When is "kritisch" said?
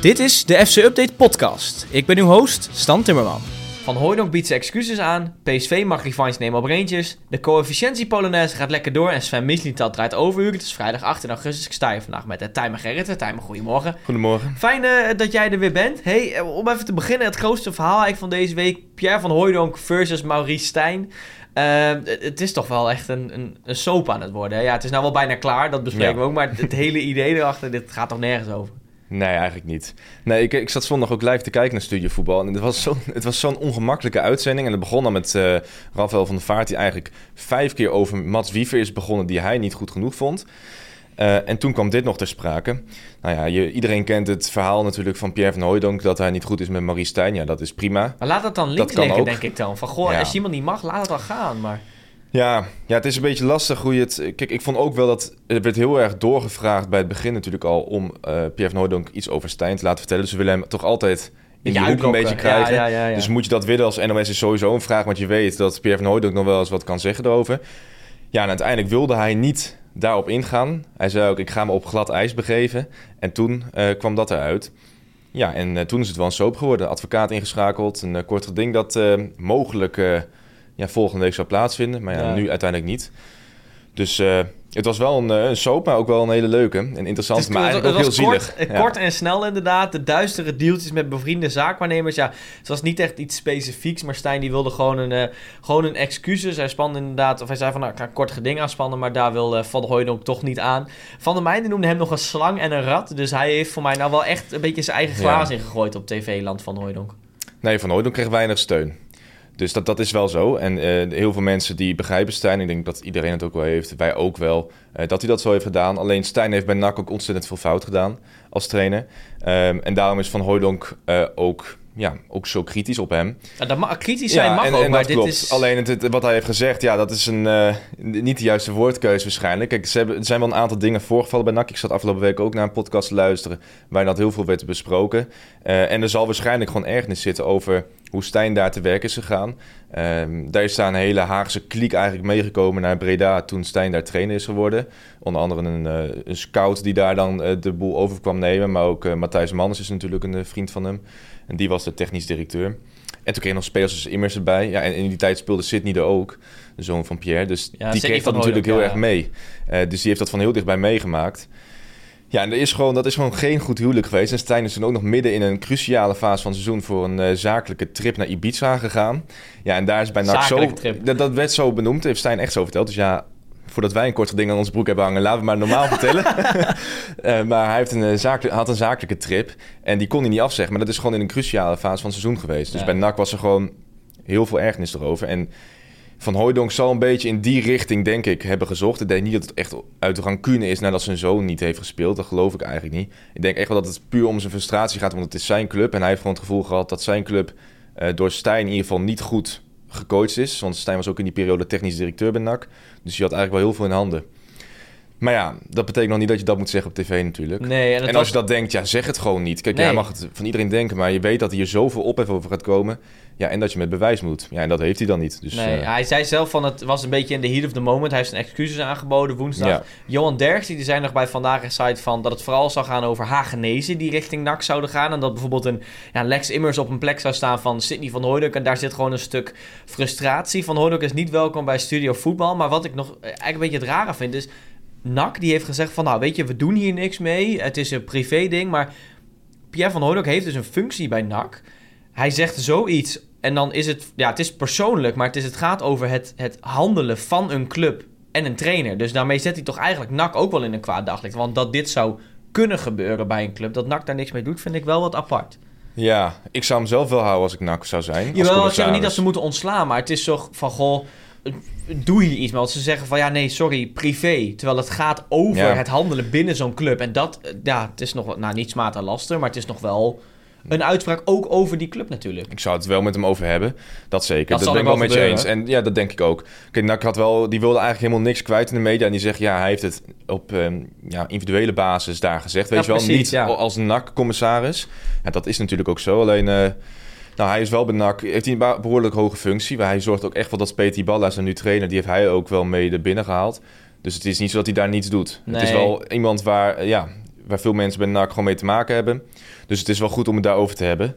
122.62-122.98, 123.94-124.32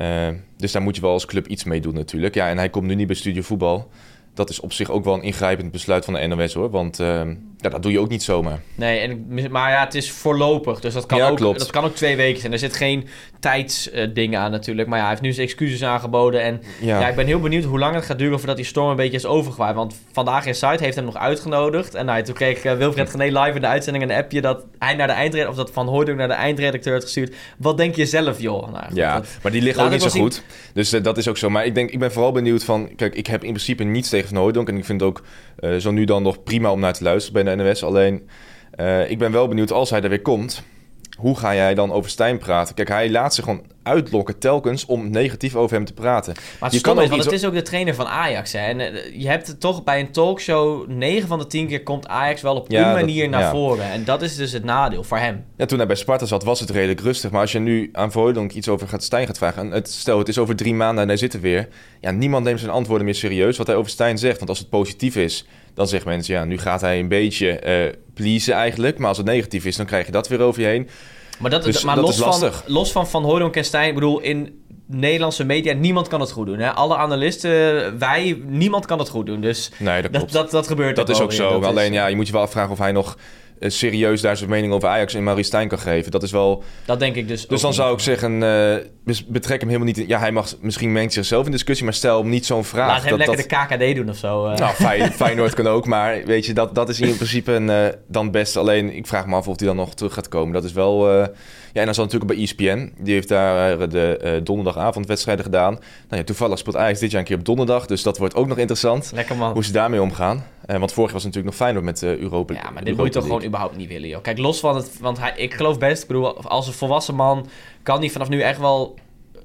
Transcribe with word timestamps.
Uh, 0.00 0.28
dus 0.56 0.72
daar 0.72 0.82
moet 0.82 0.96
je 0.96 1.02
wel 1.02 1.12
als 1.12 1.26
club 1.26 1.46
iets 1.46 1.64
mee 1.64 1.80
doen 1.80 1.94
natuurlijk. 1.94 2.34
Ja, 2.34 2.48
en 2.48 2.58
hij 2.58 2.70
komt 2.70 2.86
nu 2.86 2.94
niet 2.94 3.06
bij 3.06 3.16
Studio 3.16 3.42
Voetbal 3.42 3.90
dat 4.36 4.50
is 4.50 4.60
op 4.60 4.72
zich 4.72 4.90
ook 4.90 5.04
wel 5.04 5.14
een 5.14 5.22
ingrijpend 5.22 5.72
besluit 5.72 6.04
van 6.04 6.14
de 6.14 6.26
NOS 6.26 6.54
hoor. 6.54 6.70
Want 6.70 7.00
uh, 7.00 7.22
ja, 7.66 7.72
dat 7.72 7.82
doe 7.82 7.92
je 7.92 8.00
ook 8.00 8.08
niet 8.08 8.22
zomaar. 8.22 8.60
Nee, 8.74 8.98
en, 8.98 9.26
maar 9.50 9.70
ja, 9.70 9.84
het 9.84 9.94
is 9.94 10.10
voorlopig. 10.10 10.80
Dus 10.80 10.94
dat 10.94 11.06
kan, 11.06 11.20
ook, 11.20 11.38
dat 11.38 11.70
kan 11.70 11.84
ook 11.84 11.94
twee 11.94 12.16
weken 12.16 12.40
zijn. 12.40 12.52
Er 12.52 12.58
zit 12.58 12.76
geen 12.76 13.06
tijdsding 13.40 14.32
uh, 14.32 14.40
aan 14.40 14.50
natuurlijk. 14.50 14.88
Maar 14.88 14.96
ja, 14.96 15.04
hij 15.04 15.12
heeft 15.12 15.22
nu 15.22 15.32
zijn 15.32 15.46
excuses 15.46 15.82
aangeboden. 15.82 16.42
En 16.42 16.62
ja. 16.80 17.00
ja. 17.00 17.08
ik 17.08 17.16
ben 17.16 17.26
heel 17.26 17.40
benieuwd 17.40 17.64
hoe 17.64 17.78
lang 17.78 17.94
het 17.94 18.04
gaat 18.04 18.18
duren 18.18 18.38
voordat 18.38 18.56
die 18.56 18.64
storm 18.64 18.90
een 18.90 18.96
beetje 18.96 19.16
is 19.16 19.26
overgewaaid. 19.26 19.74
Want 19.74 19.94
vandaag 20.12 20.46
in 20.46 20.54
site 20.54 20.84
heeft 20.84 20.96
hem 20.96 21.04
nog 21.04 21.16
uitgenodigd. 21.16 21.94
En 21.94 22.06
nou, 22.06 22.22
toen 22.22 22.34
kreeg 22.34 22.64
uh, 22.64 22.72
Wilfred 22.72 23.10
Gené 23.10 23.24
live 23.24 23.54
in 23.54 23.60
de 23.60 23.66
uitzending 23.66 24.04
een 24.04 24.16
appje 24.16 24.40
dat 24.40 24.64
hij 24.78 24.94
naar 24.94 25.06
de 25.06 25.12
eindredacteur, 25.12 25.48
of 25.48 25.56
dat 25.56 25.70
Van 25.70 25.88
Hooydonk 25.88 26.18
naar 26.18 26.28
de 26.28 26.34
eindredacteur 26.34 26.92
had 26.92 27.02
gestuurd. 27.02 27.34
Wat 27.58 27.76
denk 27.76 27.94
je 27.94 28.06
zelf, 28.06 28.40
joh? 28.40 28.72
Nou, 28.72 28.84
ja, 28.94 29.22
maar 29.42 29.52
die 29.52 29.62
liggen 29.62 29.84
ook 29.84 29.90
niet 29.90 30.02
zo 30.02 30.08
goed. 30.08 30.42
Dus 30.72 30.94
uh, 30.94 31.02
dat 31.02 31.18
is 31.18 31.28
ook 31.28 31.38
zo. 31.38 31.50
Maar 31.50 31.64
ik 31.64 31.74
denk, 31.74 31.90
ik 31.90 31.98
ben 31.98 32.12
vooral 32.12 32.32
benieuwd 32.32 32.64
van, 32.64 32.94
kijk, 32.96 33.14
ik 33.14 33.26
heb 33.26 33.44
in 33.44 33.52
principe 33.52 33.84
niets 33.84 34.08
tegen 34.08 34.28
Van 34.28 34.36
Hooydonk. 34.36 34.68
En 34.68 34.76
ik 34.76 34.84
vind 34.84 35.00
het 35.00 35.10
ook 35.10 35.22
zo 35.78 35.90
nu 35.90 36.04
dan 36.04 36.22
nog 36.22 36.42
prima 36.42 36.70
om 36.70 36.80
naar 36.80 36.92
te 36.92 37.04
luisteren 37.04 37.44
bij 37.44 37.52
NOS. 37.56 37.82
Alleen, 37.82 38.28
uh, 38.80 39.10
ik 39.10 39.18
ben 39.18 39.32
wel 39.32 39.48
benieuwd 39.48 39.72
als 39.72 39.90
hij 39.90 40.02
er 40.02 40.08
weer 40.08 40.22
komt 40.22 40.64
hoe 41.16 41.36
ga 41.38 41.54
jij 41.54 41.74
dan 41.74 41.92
over 41.92 42.10
Stijn 42.10 42.38
praten? 42.38 42.74
Kijk, 42.74 42.88
hij 42.88 43.10
laat 43.10 43.34
zich 43.34 43.44
gewoon 43.44 43.64
uitlokken 43.82 44.38
telkens 44.38 44.86
om 44.86 45.10
negatief 45.10 45.54
over 45.54 45.76
hem 45.76 45.84
te 45.84 45.92
praten. 45.92 46.34
Maar 46.34 46.70
het 46.70 46.78
je 46.78 46.80
kan 46.80 47.02
is, 47.02 47.08
want 47.08 47.24
het 47.24 47.32
is 47.32 47.44
ook 47.44 47.52
de 47.52 47.62
trainer 47.62 47.94
van 47.94 48.06
Ajax. 48.06 48.52
Hè? 48.52 48.58
En 48.58 48.80
eh, 48.80 49.20
je 49.20 49.28
hebt 49.28 49.46
het 49.46 49.60
toch 49.60 49.84
bij 49.84 50.00
een 50.00 50.10
talkshow... 50.10 50.88
9 50.88 51.28
van 51.28 51.38
de 51.38 51.46
10 51.46 51.66
keer 51.66 51.82
komt 51.82 52.08
Ajax 52.08 52.42
wel 52.42 52.56
op 52.56 52.70
ja, 52.70 52.88
een 52.88 52.94
manier 52.94 53.28
naar 53.28 53.50
voren. 53.50 53.90
En 53.90 54.04
dat 54.04 54.22
is 54.22 54.36
dus 54.36 54.52
het 54.52 54.64
nadeel 54.64 55.04
voor 55.04 55.18
hem. 55.18 55.44
Ja, 55.56 55.66
toen 55.66 55.78
hij 55.78 55.86
bij 55.86 55.96
Sparta 55.96 56.26
zat 56.26 56.44
was 56.44 56.60
het 56.60 56.70
redelijk 56.70 57.00
rustig. 57.00 57.30
Maar 57.30 57.40
als 57.40 57.52
je 57.52 57.58
nu 57.58 57.88
aan 57.92 58.12
Voidonk 58.12 58.52
iets 58.52 58.68
over 58.68 58.88
gaat 58.88 59.02
Stijn 59.02 59.26
gaat 59.26 59.38
vragen... 59.38 59.62
En 59.62 59.70
het, 59.70 59.90
stel, 59.90 60.18
het 60.18 60.28
is 60.28 60.38
over 60.38 60.56
drie 60.56 60.74
maanden 60.74 61.02
en 61.02 61.08
hij 61.08 61.18
zit 61.18 61.34
er 61.34 61.40
weer... 61.40 61.68
Ja, 62.00 62.10
niemand 62.10 62.44
neemt 62.44 62.60
zijn 62.60 62.72
antwoorden 62.72 63.04
meer 63.04 63.14
serieus 63.14 63.56
wat 63.56 63.66
hij 63.66 63.76
over 63.76 63.90
Stijn 63.90 64.18
zegt. 64.18 64.36
Want 64.36 64.48
als 64.48 64.58
het 64.58 64.68
positief 64.68 65.16
is, 65.16 65.46
dan 65.76 65.88
zeggen 65.88 66.10
mensen... 66.10 66.34
Ja, 66.34 66.44
nu 66.44 66.58
gaat 66.58 66.80
hij 66.80 66.98
een 66.98 67.08
beetje 67.08 67.62
uh, 67.66 67.92
pleasen 68.14 68.54
eigenlijk. 68.54 68.98
Maar 68.98 69.08
als 69.08 69.16
het 69.16 69.26
negatief 69.26 69.64
is, 69.64 69.76
dan 69.76 69.86
krijg 69.86 70.06
je 70.06 70.12
dat 70.12 70.28
weer 70.28 70.40
over 70.40 70.60
je 70.60 70.66
heen. 70.66 70.88
Maar, 71.38 71.50
dat, 71.50 71.64
dus 71.64 71.84
maar 71.84 72.00
los, 72.00 72.18
van, 72.18 72.50
los 72.66 72.92
van 72.92 73.08
Van 73.08 73.24
Hooydonk 73.24 73.56
en 73.56 73.64
Stijn, 73.64 73.88
ik 73.88 73.94
bedoel, 73.94 74.20
in 74.20 74.64
Nederlandse 74.86 75.44
media, 75.44 75.72
niemand 75.72 76.08
kan 76.08 76.20
het 76.20 76.30
goed 76.30 76.46
doen. 76.46 76.58
Hè? 76.58 76.70
Alle 76.70 76.96
analisten, 76.96 77.98
wij, 77.98 78.42
niemand 78.46 78.86
kan 78.86 78.98
het 78.98 79.08
goed 79.08 79.26
doen. 79.26 79.40
Dus 79.40 79.70
nee, 79.78 80.02
dat, 80.02 80.12
dat, 80.12 80.30
dat, 80.30 80.50
dat, 80.50 80.66
gebeurt 80.66 80.96
Dat 80.96 81.08
is 81.08 81.20
ook 81.20 81.32
zo. 81.32 81.62
Alleen, 81.62 81.92
ja, 81.92 82.06
je 82.06 82.16
moet 82.16 82.26
je 82.26 82.32
wel 82.32 82.42
afvragen 82.42 82.72
of 82.72 82.78
hij 82.78 82.92
nog 82.92 83.16
eh, 83.16 83.45
serieus 83.60 84.20
daar 84.20 84.36
zijn 84.36 84.50
mening 84.50 84.72
over 84.72 84.88
Ajax 84.88 85.14
en 85.14 85.24
Marie 85.24 85.44
Stijn 85.44 85.68
kan 85.68 85.78
geven. 85.78 86.10
Dat 86.10 86.22
is 86.22 86.30
wel... 86.30 86.62
Dat 86.84 86.98
denk 86.98 87.16
ik 87.16 87.28
dus 87.28 87.46
Dus 87.46 87.60
dan 87.60 87.74
zou 87.74 87.94
ik 87.94 88.00
zeggen, 88.00 88.42
uh, 88.42 89.16
betrek 89.26 89.60
hem 89.60 89.68
helemaal 89.68 89.88
niet... 89.88 89.98
In, 89.98 90.08
ja, 90.08 90.18
hij 90.18 90.32
mag 90.32 90.54
misschien 90.60 90.92
mengt 90.92 91.12
zichzelf 91.12 91.46
in 91.46 91.50
discussie, 91.50 91.84
maar 91.84 91.94
stel 91.94 92.20
hem 92.20 92.28
niet 92.28 92.46
zo'n 92.46 92.64
vraag. 92.64 92.88
Laat 92.88 93.02
hem 93.02 93.18
dat, 93.18 93.26
lekker 93.26 93.48
de 93.48 93.76
KKD 93.76 93.96
doen 93.96 94.08
of 94.08 94.16
zo. 94.16 94.50
Uh. 94.50 94.56
Nou, 94.56 94.74
Fey, 94.74 95.10
Feyenoord 95.22 95.54
kan 95.54 95.66
ook, 95.66 95.86
maar 95.86 96.24
weet 96.24 96.46
je, 96.46 96.52
dat, 96.52 96.74
dat 96.74 96.88
is 96.88 97.00
in 97.00 97.16
principe 97.16 97.52
een, 97.52 97.68
uh, 97.68 97.86
dan 98.08 98.30
best. 98.30 98.56
Alleen, 98.56 98.96
ik 98.96 99.06
vraag 99.06 99.26
me 99.26 99.34
af 99.34 99.48
of 99.48 99.58
hij 99.58 99.66
dan 99.68 99.76
nog 99.76 99.94
terug 99.94 100.14
gaat 100.14 100.28
komen. 100.28 100.52
Dat 100.52 100.64
is 100.64 100.72
wel... 100.72 101.28
Ja, 101.76 101.82
en 101.82 101.88
dan 101.88 101.94
zat 101.94 102.12
natuurlijk 102.12 102.32
bij 102.32 102.42
ESPN. 102.42 102.92
Die 102.98 103.14
heeft 103.14 103.28
daar 103.28 103.80
uh, 103.80 103.88
de 103.88 104.20
uh, 104.24 104.44
donderdagavond 104.44 105.06
wedstrijden 105.06 105.44
gedaan. 105.44 105.72
Nou 105.72 106.20
ja, 106.20 106.24
toevallig 106.24 106.58
speelt 106.58 106.76
Ajax 106.76 107.00
dit 107.00 107.10
jaar 107.10 107.20
een 107.20 107.26
keer 107.26 107.36
op 107.36 107.44
donderdag. 107.44 107.86
Dus 107.86 108.02
dat 108.02 108.18
wordt 108.18 108.34
ook 108.34 108.46
nog 108.46 108.58
interessant. 108.58 109.10
Lekker 109.14 109.36
man. 109.36 109.52
Hoe 109.52 109.64
ze 109.64 109.72
daarmee 109.72 110.02
omgaan. 110.02 110.44
Uh, 110.66 110.76
want 110.78 110.92
vorig 110.92 111.12
was 111.12 111.24
het 111.24 111.34
natuurlijk 111.34 111.58
nog 111.58 111.66
fijner 111.66 111.84
met 111.84 112.02
Europa. 112.02 112.54
Ja, 112.54 112.70
maar 112.70 112.84
dit 112.84 112.96
moet 112.96 113.06
je 113.06 113.12
toch 113.12 113.22
gewoon 113.22 113.44
überhaupt 113.44 113.76
niet 113.76 113.88
willen, 113.88 114.08
joh. 114.08 114.22
Kijk, 114.22 114.38
los 114.38 114.60
van 114.60 114.76
het... 114.76 115.00
Want 115.00 115.18
hij, 115.18 115.32
ik 115.36 115.54
geloof 115.54 115.78
best, 115.78 116.02
ik 116.02 116.08
bedoel, 116.08 116.40
als 116.40 116.66
een 116.66 116.72
volwassen 116.72 117.14
man... 117.14 117.48
kan 117.82 117.98
hij 117.98 118.10
vanaf 118.10 118.28
nu 118.28 118.40
echt 118.40 118.58
wel 118.58 118.94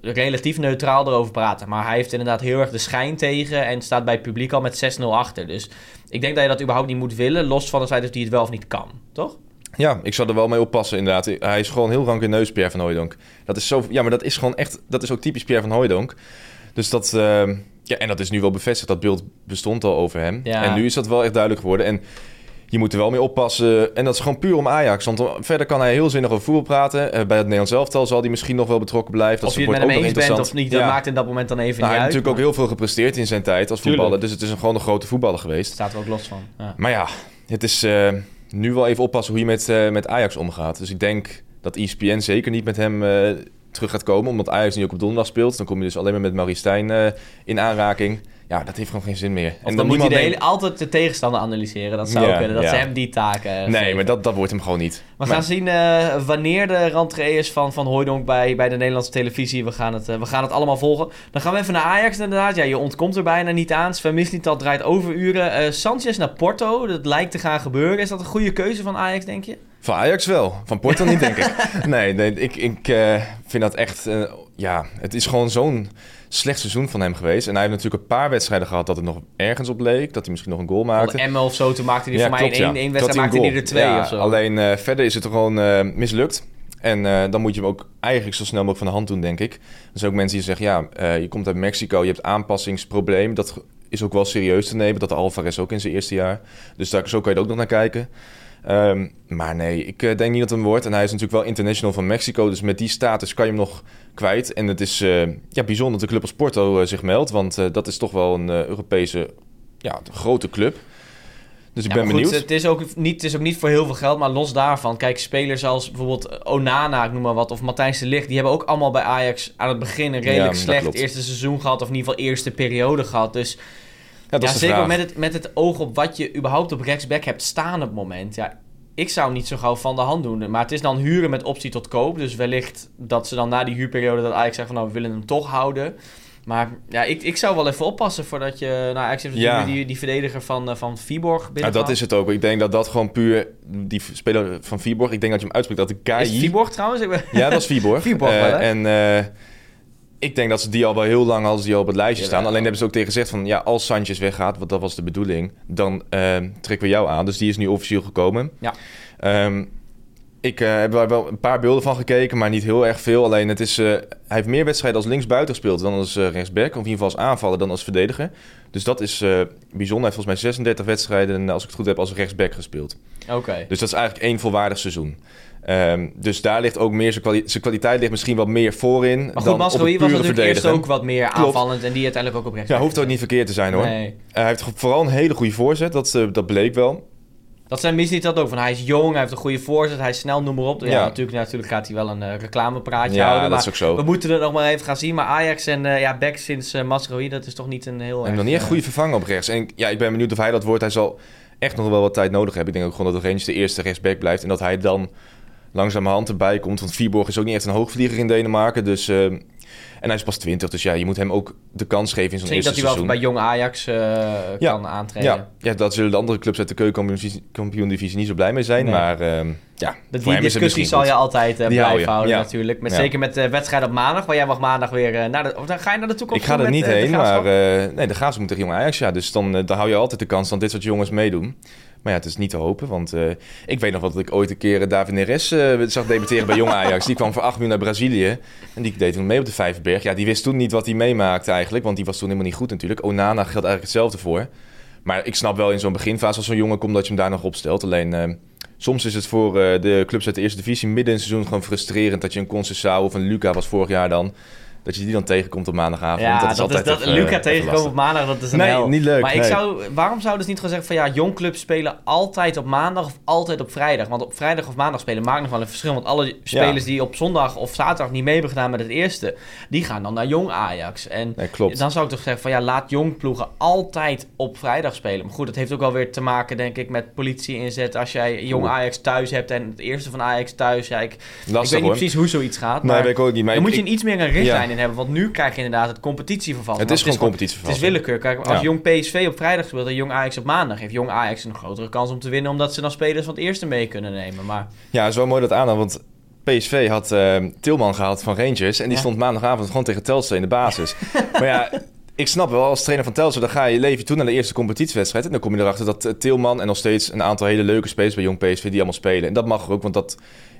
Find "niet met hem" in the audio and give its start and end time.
42.51-43.03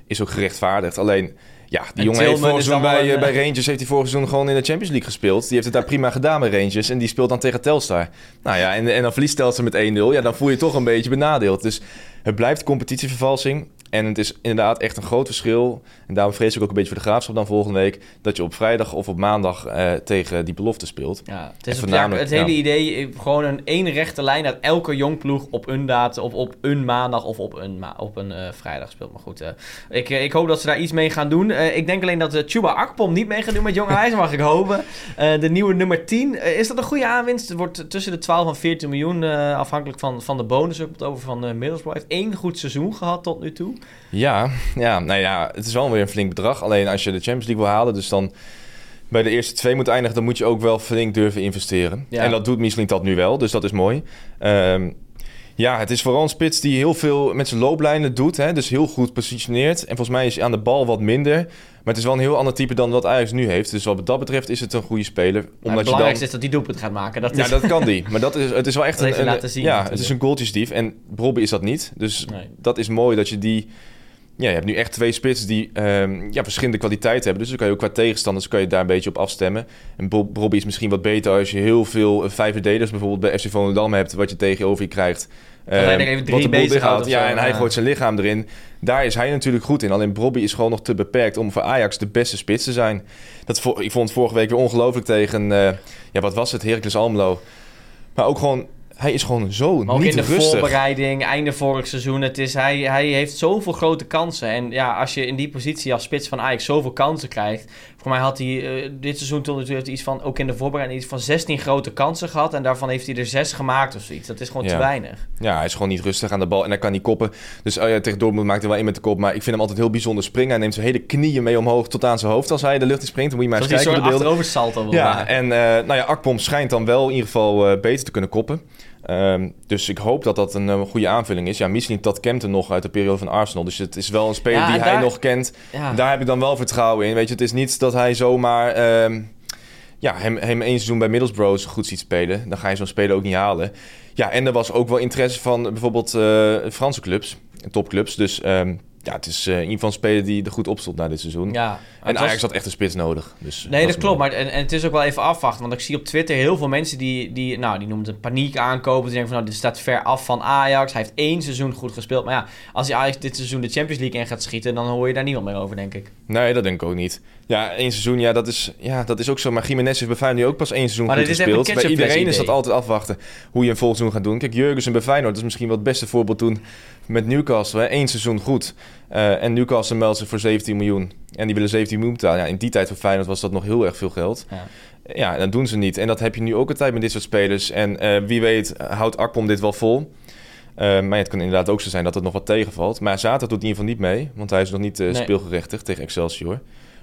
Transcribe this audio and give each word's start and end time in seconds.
is 0.08 0.22
ook 0.22 0.30
gerechtvaardigd. 0.30 0.98
Alleen, 0.98 1.38
ja, 1.72 1.82
die 1.82 1.90
En 1.96 2.04
jongen 2.04 2.20
heeft 2.20 2.40
vorig 2.40 2.52
seizoen 2.52 2.74
allemaal 2.74 2.92
bij, 2.92 3.02
een, 3.02 3.08
eh, 3.08 3.14
eh, 3.14 3.20
bij 3.20 3.44
Rangers 3.44 3.66
heeft 3.66 3.80
hij 3.80 3.88
vorig 3.88 4.08
seizoen 4.08 4.30
gewoon 4.30 4.50
in 4.50 4.56
de 4.56 4.62
Champions 4.62 4.90
League 4.90 5.10
gespeeld. 5.10 5.42
Die 5.42 5.52
heeft 5.52 5.64
het 5.64 5.74
daar 5.74 5.84
prima 5.84 6.10
gedaan 6.10 6.40
bij 6.40 6.50
Rangers 6.50 6.90
en 6.90 6.98
die 6.98 7.08
speelt 7.08 7.30
dan 7.30 7.40
tegen 7.40 7.62
Telstar. 7.62 8.10
Nou 8.44 8.58
ja, 8.58 8.76
en, 8.76 8.94
en 8.94 9.02
dan 9.02 9.12
verliest 9.12 9.36
Telstar 9.36 9.64
met 9.64 9.74
1-0. 9.74 9.78
Ja, 10.14 10.22
dan 10.22 10.36
voel 10.36 10.48
je 10.48 10.54
je 10.54 10.60
toch 10.60 10.74
een 10.74 10.84
beetje 10.84 11.10
benadeeld. 11.10 11.62
Dus 11.62 11.82
het 12.24 12.36
blijft 12.36 12.64
competitievervalsing. 12.64 13.68
En 13.92 14.06
het 14.06 14.18
is 14.18 14.34
inderdaad 14.42 14.82
echt 14.82 14.98
een 14.98 15.04
groot 15.04 15.26
verschil. 15.26 15.82
En 16.08 16.14
daarom 16.14 16.34
vrees 16.34 16.56
ik 16.56 16.62
ook 16.62 16.68
een 16.68 16.74
beetje 16.74 16.90
voor 16.90 17.04
de 17.04 17.10
graafschap 17.10 17.36
dan 17.36 17.46
volgende 17.46 17.80
week. 17.80 18.00
Dat 18.22 18.38
je 18.38 18.44
op 18.44 18.54
vrijdag 18.54 18.94
of 18.94 19.08
op 19.08 19.18
maandag 19.18 19.66
eh, 19.66 19.94
tegen 19.94 20.46
die 20.46 20.54
belofte 20.54 20.86
speelt. 20.86 21.22
ja, 21.26 21.52
het, 21.58 21.68
is 21.68 21.74
het, 21.74 21.80
voornamelijk, 21.80 22.30
ja, 22.30 22.36
het 22.36 22.46
hele 22.46 22.58
idee... 22.58 22.96
eh, 22.96 23.20
gewoon 23.22 23.44
een 23.44 23.62
één 23.64 23.90
rechte 23.90 24.24
lijn... 24.24 24.44
dat 24.44 24.58
elke 24.62 24.96
Jong 24.96 25.18
ploeg 25.18 25.46
op 25.50 25.68
een 25.68 25.86
datum... 25.86 26.24
of 26.24 26.34
op 26.34 26.56
een 26.62 26.86
maandag 26.86 27.24
of 27.24 27.40
op 27.40 27.54
een, 27.54 27.84
op 27.98 28.18
een 28.18 28.32
eh, 28.32 28.52
vrijdag 28.52 28.92
speelt. 28.92 29.12
Maar 29.12 29.22
goed, 29.22 29.44
ik, 29.90 30.10
ik 30.10 30.32
hoop 30.32 30.48
dat 30.48 30.62
ze 30.62 30.68
daar 30.68 30.80
iets 30.80 30.92
mee 30.92 31.10
gaan 31.10 31.30
doen. 31.30 31.52
Ik 31.52 31.88
denk 31.88 32.02
alleen 32.02 32.20
dat 32.20 32.44
Chuba 32.46 32.72
Akpom 32.72 33.14
niet 33.14 33.28
mee 33.28 33.42
gaat 33.42 33.54
doen 33.54 33.64
met 33.64 33.76
Jong 33.76 33.90
Ajax. 33.90 34.16
mag 34.16 34.34
ik 34.34 34.40
hopen. 34.40 34.84
De 35.40 35.50
nieuwe 35.50 35.74
nummer 35.74 36.06
10. 36.06 36.40
Eh, 36.40 36.60
is 36.60 36.68
dat 36.68 36.78
een 36.78 36.84
goede 36.84 37.08
aanwinst? 37.08 37.50
Het 37.50 37.58
wordt 37.58 37.90
tussen 37.90 38.12
de 38.12 38.18
12 38.18 38.48
en 38.48 38.56
14 38.56 38.90
miljoen... 38.90 39.24
afhankelijk 39.56 40.00
van, 40.00 40.22
van 40.22 40.38
de 40.38 40.44
bonus. 40.44 40.82
Ook 40.82 40.92
het 40.92 41.04
over 41.04 41.24
van 41.24 41.40
Middlesbrough. 41.40 42.00
Heeft 42.00 42.12
één 42.12 42.36
goed 42.36 42.58
seizoen 42.58 42.96
gehad 42.96 43.24
tot 43.24 43.40
nu 43.40 43.52
toe. 43.52 43.74
Ja, 44.10 44.50
ja, 44.76 45.00
nou 45.00 45.20
ja, 45.20 45.52
het 45.56 45.66
is 45.66 45.74
wel 45.74 45.92
weer 45.92 46.02
een 46.02 46.08
flink 46.08 46.30
bedrag. 46.30 46.64
Alleen 46.64 46.88
als 46.88 47.04
je 47.04 47.12
de 47.12 47.20
Champions 47.20 47.46
League 47.46 47.64
wil 47.64 47.74
halen, 47.74 47.94
dus 47.94 48.10
dan 48.10 48.34
bij 49.08 49.24
de 49.24 49.30
eerste 49.30 49.54
twee 49.54 49.76
moet 49.76 49.88
eindigen, 49.88 50.16
dan 50.16 50.24
moet 50.24 50.38
je 50.38 50.46
ook 50.46 50.62
wel 50.62 50.80
flink 50.80 51.14
durven 51.14 51.42
investeren. 51.42 52.06
Ja. 52.10 52.24
En 52.24 52.32
dat 52.32 52.46
doet 52.46 52.60
Michelin 52.60 52.88
dat 52.88 53.04
nu 53.04 53.16
wel, 53.16 53.38
dus 53.38 53.52
dat 53.52 53.64
is 53.64 53.72
mooi. 53.72 54.04
Ehm, 54.40 54.90
ja, 55.56 55.80
het 55.80 55.90
is 55.92 56.02
vooral 56.02 56.22
een 56.24 56.30
spits 56.30 56.60
die 56.60 56.76
heel 56.78 56.94
veel 56.94 57.34
met 57.34 57.48
zijn 57.48 57.60
looplijnen 57.60 58.14
doet. 58.14 58.38
Hè? 58.38 58.54
Dus 58.54 58.70
heel 58.70 58.88
goed 58.88 59.14
positioneert. 59.14 59.80
En 59.82 59.88
volgens 59.96 60.10
mij 60.10 60.26
is 60.26 60.36
hij 60.36 60.44
aan 60.44 60.52
de 60.52 60.58
bal 60.58 60.86
wat 60.86 61.00
minder. 61.00 61.36
Maar 61.36 61.94
het 61.94 61.98
is 61.98 62.04
wel 62.04 62.14
een 62.14 62.20
heel 62.20 62.38
ander 62.38 62.54
type 62.54 62.74
dan 62.74 62.90
wat 62.90 63.06
Ajax 63.06 63.32
nu 63.32 63.50
heeft. 63.50 63.72
Dus 63.72 63.84
wat 63.84 64.06
dat 64.06 64.20
betreft 64.20 64.50
is 64.50 64.60
het 64.60 64.74
een 64.74 64.82
goede 64.82 65.04
speler. 65.04 65.42
Maar 65.42 65.42
het 65.42 65.52
Omdat 65.52 65.70
je 65.70 65.76
dan... 65.76 65.84
belangrijkste 65.84 66.26
is 66.26 66.32
dat 66.32 66.42
hij 66.42 66.50
doelpunt 66.50 66.78
gaat 66.78 66.92
maken. 66.92 67.22
Dat 67.22 67.36
Ja, 67.36 67.44
is... 67.44 67.50
dat 67.50 67.68
kan 67.68 67.86
die. 67.86 68.04
Maar 68.10 68.20
dat 68.20 68.36
is, 68.36 68.50
het 68.50 68.68
is 68.68 68.76
wel 68.76 68.86
echt 68.86 69.00
Dat 69.00 69.18
een, 69.18 69.26
laten 69.26 69.50
zien 69.50 69.64
Ja, 69.64 69.70
natuurlijk. 69.70 69.96
het 70.00 70.04
is 70.04 70.10
een 70.10 70.20
goaltjesdief. 70.22 70.70
En 70.70 70.94
Bobby 71.10 71.42
is 71.42 71.50
dat 71.50 71.62
niet. 71.62 71.92
Dus 71.96 72.26
Nee. 72.26 72.48
dat 72.58 72.78
is 72.78 72.88
mooi 72.88 73.16
dat 73.16 73.30
je 73.30 73.38
die... 73.38 73.68
Ja, 74.42 74.48
je 74.48 74.54
hebt 74.54 74.66
nu 74.66 74.74
echt 74.74 74.92
twee 74.92 75.12
spitsen 75.12 75.48
die 75.48 75.70
ehm, 75.74 76.32
ja, 76.32 76.44
verschillende 76.44 76.78
kwaliteiten 76.78 77.24
hebben. 77.24 77.40
Dus 77.40 77.50
dan 77.50 77.58
kan 77.58 77.68
je 77.68 77.74
ook 77.74 77.80
qua 77.80 77.90
tegenstanders 77.90 78.48
kan 78.48 78.60
je 78.60 78.68
daar 78.68 78.82
een 78.82 78.88
beetje 78.88 79.10
op 79.10 79.18
afstemmen. 79.18 79.68
En 79.98 80.10
Bob, 80.10 80.34
Bobby 80.34 80.58
is 80.58 80.66
misschien 80.66 80.90
wat 80.90 81.02
beter 81.02 81.32
als 81.32 81.52
je 81.52 81.60
heel 81.60 81.86
veel 81.86 82.24
eh, 82.24 82.30
vijf 82.30 82.54
verdedigers 82.54 82.90
bijvoorbeeld 82.90 83.20
bij 83.20 83.40
FC 83.40 83.50
Volendam 83.50 83.94
hebt, 83.94 84.14
wat 84.14 84.30
je 84.30 84.36
tegenover 84.36 84.84
je 84.84 84.90
krijgt. 84.90 85.28
hij 85.66 85.84
er 85.84 85.90
Ehm, 85.90 86.00
even 86.00 86.32
wat 86.32 86.42
drie 86.42 86.68
dichthoudt. 86.68 87.06
of 87.06 87.12
Ja, 87.12 87.30
en 87.30 87.38
hij 87.38 87.54
gooit 87.54 87.74
zijn 87.74 87.86
lichaam 87.86 88.18
erin. 88.18 88.48
Daar 88.80 89.06
is 89.06 89.16
hij 89.16 89.30
natuurlijk 89.30 89.64
goed 89.64 89.84
in. 89.84 89.92
Alleen 89.92 90.14
Bobby 90.14 90.40
is 90.40 90.54
gewoon 90.54 90.70
nog 90.70 90.82
te 90.82 90.96
beperkt 90.96 91.38
om 91.38 91.52
voor 91.52 91.62
Ajax 91.62 91.98
de 91.98 92.08
beste 92.08 92.38
spits 92.38 92.64
te 92.64 92.74
zijn. 92.74 93.06
Dat, 93.46 93.66
ik 93.80 93.92
vond 93.92 94.12
vorige 94.12 94.36
week 94.36 94.50
weer 94.50 94.60
ongelooflijk 94.60 95.06
tegen, 95.06 95.52
eh, 95.52 95.72
ja, 96.12 96.20
wat 96.22 96.34
was 96.34 96.52
het, 96.52 96.64
Heracles 96.64 96.96
Almelo. 96.96 97.42
Maar 98.16 98.26
ook 98.26 98.38
gewoon, 98.38 98.68
hij 99.02 99.12
is 99.12 99.24
gewoon 99.24 99.52
zo 99.52 99.84
Maar 99.84 99.96
ook 99.96 100.02
niet 100.02 100.10
in 100.16 100.22
de 100.22 100.28
rustig. 100.28 100.52
voorbereiding, 100.52 101.24
einde 101.26 101.52
vorig 101.54 101.88
seizoen. 101.88 102.22
Het 102.22 102.38
is, 102.38 102.54
hij, 102.54 102.78
hij 102.80 103.06
heeft 103.06 103.38
zoveel 103.38 103.74
grote 103.74 104.06
kansen. 104.06 104.50
En 104.50 104.72
ja, 104.72 104.94
als 105.00 105.14
je 105.14 105.26
in 105.26 105.36
die 105.36 105.50
positie 105.50 105.94
als 105.94 106.04
spits 106.04 106.28
van 106.28 106.42
Ajax 106.42 106.66
zoveel 106.66 106.92
kansen 106.92 107.30
krijgt. 107.30 107.72
Voor 107.98 108.12
mij 108.12 108.20
had 108.20 108.38
hij 108.38 108.84
eh, 108.84 108.90
dit 109.00 109.18
seizoen 109.18 109.42
tot 109.42 109.58
nu 109.58 109.64
toe 109.64 109.74
heeft 109.74 109.86
hij 109.86 109.96
iets 109.96 110.04
van, 110.04 110.22
ook 110.22 110.40
in 110.40 110.48
de 110.48 110.54
voorbereiding, 110.56 111.00
iets 111.02 111.10
van 111.10 111.20
16 111.20 111.58
grote 111.60 111.92
kansen 111.94 112.30
gehad. 112.30 112.54
En 112.54 112.64
daarvan 112.64 112.90
heeft 112.90 113.06
hij 113.08 113.16
er 113.16 113.26
6 113.26 113.54
gemaakt 113.54 113.96
of 113.96 114.02
zoiets. 114.02 114.28
Dat 114.28 114.40
is 114.40 114.48
gewoon 114.50 114.64
Ja. 114.66 114.72
te 114.72 114.78
weinig. 114.78 115.28
Ja, 115.40 115.56
hij 115.56 115.66
is 115.66 115.74
gewoon 115.74 115.88
niet 115.90 116.02
rustig 116.02 116.32
aan 116.32 116.40
de 116.40 116.48
bal 116.48 116.64
en 116.64 116.70
hij 116.70 116.80
kan 116.80 116.92
niet 116.92 117.02
koppen. 117.02 117.32
Dus 117.64 117.78
oh 117.78 117.90
ja, 117.90 118.00
tegen 118.00 118.20
Dortmund 118.20 118.48
maakt 118.48 118.60
hij 118.62 118.70
wel 118.70 118.80
in 118.80 118.86
met 118.86 118.96
de 118.96 119.02
kop. 119.02 119.18
Maar 119.20 119.30
ik 119.36 119.42
vind 119.44 119.52
hem 119.52 119.60
altijd 119.60 119.78
heel 119.80 119.90
bijzonder 119.90 120.24
springen. 120.24 120.50
Hij 120.50 120.60
neemt 120.60 120.74
zijn 120.74 120.86
hele 120.86 121.00
knieën 121.00 121.44
mee 121.44 121.58
omhoog 121.60 121.88
tot 121.88 122.06
aan 122.06 122.20
zijn 122.20 122.32
hoofd 122.32 122.52
als 122.52 122.62
hij 122.62 122.80
de 122.80 122.86
lucht 122.86 123.02
in 123.02 123.08
springt. 123.08 123.32
Dan 123.32 123.40
moet 123.40 123.50
je 123.50 123.56
maar 123.60 123.70
eens 123.72 123.84
kijken 123.84 123.94
beelden. 124.02 124.14
achterover 124.14 124.46
salto 124.46 124.84
wil 124.84 124.94
Ja, 124.94 125.14
maken. 125.14 125.28
en 125.28 125.44
eh, 125.44 125.86
nou 125.88 125.94
ja, 125.94 126.04
Akpom 126.04 126.40
schijnt 126.40 126.70
dan 126.70 126.86
wel 126.86 127.04
in 127.04 127.10
ieder 127.12 127.26
geval 127.26 127.70
eh, 127.70 127.80
beter 127.82 128.06
te 128.06 128.12
kunnen 128.12 128.30
koppen. 128.30 128.62
Ehm, 129.06 129.50
dus 129.68 129.90
ik 129.90 129.98
hoop 129.98 130.24
dat 130.24 130.36
dat 130.36 130.54
een 130.54 130.70
eh, 130.70 130.82
goede 130.82 131.08
aanvulling 131.08 131.48
is. 131.48 131.58
Ja, 131.58 131.68
misschien 131.68 131.98
dat 132.02 132.20
kent 132.20 132.42
hem 132.42 132.52
nog 132.52 132.72
uit 132.72 132.84
de 132.84 132.90
periode 132.90 133.18
van 133.18 133.28
Arsenal. 133.28 133.64
Dus 133.64 133.78
het 133.78 133.96
is 133.96 134.10
wel 134.10 134.28
een 134.28 134.36
speler 134.36 134.60
Ja, 134.60 134.72
die 134.72 134.82
hij 134.82 135.00
nog 135.00 135.20
kent. 135.20 135.54
Ja. 135.72 135.94
Daar 135.94 136.12
heb 136.12 136.22
ik 136.22 136.26
dan 136.26 136.40
wel 136.40 136.56
vertrouwen 136.56 137.08
in. 137.08 137.14
Weet 137.14 137.28
je, 137.28 137.34
het 137.34 137.42
is 137.42 137.52
niet 137.52 137.80
dat 137.80 137.94
hij 137.94 138.14
zomaar 138.14 138.72
ehm, 138.72 139.22
ja, 140.00 140.16
hem, 140.16 140.38
hem 140.38 140.62
één 140.62 140.76
seizoen 140.76 141.00
bij 141.00 141.10
Middlesbrough 141.10 141.68
goed 141.68 141.88
ziet 141.88 142.00
spelen. 142.00 142.50
Dan 142.50 142.58
ga 142.58 142.70
je 142.70 142.76
zo'n 142.76 142.88
speler 142.88 143.16
ook 143.16 143.24
niet 143.24 143.34
halen. 143.34 143.72
Ja, 144.14 144.32
en 144.32 144.46
er 144.46 144.52
was 144.52 144.72
ook 144.72 144.88
wel 144.88 144.98
interesse 144.98 145.40
van 145.40 145.64
bijvoorbeeld 145.64 146.14
eh, 146.14 146.56
Franse 146.72 147.02
clubs, 147.02 147.38
topclubs. 147.72 148.16
Dus 148.16 148.42
ehm, 148.42 148.76
ja, 149.04 149.14
het 149.14 149.26
is 149.26 149.48
uh, 149.48 149.54
in 149.54 149.60
ieder 149.60 149.74
geval 149.74 149.90
een 149.90 149.96
speler 149.96 150.24
die 150.24 150.44
er 150.44 150.52
goed 150.52 150.68
op 150.68 150.80
stond 150.80 150.98
na 150.98 151.08
dit 151.08 151.20
seizoen. 151.20 151.54
Ja, 151.54 151.80
en 152.04 152.18
Ajax 152.18 152.42
had 152.42 152.52
echt 152.52 152.66
een 152.66 152.72
spits 152.72 152.96
nodig. 152.96 153.36
Dus, 153.38 153.68
nee, 153.70 153.88
dat, 153.88 153.98
klopt. 153.98 154.18
Maar, 154.18 154.32
en, 154.32 154.52
en, 154.52 154.62
het 154.62 154.72
is 154.72 154.86
ook 154.86 154.92
wel 154.92 155.04
even 155.04 155.22
afwachten. 155.22 155.62
Want 155.62 155.74
ik 155.74 155.80
zie 155.80 155.96
op 155.96 156.06
Twitter 156.06 156.36
heel 156.36 156.58
veel 156.58 156.68
mensen 156.68 156.98
die, 156.98 157.32
die, 157.32 157.58
nou, 157.58 157.80
die 157.80 157.88
noemen 157.88 158.06
het 158.06 158.16
een 158.16 158.22
paniek 158.22 158.58
aankopen. 158.58 159.04
Die 159.04 159.12
denken 159.12 159.28
van, 159.28 159.38
nou, 159.38 159.50
dit 159.50 159.56
staat 159.60 159.80
ver 159.80 160.04
af 160.04 160.26
van 160.26 160.42
Ajax. 160.42 160.94
Hij 160.94 161.02
heeft 161.02 161.14
één 161.16 161.42
seizoen 161.42 161.74
goed 161.74 161.92
gespeeld. 161.92 162.26
Maar 162.26 162.34
ja, 162.34 162.46
als 162.74 162.88
hij 162.88 162.98
Ajax 162.98 163.20
dit 163.20 163.36
seizoen 163.36 163.62
de 163.62 163.70
Champions 163.70 164.02
League 164.02 164.20
in 164.20 164.28
gaat 164.28 164.44
schieten... 164.44 164.76
dan 164.76 164.88
hoor 164.88 165.08
je 165.08 165.14
daar 165.14 165.24
niemand 165.24 165.46
meer 165.46 165.56
over, 165.56 165.76
denk 165.76 165.94
ik. 165.94 166.12
Nee, 166.26 166.54
dat 166.54 166.64
denk 166.64 166.82
ik 166.82 166.88
ook 166.88 166.96
niet. 166.96 167.22
Ja, 167.48 167.72
één 167.72 167.92
seizoen, 167.92 168.20
ja, 168.20 168.34
dat 168.34 168.48
is, 168.48 168.74
ja, 168.78 169.04
dat 169.04 169.20
is 169.20 169.30
ook 169.30 169.40
zo. 169.40 169.52
Maar 169.52 169.68
Jiménez 169.68 170.00
heeft 170.00 170.08
bij 170.08 170.16
Feyenoord 170.16 170.46
nu 170.46 170.52
ook 170.52 170.58
pas 170.58 170.72
één 170.72 170.82
seizoen 170.82 171.06
maar 171.06 171.18
goed 171.18 171.28
gespeeld. 171.28 171.74
Bij 171.74 171.86
iedereen 171.86 172.28
is 172.28 172.38
dat 172.38 172.50
altijd 172.50 172.76
afwachten 172.76 173.18
hoe 173.52 173.64
je 173.64 173.70
een 173.70 173.78
vol 173.78 173.96
seizoen 173.96 174.12
gaat 174.16 174.24
doen. 174.24 174.40
Kijk, 174.40 174.54
Jurgensen 174.54 174.92
bij 174.92 175.02
Feyenoord 175.02 175.38
is 175.38 175.44
misschien 175.44 175.68
wel 175.68 175.76
het 175.76 175.86
beste 175.86 176.08
voorbeeld 176.08 176.38
toen 176.38 176.62
met 177.06 177.28
Newcastle. 177.28 177.82
Hè. 177.82 177.92
Eén 177.92 178.08
seizoen 178.08 178.40
goed. 178.40 178.74
Uh, 179.12 179.44
en 179.44 179.54
Newcastle 179.54 179.96
meldt 179.96 180.18
zich 180.18 180.28
voor 180.28 180.40
17 180.40 180.78
miljoen. 180.78 181.12
En 181.36 181.46
die 181.46 181.56
willen 181.56 181.70
17 181.70 181.98
miljoen 181.98 182.16
betalen. 182.16 182.40
Ja, 182.40 182.46
in 182.46 182.58
die 182.58 182.70
tijd 182.70 182.88
voor 182.88 182.98
Feyenoord 182.98 183.28
was 183.28 183.42
dat 183.42 183.52
nog 183.52 183.64
heel 183.64 183.86
erg 183.86 183.98
veel 183.98 184.10
geld. 184.10 184.46
Ja. 184.50 184.68
ja, 185.14 185.38
dat 185.38 185.52
doen 185.52 185.68
ze 185.68 185.78
niet. 185.78 185.98
En 185.98 186.08
dat 186.08 186.20
heb 186.20 186.36
je 186.36 186.42
nu 186.42 186.56
ook 186.56 186.70
altijd 186.70 186.94
met 186.94 187.02
dit 187.02 187.12
soort 187.12 187.24
spelers. 187.24 187.72
En 187.72 188.06
uh, 188.06 188.28
wie 188.28 188.42
weet 188.42 188.74
houdt 188.78 189.18
Akpom 189.18 189.48
dit 189.48 189.60
wel 189.60 189.74
vol. 189.74 190.12
Uh, 190.78 191.02
maar 191.02 191.18
het 191.18 191.28
kan 191.28 191.40
inderdaad 191.40 191.70
ook 191.70 191.82
zo 191.82 191.90
zijn 191.90 192.04
dat 192.04 192.14
het 192.14 192.24
nog 192.24 192.34
wat 192.34 192.46
tegenvalt. 192.46 193.00
Maar 193.00 193.20
zaterdag 193.20 193.50
doet 193.50 193.62
in 193.62 193.68
ieder 193.68 193.84
geval 193.84 193.96
niet 193.96 194.00
mee. 194.00 194.30
Want 194.36 194.50
hij 194.50 194.62
is 194.62 194.72
nog 194.72 194.80
niet 194.80 195.00
uh, 195.00 195.12
nee. 195.12 195.22
speelgerechtigd 195.22 195.86
tegen 195.86 196.04
Excelsior. 196.04 196.60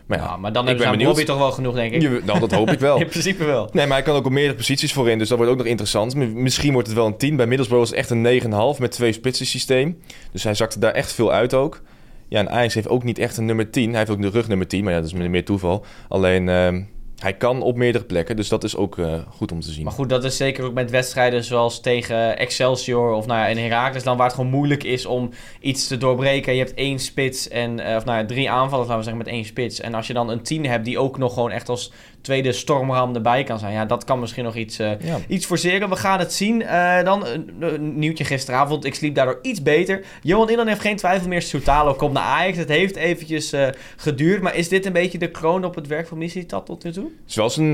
Maar, 0.09 0.19
ja, 0.19 0.37
maar 0.37 0.53
dan 0.53 0.67
hebben 0.67 0.99
ze 0.99 1.05
Bobby 1.05 1.25
toch 1.25 1.39
wel 1.39 1.53
genoeg, 1.53 1.75
denk 1.75 1.93
ik. 1.93 2.03
Je, 2.03 2.21
nou, 2.25 2.39
dat 2.39 2.53
hoop 2.53 2.71
ik 2.71 2.79
wel. 2.79 2.99
in 3.01 3.07
principe 3.07 3.45
wel. 3.45 3.69
Nee, 3.73 3.87
maar 3.87 3.97
hij 3.97 4.07
kan 4.07 4.17
ook 4.17 4.27
op 4.27 4.33
meerdere 4.33 4.57
posities 4.57 4.93
voorin. 4.93 5.19
Dus 5.19 5.29
dat 5.29 5.37
wordt 5.37 5.53
ook 5.53 5.59
nog 5.59 5.67
interessant. 5.67 6.15
Misschien 6.15 6.73
wordt 6.73 6.89
het 6.89 6.97
wel 6.97 7.07
een 7.07 7.17
10. 7.17 7.37
Bij 7.37 7.47
Middlesbrough 7.47 7.85
is 7.85 7.97
het 7.97 7.99
echt 7.99 8.43
een 8.51 8.75
9,5 8.75 8.81
met 8.81 8.91
twee 8.91 9.13
spitsen 9.13 9.47
systeem. 9.47 9.99
Dus 10.33 10.45
hij 10.45 10.55
zakte 10.55 10.79
daar 10.79 10.93
echt 10.93 11.13
veel 11.13 11.33
uit 11.33 11.55
ook. 11.55 11.83
Ja, 12.29 12.39
en 12.39 12.51
Ajax 12.51 12.75
heeft 12.75 12.89
ook 12.89 13.05
niet 13.05 13.19
echt 13.19 13.37
een 13.37 13.45
nummer 13.45 13.71
10. 13.71 13.89
Hij 13.89 13.99
heeft 13.99 14.11
ook 14.11 14.23
de 14.23 14.31
rug 14.31 14.49
nummer 14.49 14.67
10, 14.67 14.85
maar 14.85 14.93
ja, 14.93 15.01
dat 15.01 15.09
is 15.09 15.29
meer 15.29 15.45
toeval. 15.45 15.85
Alleen... 16.09 16.47
Uh, 16.49 16.83
hij 17.19 17.37
kan 17.37 17.63
op 17.63 17.77
meerdere 17.77 18.05
plekken, 18.05 18.37
dus 18.37 18.49
dat 18.49 18.65
is 18.65 18.77
ook 18.77 18.97
uh, 18.97 19.15
goed 19.29 19.53
om 19.53 19.61
te 19.61 19.71
zien. 19.71 19.85
Maar 19.85 19.93
goed, 19.93 20.09
dat 20.09 20.25
is 20.25 20.37
zeker 20.37 20.65
ook 20.65 20.73
met 20.73 20.91
wedstrijden 20.91 21.45
zoals 21.45 21.81
tegen 21.81 22.39
Excelsior 22.39 23.13
of 23.13 23.27
nou 23.27 23.39
ja, 23.39 23.47
in 23.47 23.57
Herakles, 23.59 24.03
dan 24.03 24.17
waar 24.17 24.27
het 24.27 24.35
gewoon 24.35 24.51
moeilijk 24.51 24.85
is 24.85 25.07
om 25.07 25.31
iets 25.61 25.87
te 25.87 25.97
doorbreken. 25.97 26.53
Je 26.53 26.59
hebt 26.59 26.75
één 26.75 26.99
spits 26.99 27.49
en 27.49 27.81
uh, 27.81 27.97
of 27.97 28.05
nou 28.05 28.19
ja, 28.19 28.27
drie 28.27 28.51
aanvallers, 28.51 28.89
laten 28.89 28.97
we 28.97 29.11
zeggen, 29.11 29.25
met 29.25 29.35
één 29.35 29.45
spits. 29.45 29.81
En 29.81 29.95
als 29.95 30.07
je 30.07 30.13
dan 30.13 30.29
een 30.31 30.43
tien 30.43 30.67
hebt 30.67 30.85
die 30.85 30.99
ook 30.99 31.19
nog 31.19 31.35
gewoon 31.35 31.51
echt 31.51 31.69
als 31.69 31.93
tweede 32.21 32.53
stormram 32.53 33.15
erbij 33.15 33.45
kan 33.45 33.59
zijn. 33.59 33.73
Ja, 33.73 33.85
dat 33.85 34.05
kan 34.05 34.21
misschien 34.21 34.45
nog 34.45 34.55
iets, 34.55 34.81
uh, 34.81 34.91
iets 35.29 35.47
forceren. 35.47 35.89
We 35.89 35.97
gaan 35.97 36.19
het 36.19 36.33
zien. 36.33 36.61
Uh, 36.61 37.03
dan 37.05 37.27
een 37.61 37.99
nieuwtje 37.99 38.25
gisteravond. 38.25 38.85
Ik 38.85 38.95
sliep 38.95 39.15
daardoor 39.15 39.39
iets 39.43 39.63
beter. 39.63 40.05
Johan 40.23 40.51
Inland 40.51 40.69
heeft 40.69 40.81
geen 40.81 40.97
twijfel 40.97 41.29
meer. 41.29 41.43
Soutalo 41.43 41.95
komt 41.95 42.13
naar 42.13 42.23
Ajax. 42.23 42.57
Het 42.57 42.69
heeft 42.69 42.97
eventjes 42.97 43.55
geduurd. 43.97 44.43
Maar 44.43 44.57
is 44.57 44.69
dit 44.69 44.87
een 44.87 44.93
beetje 44.93 45.19
de 45.19 45.31
kroon 45.31 45.65
op 45.65 45.75
het 45.75 45.87
werk 45.87 46.09
van 46.09 46.19
Missietat 46.19 46.67
tot 46.67 46.85
nu 46.85 46.93
toe? 46.93 47.05
Het 47.05 47.29
is 47.29 47.37
wel 47.37 47.51
zijn, 47.51 47.73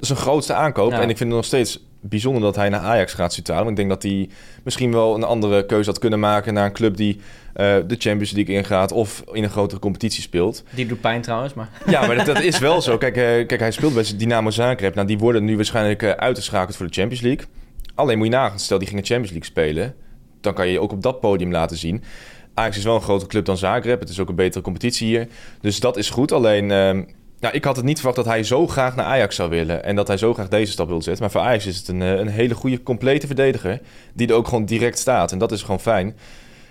zijn 0.00 0.18
grootste 0.18 0.54
aankoop. 0.54 0.92
En 0.92 1.00
ik 1.00 1.16
vind 1.16 1.18
het 1.18 1.28
nog 1.28 1.44
steeds 1.44 1.84
bijzonder 2.08 2.42
dat 2.42 2.56
hij 2.56 2.68
naar 2.68 2.80
Ajax 2.80 3.12
gaat 3.14 3.32
Soutalo. 3.32 3.68
Ik 3.68 3.76
denk 3.76 3.88
dat 3.88 4.02
hij 4.02 4.28
misschien 4.64 4.92
wel 4.92 5.14
een 5.14 5.22
andere 5.22 5.66
keuze 5.66 5.90
had 5.90 5.98
kunnen 5.98 6.20
maken 6.20 6.54
naar 6.54 6.64
een 6.64 6.72
club 6.72 6.96
die 6.96 7.14
uh, 7.16 7.22
de 7.86 7.96
Champions 7.98 8.30
League 8.30 8.54
ingaat 8.54 8.92
of 8.92 9.24
in 9.32 9.42
een 9.42 9.50
grotere 9.50 9.80
competitie 9.80 10.22
speelt. 10.22 10.64
Die 10.70 10.86
doet 10.86 11.00
pijn 11.00 11.22
trouwens, 11.22 11.54
maar... 11.54 11.68
Ja, 11.86 12.06
maar 12.06 12.24
dat, 12.24 12.40
is 12.40 12.58
wel 12.58 12.82
zo. 12.82 12.98
Kijk, 12.98 13.16
uh, 13.16 13.22
kijk, 13.22 13.58
hij 13.58 13.70
speelt 13.70 13.94
bij 13.94 14.04
Dynamo 14.16 14.50
Zagreb. 14.50 14.94
Nou, 14.94 15.06
die 15.06 15.18
worden 15.18 15.44
nu 15.44 15.56
waarschijnlijk 15.56 16.02
uh, 16.02 16.10
uitgeschakeld 16.10 16.76
voor 16.76 16.86
de 16.86 16.92
Champions 16.92 17.22
League. 17.22 17.46
Alleen 17.94 18.18
moet 18.18 18.26
je 18.26 18.32
nagaan, 18.32 18.58
stel 18.58 18.78
die 18.78 18.88
gingen 18.88 19.04
Champions 19.04 19.30
League 19.30 19.48
spelen... 19.48 19.94
dan 20.40 20.54
kan 20.54 20.66
je 20.66 20.72
je 20.72 20.80
ook 20.80 20.92
op 20.92 21.02
dat 21.02 21.20
podium 21.20 21.52
laten 21.52 21.76
zien. 21.76 22.02
Ajax 22.54 22.76
is 22.76 22.84
wel 22.84 22.94
een 22.94 23.02
grotere 23.02 23.30
club 23.30 23.44
dan 23.44 23.56
Zagreb. 23.56 24.00
Het 24.00 24.08
is 24.08 24.20
ook 24.20 24.28
een 24.28 24.34
betere 24.34 24.64
competitie 24.64 25.06
hier. 25.06 25.28
Dus 25.60 25.80
dat 25.80 25.96
is 25.96 26.10
goed. 26.10 26.32
Alleen... 26.32 26.70
Nou, 27.40 27.54
ik 27.54 27.64
had 27.64 27.76
het 27.76 27.84
niet 27.84 27.96
verwacht 27.96 28.16
dat 28.16 28.26
hij 28.26 28.42
zo 28.42 28.66
graag 28.66 28.96
naar 28.96 29.06
Ajax 29.06 29.36
zou 29.36 29.50
willen. 29.50 29.84
En 29.84 29.96
dat 29.96 30.06
hij 30.06 30.16
zo 30.16 30.34
graag 30.34 30.48
deze 30.48 30.72
stap 30.72 30.88
wil 30.88 31.02
zetten. 31.02 31.22
Maar 31.22 31.32
voor 31.32 31.40
Ajax 31.40 31.66
is 31.66 31.76
het 31.76 31.88
een, 31.88 32.00
een 32.00 32.28
hele 32.28 32.54
goede, 32.54 32.82
complete 32.82 33.26
verdediger. 33.26 33.80
Die 34.14 34.28
er 34.28 34.34
ook 34.34 34.48
gewoon 34.48 34.64
direct 34.64 34.98
staat. 34.98 35.32
En 35.32 35.38
dat 35.38 35.52
is 35.52 35.62
gewoon 35.62 35.80
fijn 35.80 36.16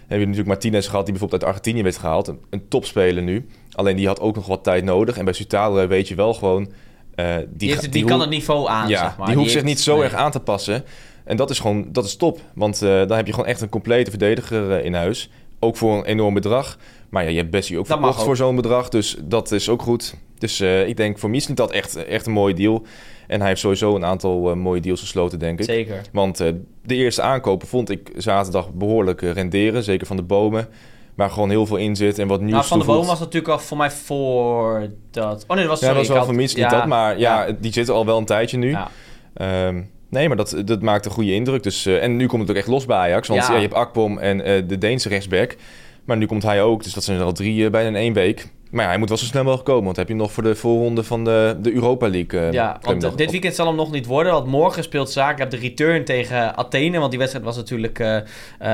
heb 0.08 0.20
je 0.20 0.26
natuurlijk 0.26 0.48
Martinez 0.48 0.86
gehad, 0.90 1.06
die 1.06 1.12
bijvoorbeeld 1.12 1.44
uit 1.44 1.52
Argentinië 1.52 1.84
werd 1.84 1.98
gehaald. 1.98 2.28
Een, 2.28 2.40
een 2.50 2.68
topspeler 2.68 3.24
nu. 3.24 3.48
Alleen 3.72 3.96
die 3.96 4.08
had 4.08 4.20
ook 4.20 4.36
nog 4.36 4.46
wat 4.46 4.64
tijd 4.64 4.84
nodig. 4.84 5.18
En 5.18 5.26
bij 5.26 5.34
Sutale 5.34 5.88
weet 5.88 6.08
je 6.08 6.16
wel 6.16 6.34
gewoon... 6.34 6.72
Uh, 7.16 7.36
die, 7.50 7.80
die, 7.80 7.90
die, 7.90 8.06
kan 8.06 8.20
het 8.20 8.30
niveau 8.30 8.70
aan, 8.70 8.88
ja, 8.88 9.00
zeg 9.00 9.18
maar. 9.18 9.28
Die 9.28 9.36
hoeft 9.36 9.52
zich 9.52 9.64
niet 9.64 9.80
zo 9.80 10.02
erg 10.02 10.14
aan 10.14 10.32
te 10.32 10.40
passen. 10.40 10.84
En 11.24 11.38
dat 11.38 11.50
is 11.50 11.60
gewoon 11.60 11.86
dat 11.92 12.06
is 12.06 12.16
top. 12.16 12.40
Want 12.54 12.82
uh, 12.82 12.90
dan 12.90 13.18
heb 13.18 13.26
je 13.26 13.34
gewoon 13.34 13.50
echt 13.50 13.62
een 13.62 13.70
complete 13.70 14.10
verdediger 14.10 14.80
uh, 14.80 14.86
in 14.86 14.94
huis. 14.94 15.30
Ook 15.60 15.78
voor 15.78 15.98
een 15.98 16.06
enorm 16.06 16.34
bedrag. 16.34 16.78
Maar 17.16 17.24
ja, 17.24 17.30
je 17.30 17.38
hebt 17.38 17.50
Bessie 17.50 17.80
ook 17.80 17.86
verkocht 17.86 18.24
voor 18.24 18.36
zo'n 18.36 18.56
bedrag. 18.56 18.90
Dus 18.90 19.18
dat 19.24 19.52
is 19.52 19.70
ook 19.70 19.82
goed. 19.82 20.16
Dus 20.38 20.62
ik 20.62 20.98
denk 20.98 21.20
voor 21.20 21.30
Mies 21.30 21.48
niet 21.48 21.58
dat 21.58 21.72
echt, 21.72 22.06
echt 22.06 22.26
een 22.26 22.32
mooie 22.32 22.54
deal. 22.54 22.86
En 23.28 23.40
hij 23.40 23.50
heeft 23.50 23.62
sowieso 23.62 23.96
een 23.96 24.06
aantal 24.06 24.50
uh, 24.50 24.56
mooie 24.56 24.82
deals 24.82 25.00
gesloten, 25.00 25.40
denk 25.40 25.60
ik. 25.60 25.66
Zeker. 25.66 26.02
Want 26.12 26.42
uh, 26.42 26.48
de 26.84 26.96
eerste 26.96 27.22
aankopen 27.22 27.68
vond 27.68 27.90
ik 27.90 28.12
zaterdag 28.18 28.74
behoorlijk 28.74 29.22
renderen. 29.22 29.84
Zeker 29.84 30.08
van 30.08 30.16
de 30.16 30.24
bomen. 30.24 30.68
Waar 31.16 31.30
gewoon 31.30 31.50
heel 31.50 31.66
veel 31.66 31.78
in 31.78 31.96
zit 31.96 32.20
en 32.20 32.28
wat 32.28 32.40
nieuws 32.40 32.52
nou, 32.52 32.66
Van 32.66 32.80
de 32.80 32.86
bomen 32.86 33.08
was 33.08 33.20
natuurlijk 33.20 33.54
al 33.54 33.60
voor 33.60 33.78
mij 33.78 33.92
voor 33.92 34.90
dat... 35.12 35.44
Oh 35.48 35.56
nee, 35.56 35.60
dat 35.60 35.68
was, 35.68 35.80
sorry, 35.80 35.94
ja, 35.94 36.00
dat 36.00 36.08
was 36.08 36.18
wel 36.18 36.26
van 36.26 36.36
Mies 36.36 36.56
niet 36.56 36.70
dat. 36.70 36.86
Maar 36.86 37.20
ja, 37.20 37.52
die 37.60 37.74
zitten 37.74 37.94
al 37.94 38.06
wel 38.06 38.18
een 38.18 38.26
tijdje 38.26 38.58
nu. 38.58 38.70
Ja. 38.70 39.68
Um, 39.68 39.92
nee, 40.10 40.28
maar 40.28 40.38
dat, 40.38 40.62
dat 40.66 40.82
maakt 40.82 41.06
een 41.06 41.12
goede 41.12 41.34
indruk. 41.34 41.64
Dus, 41.64 41.86
en 41.86 42.16
nu 42.16 42.28
komt 42.28 42.42
het 42.42 42.52
ook 42.52 42.58
echt 42.58 42.68
los 42.68 42.86
bij 42.86 42.98
Ajax. 42.98 43.28
Want 43.28 43.48
ja. 43.48 43.56
je 43.56 43.62
hebt 43.62 43.74
Akpom 43.74 44.18
en 44.18 44.68
de 44.68 44.78
Deense 44.78 45.10
rechtsback. 45.10 45.56
Maar 46.06 46.18
nu 46.18 46.26
komt 46.26 46.44
hij 46.44 46.64
ook. 46.64 46.84
Dus 46.84 46.94
dat 46.94 47.04
zijn 47.04 47.20
er 47.20 47.24
al 47.24 47.32
drie 47.32 47.70
bijna 47.70 47.88
in 47.88 47.96
één 47.96 48.14
week. 48.14 48.54
Maar 48.72 48.84
ja, 48.84 48.90
hij 48.90 49.00
moet 49.00 49.10
wel 49.10 49.18
zo 49.18 49.26
snel 49.26 49.44
mogelijk 49.44 49.68
komen. 49.68 49.84
Want 49.84 49.96
heb 49.96 50.08
je 50.08 50.16
nog 50.16 50.32
voor 50.32 50.44
de 50.44 50.56
voorronde 50.56 51.04
van 51.04 51.24
de, 51.24 51.58
de 51.62 51.74
Europa 51.74 52.10
League. 52.10 52.40
Uh, 52.40 52.52
ja, 52.52 52.80
want 52.82 53.18
dit 53.18 53.32
weekend 53.32 53.56
zal 53.56 53.68
hem 53.68 53.76
nog 53.76 53.92
niet 53.92 54.06
worden. 54.06 54.34
Want 54.34 54.48
morgen 54.48 54.84
speelt 54.84 55.12
Zagreb 55.12 55.50
de 55.50 55.58
return 55.58 56.06
tegen 56.06 56.58
Athene. 56.58 56.98
Want 56.98 57.10
die 57.10 57.20
wedstrijd 57.20 57.46
was 57.46 57.56
natuurlijk 57.56 58.00
uh, 58.00 58.08
uh, 58.16 58.22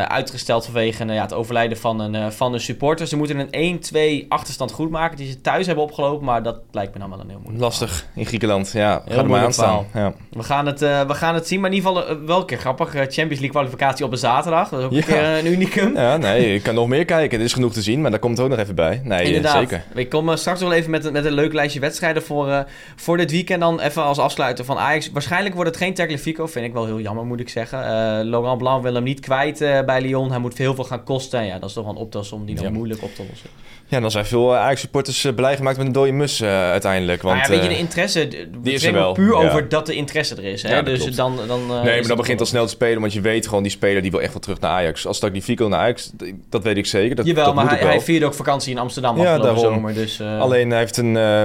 uitgesteld 0.01 0.65
vanwege 0.65 1.05
ja, 1.05 1.21
het 1.21 1.33
overlijden 1.33 1.77
van 1.77 1.99
een, 1.99 2.31
van 2.31 2.53
een 2.53 2.59
supporter. 2.59 3.07
Ze 3.07 3.17
moeten 3.17 3.47
een 3.51 4.23
1-2 4.23 4.27
achterstand 4.27 4.71
goed 4.71 4.89
maken. 4.89 5.17
Die 5.17 5.31
ze 5.31 5.41
thuis 5.41 5.65
hebben 5.65 5.83
opgelopen. 5.83 6.25
Maar 6.25 6.43
dat 6.43 6.59
lijkt 6.71 6.93
me 6.93 6.99
dan 6.99 7.09
wel 7.09 7.19
een 7.19 7.29
heel 7.29 7.39
moeilijk 7.39 7.63
Lastig 7.63 8.05
in 8.15 8.25
Griekenland. 8.25 8.71
Ja, 8.71 9.01
heel 9.05 9.15
ga 9.15 9.21
er 9.21 9.29
maar. 9.29 9.85
Ja. 9.93 10.13
We, 10.29 10.43
gaan 10.43 10.65
het, 10.65 10.79
we 10.79 11.13
gaan 11.13 11.33
het 11.33 11.47
zien. 11.47 11.59
Maar 11.59 11.69
in 11.69 11.75
ieder 11.75 11.91
geval 11.91 12.25
wel 12.25 12.39
een 12.39 12.45
keer 12.45 12.57
grappig. 12.57 12.89
Champions 12.89 13.29
League 13.29 13.49
kwalificatie 13.49 14.05
op 14.05 14.11
een 14.11 14.17
zaterdag. 14.17 14.69
Dat 14.69 14.79
is 14.79 14.85
ook 14.85 14.91
een 14.91 15.03
keer 15.03 15.23
een 15.23 15.47
unicum. 15.47 15.95
Ja, 15.95 16.17
nee, 16.17 16.53
ik 16.53 16.63
kan 16.63 16.75
nog 16.75 16.87
meer 16.87 17.05
kijken. 17.05 17.39
Er 17.39 17.45
is 17.45 17.53
genoeg 17.53 17.73
te 17.73 17.81
zien. 17.81 18.01
Maar 18.01 18.11
daar 18.11 18.19
komt 18.19 18.37
het 18.37 18.45
ook 18.45 18.51
nog 18.51 18.59
even 18.59 18.75
bij. 18.75 19.01
Nee, 19.03 19.23
Inderdaad. 19.25 19.57
zeker. 19.57 19.80
Ik 19.93 20.09
kom 20.09 20.37
straks 20.37 20.59
wel 20.59 20.73
even 20.73 20.91
met, 20.91 21.11
met 21.11 21.25
een 21.25 21.33
leuk 21.33 21.53
lijstje 21.53 21.79
wedstrijden 21.79 22.23
voor, 22.23 22.47
uh, 22.47 22.59
voor 22.95 23.17
dit 23.17 23.31
weekend. 23.31 23.61
Dan 23.61 23.79
even 23.79 24.03
als 24.03 24.17
afsluiter 24.17 24.65
van 24.65 24.77
Ajax. 24.77 25.11
Waarschijnlijk 25.11 25.55
wordt 25.55 25.69
het 25.69 25.79
geen 25.79 25.93
Tagliafico. 25.93 26.47
Vind 26.47 26.65
ik 26.65 26.73
wel 26.73 26.85
heel 26.85 26.99
jammer, 26.99 27.25
moet 27.25 27.39
ik 27.39 27.49
zeggen. 27.49 27.79
Uh, 27.79 27.85
Laurent 28.29 28.57
Blanc 28.57 28.83
wil 28.83 28.93
hem 28.93 29.03
niet 29.03 29.19
kwijt 29.19 29.59
bij 29.85 30.01
Lyon. 30.01 30.29
Hij 30.29 30.39
moet 30.39 30.57
heel 30.57 30.75
veel 30.75 30.83
gaan 30.83 31.03
kosten. 31.03 31.45
Ja, 31.45 31.59
dat 31.59 31.69
is 31.69 31.75
toch 31.75 31.83
wel 31.83 31.93
een 31.93 31.99
optelsom 31.99 32.45
die 32.45 32.55
dan 32.55 32.73
moeilijk 32.73 33.03
op 33.03 33.15
te 33.15 33.25
lossen. 33.29 33.49
Ja, 33.91 33.99
dan 33.99 34.11
zijn 34.11 34.25
veel 34.25 34.55
Ajax-supporters 34.55 35.27
blij 35.35 35.55
gemaakt 35.55 35.77
met 35.77 35.85
een 35.85 35.91
dode 35.91 36.11
mus 36.11 36.43
uiteindelijk. 36.43 37.21
Want, 37.21 37.41
ja, 37.41 37.47
weet 37.47 37.63
je, 37.63 37.69
de 37.69 37.77
interesse... 37.77 38.27
Die 38.61 38.73
is 38.73 38.83
er 38.83 38.93
wel. 38.93 39.13
puur 39.13 39.33
over 39.33 39.69
dat 39.69 39.85
de 39.85 39.95
interesse 39.95 40.35
er 40.35 40.43
is. 40.43 40.63
Hè? 40.63 40.75
Ja, 40.75 40.81
dus 40.81 41.15
dan, 41.15 41.39
dan, 41.47 41.67
nee, 41.67 41.99
maar 41.99 42.07
dan 42.07 42.17
begint 42.17 42.39
al 42.39 42.45
snel 42.45 42.65
te 42.65 42.71
spelen. 42.71 43.01
Want 43.01 43.13
je 43.13 43.21
weet 43.21 43.47
gewoon, 43.47 43.63
die 43.63 43.71
speler 43.71 44.01
die 44.01 44.11
wil 44.11 44.21
echt 44.21 44.31
wel 44.31 44.41
terug 44.41 44.59
naar 44.59 44.71
Ajax. 44.71 45.07
Als 45.07 45.19
Tagliafico 45.19 45.67
naar 45.67 45.79
Ajax, 45.79 46.11
dat 46.49 46.63
weet 46.63 46.77
ik 46.77 46.85
zeker. 46.85 47.15
Dat, 47.15 47.25
Jawel, 47.25 47.45
dat 47.45 47.55
maar 47.55 47.69
hij, 47.69 47.87
hij 47.87 48.01
vierde 48.01 48.25
ook 48.25 48.33
vakantie 48.33 48.71
in 48.71 48.79
Amsterdam 48.79 49.21
ja, 49.21 49.55
zomer. 49.55 49.93
Dus, 49.93 50.21
Alleen 50.21 50.69
hij 50.69 50.79
heeft 50.79 50.97
een, 50.97 51.15
uh, 51.15 51.43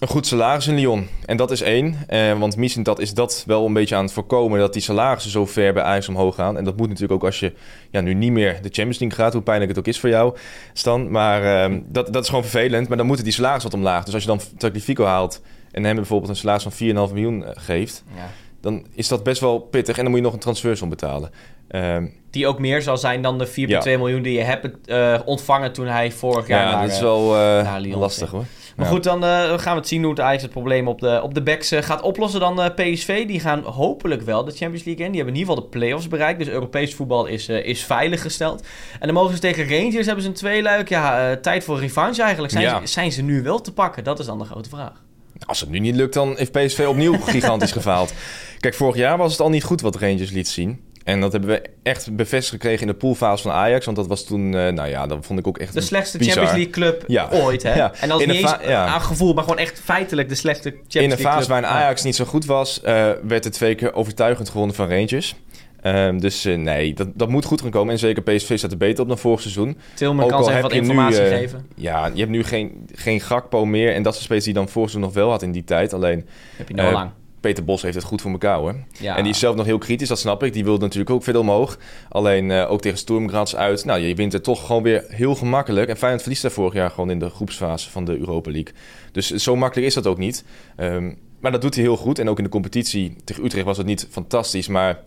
een 0.00 0.08
goed 0.08 0.26
salaris 0.26 0.66
in 0.66 0.74
Lyon. 0.74 1.08
En 1.24 1.36
dat 1.36 1.50
is 1.50 1.60
één. 1.60 1.96
Uh, 2.08 2.38
want 2.38 2.56
misschien 2.56 2.82
dat 2.82 2.98
is 2.98 3.14
dat 3.14 3.44
wel 3.46 3.66
een 3.66 3.72
beetje 3.72 3.94
aan 3.94 4.04
het 4.04 4.12
voorkomen... 4.12 4.58
dat 4.58 4.72
die 4.72 4.82
salarissen 4.82 5.30
zo 5.30 5.46
ver 5.46 5.72
bij 5.72 5.82
Ajax 5.82 6.08
omhoog 6.08 6.34
gaan. 6.34 6.56
En 6.56 6.64
dat 6.64 6.76
moet 6.76 6.88
natuurlijk 6.88 7.12
ook 7.12 7.24
als 7.24 7.40
je 7.40 7.52
ja, 7.90 8.00
nu 8.00 8.14
niet 8.14 8.32
meer 8.32 8.52
de 8.52 8.68
Champions 8.68 8.98
League 8.98 9.18
gaat... 9.18 9.32
hoe 9.32 9.42
pijnlijk 9.42 9.70
het 9.70 9.78
ook 9.78 9.86
is 9.86 10.00
voor 10.00 10.08
jou, 10.08 10.36
Stan. 10.72 11.10
Maar 11.10 11.70
uh, 11.70 11.78
dat, 11.86 12.12
dat 12.12 12.22
is 12.22 12.28
gewoon 12.28 12.44
vervelend. 12.44 12.88
Maar 12.88 12.96
dan 12.96 13.06
moeten 13.06 13.24
die 13.24 13.34
salarissen 13.34 13.70
wat 13.70 13.78
omlaag. 13.78 14.04
Dus 14.04 14.14
als 14.14 14.22
je 14.22 14.28
dan 14.28 14.40
Taglifico 14.56 15.04
haalt... 15.04 15.42
en 15.70 15.84
hem 15.84 15.96
bijvoorbeeld 15.96 16.30
een 16.30 16.36
salaris 16.36 16.62
van 16.62 17.08
4,5 17.08 17.12
miljoen 17.12 17.44
eh, 17.44 17.50
geeft... 17.54 18.04
Ja. 18.14 18.30
dan 18.60 18.86
is 18.94 19.08
dat 19.08 19.22
best 19.22 19.40
wel 19.40 19.58
pittig. 19.58 19.96
En 19.96 20.02
dan 20.02 20.10
moet 20.10 20.20
je 20.20 20.26
nog 20.26 20.34
een 20.34 20.40
transfersom 20.40 20.88
betalen. 20.88 21.30
Ehm, 21.68 22.06
die 22.30 22.46
ook 22.46 22.58
meer 22.58 22.82
zal 22.82 22.98
zijn 22.98 23.22
dan 23.22 23.38
de 23.38 23.48
4,2 23.48 23.52
miljoen 23.84 24.22
die 24.22 24.32
je 24.32 24.42
hebt 24.42 24.68
uh, 24.86 25.18
ontvangen 25.24 25.72
toen 25.72 25.86
hij 25.86 26.12
vorig 26.12 26.46
jaar 26.46 26.64
ja, 26.64 26.70
naar, 26.70 26.82
dat 26.82 26.90
is 26.90 27.00
wel 27.00 27.34
uh, 27.34 27.96
lastig 27.96 28.30
hoor. 28.30 28.44
Maar 28.76 28.86
goed, 28.86 29.02
dan 29.02 29.24
uh, 29.24 29.58
gaan 29.58 29.72
we 29.72 29.78
het 29.78 29.88
zien 29.88 30.02
hoe 30.02 30.10
het 30.10 30.18
eigenlijk 30.18 30.54
het 30.54 30.62
probleem 30.62 30.88
op 30.88 31.00
de, 31.00 31.20
op 31.22 31.34
de 31.34 31.42
backs 31.42 31.72
gaat 31.74 32.02
oplossen. 32.02 32.40
Dan 32.40 32.72
PSV, 32.74 33.26
die 33.26 33.40
gaan 33.40 33.62
hopelijk 33.62 34.22
wel 34.22 34.44
de 34.44 34.50
Champions 34.50 34.84
League 34.84 35.04
in. 35.04 35.10
Die 35.12 35.20
hebben 35.20 35.34
in 35.34 35.40
ieder 35.40 35.54
geval 35.54 35.70
de 35.70 35.78
play-offs 35.78 36.08
bereikt. 36.08 36.38
Dus 36.38 36.48
Europees 36.48 36.94
voetbal 36.94 37.26
is, 37.26 37.48
is 37.48 37.84
veilig 37.84 38.22
gesteld. 38.22 38.66
En 39.00 39.06
dan 39.06 39.14
mogen 39.14 39.34
ze 39.34 39.40
tegen 39.40 39.68
Rangers, 39.68 40.06
hebben 40.06 40.24
ze 40.24 40.28
een 40.28 40.34
tweeluik. 40.34 40.88
Ja, 40.88 41.36
tijd 41.36 41.64
voor 41.64 41.78
revanche 41.78 42.22
eigenlijk. 42.22 42.52
Zijn, 42.52 42.68
ze, 42.68 42.92
zijn 42.92 43.12
ze 43.12 43.22
nu 43.22 43.42
wel 43.42 43.60
te 43.60 43.72
pakken? 43.72 44.04
Dat 44.04 44.18
is 44.18 44.26
dan 44.26 44.38
de 44.38 44.44
grote 44.44 44.68
vraag. 44.68 45.02
Als 45.46 45.60
het 45.60 45.70
nu 45.70 45.78
niet 45.78 45.94
lukt, 45.94 46.14
dan 46.14 46.34
heeft 46.36 46.52
PSV 46.52 46.84
opnieuw 46.88 47.18
gigantisch 47.36 47.72
gefaald. 47.72 48.12
Kijk, 48.58 48.74
vorig 48.74 48.96
jaar 48.96 49.18
was 49.18 49.32
het 49.32 49.40
al 49.40 49.50
niet 49.50 49.64
goed 49.64 49.80
wat 49.80 49.96
Rangers 49.96 50.30
liet 50.30 50.48
zien. 50.48 50.80
En 51.06 51.20
dat 51.20 51.32
hebben 51.32 51.50
we 51.50 51.62
echt 51.82 52.16
bevestigd 52.16 52.62
gekregen 52.62 52.80
in 52.80 52.86
de 52.86 52.94
poolfase 52.94 53.42
van 53.42 53.52
Ajax. 53.52 53.84
Want 53.84 53.96
dat 53.96 54.06
was 54.06 54.24
toen, 54.24 54.52
uh, 54.52 54.68
nou 54.68 54.88
ja, 54.88 55.06
dat 55.06 55.26
vond 55.26 55.38
ik 55.38 55.46
ook 55.46 55.58
echt 55.58 55.74
De 55.74 55.80
slechtste 55.80 56.18
bizar. 56.18 56.32
Champions 56.32 56.56
League 56.56 56.72
club 56.72 57.04
ja. 57.06 57.28
ooit, 57.32 57.62
hè? 57.62 57.74
Ja. 57.82 57.92
En 58.00 58.08
dat 58.08 58.20
is 58.20 58.26
niet 58.26 58.36
eens 58.36 58.56
ja. 58.66 58.86
aan 58.86 59.00
gevoel, 59.00 59.34
maar 59.34 59.42
gewoon 59.42 59.58
echt 59.58 59.80
feitelijk 59.84 60.28
de 60.28 60.34
slechtste 60.34 60.68
Champions 60.68 60.94
League 60.94 61.08
club. 61.08 61.18
In 61.18 61.24
de 61.24 61.30
fase 61.30 61.48
waarin 61.48 61.68
Ajax 61.68 62.02
niet 62.02 62.16
zo 62.16 62.24
goed 62.24 62.44
was, 62.44 62.80
uh, 62.84 63.10
werd 63.22 63.44
het 63.44 63.52
twee 63.52 63.74
keer 63.74 63.94
overtuigend 63.94 64.48
gewonnen 64.48 64.76
van 64.76 64.88
Rangers. 64.88 65.34
Um, 65.82 66.20
dus 66.20 66.46
uh, 66.46 66.56
nee, 66.56 66.94
dat, 66.94 67.08
dat 67.14 67.28
moet 67.28 67.44
goed 67.44 67.60
gaan 67.60 67.70
komen. 67.70 67.92
En 67.92 67.98
zeker 67.98 68.22
PSV 68.22 68.58
staat 68.58 68.70
er 68.70 68.76
beter 68.76 69.02
op 69.02 69.08
dan 69.08 69.18
vorig 69.18 69.40
seizoen. 69.40 69.78
Tilman 69.94 70.28
kan 70.28 70.44
ze 70.44 70.60
wat 70.60 70.72
informatie 70.72 71.20
nu, 71.20 71.26
uh, 71.26 71.36
geven. 71.36 71.66
Ja, 71.74 72.10
je 72.12 72.20
hebt 72.20 72.30
nu 72.30 72.44
geen, 72.44 72.88
geen 72.94 73.20
Gakpo 73.20 73.64
meer. 73.64 73.94
En 73.94 74.02
dat 74.02 74.12
is 74.12 74.18
een 74.18 74.24
spits 74.24 74.44
die 74.44 74.54
dan 74.54 74.68
vorig 74.68 74.90
seizoen 74.90 75.12
nog 75.12 75.22
wel 75.22 75.30
had 75.30 75.42
in 75.42 75.52
die 75.52 75.64
tijd. 75.64 75.92
Alleen... 75.92 76.26
Heb 76.56 76.68
je 76.68 76.74
nu 76.74 76.82
al 76.82 76.92
lang. 76.92 77.10
Peter 77.46 77.64
Bos 77.64 77.82
heeft 77.82 77.94
het 77.94 78.04
goed 78.04 78.20
voor 78.20 78.30
elkaar 78.30 78.58
hoor. 78.58 78.74
Ja. 79.00 79.16
En 79.16 79.22
die 79.22 79.32
is 79.32 79.38
zelf 79.38 79.56
nog 79.56 79.66
heel 79.66 79.78
kritisch, 79.78 80.08
dat 80.08 80.18
snap 80.18 80.42
ik. 80.42 80.52
Die 80.52 80.64
wilde 80.64 80.84
natuurlijk 80.84 81.10
ook 81.10 81.24
veel 81.24 81.40
omhoog. 81.40 81.78
Alleen 82.08 82.50
uh, 82.50 82.70
ook 82.70 82.80
tegen 82.80 82.98
Sturm 82.98 83.28
Graz 83.28 83.54
uit. 83.54 83.84
Nou, 83.84 84.00
je 84.00 84.14
wint 84.14 84.32
het 84.32 84.44
toch 84.44 84.66
gewoon 84.66 84.82
weer 84.82 85.04
heel 85.08 85.34
gemakkelijk. 85.34 85.88
En 85.88 85.96
Feyenoord 85.96 86.22
verliest 86.22 86.42
daar 86.42 86.50
vorig 86.50 86.74
jaar 86.74 86.90
gewoon 86.90 87.10
in 87.10 87.18
de 87.18 87.30
groepsfase 87.30 87.90
van 87.90 88.04
de 88.04 88.18
Europa 88.18 88.50
League. 88.50 88.74
Dus 89.12 89.30
zo 89.30 89.56
makkelijk 89.56 89.86
is 89.86 89.94
dat 89.94 90.06
ook 90.06 90.18
niet. 90.18 90.44
Um, 90.76 91.18
maar 91.40 91.52
dat 91.52 91.60
doet 91.60 91.74
hij 91.74 91.84
heel 91.84 91.96
goed. 91.96 92.18
En 92.18 92.28
ook 92.28 92.38
in 92.38 92.44
de 92.44 92.50
competitie 92.50 93.16
tegen 93.24 93.44
Utrecht 93.44 93.64
was 93.64 93.76
het 93.76 93.86
niet 93.86 94.06
fantastisch. 94.10 94.68
Maar 94.68 94.98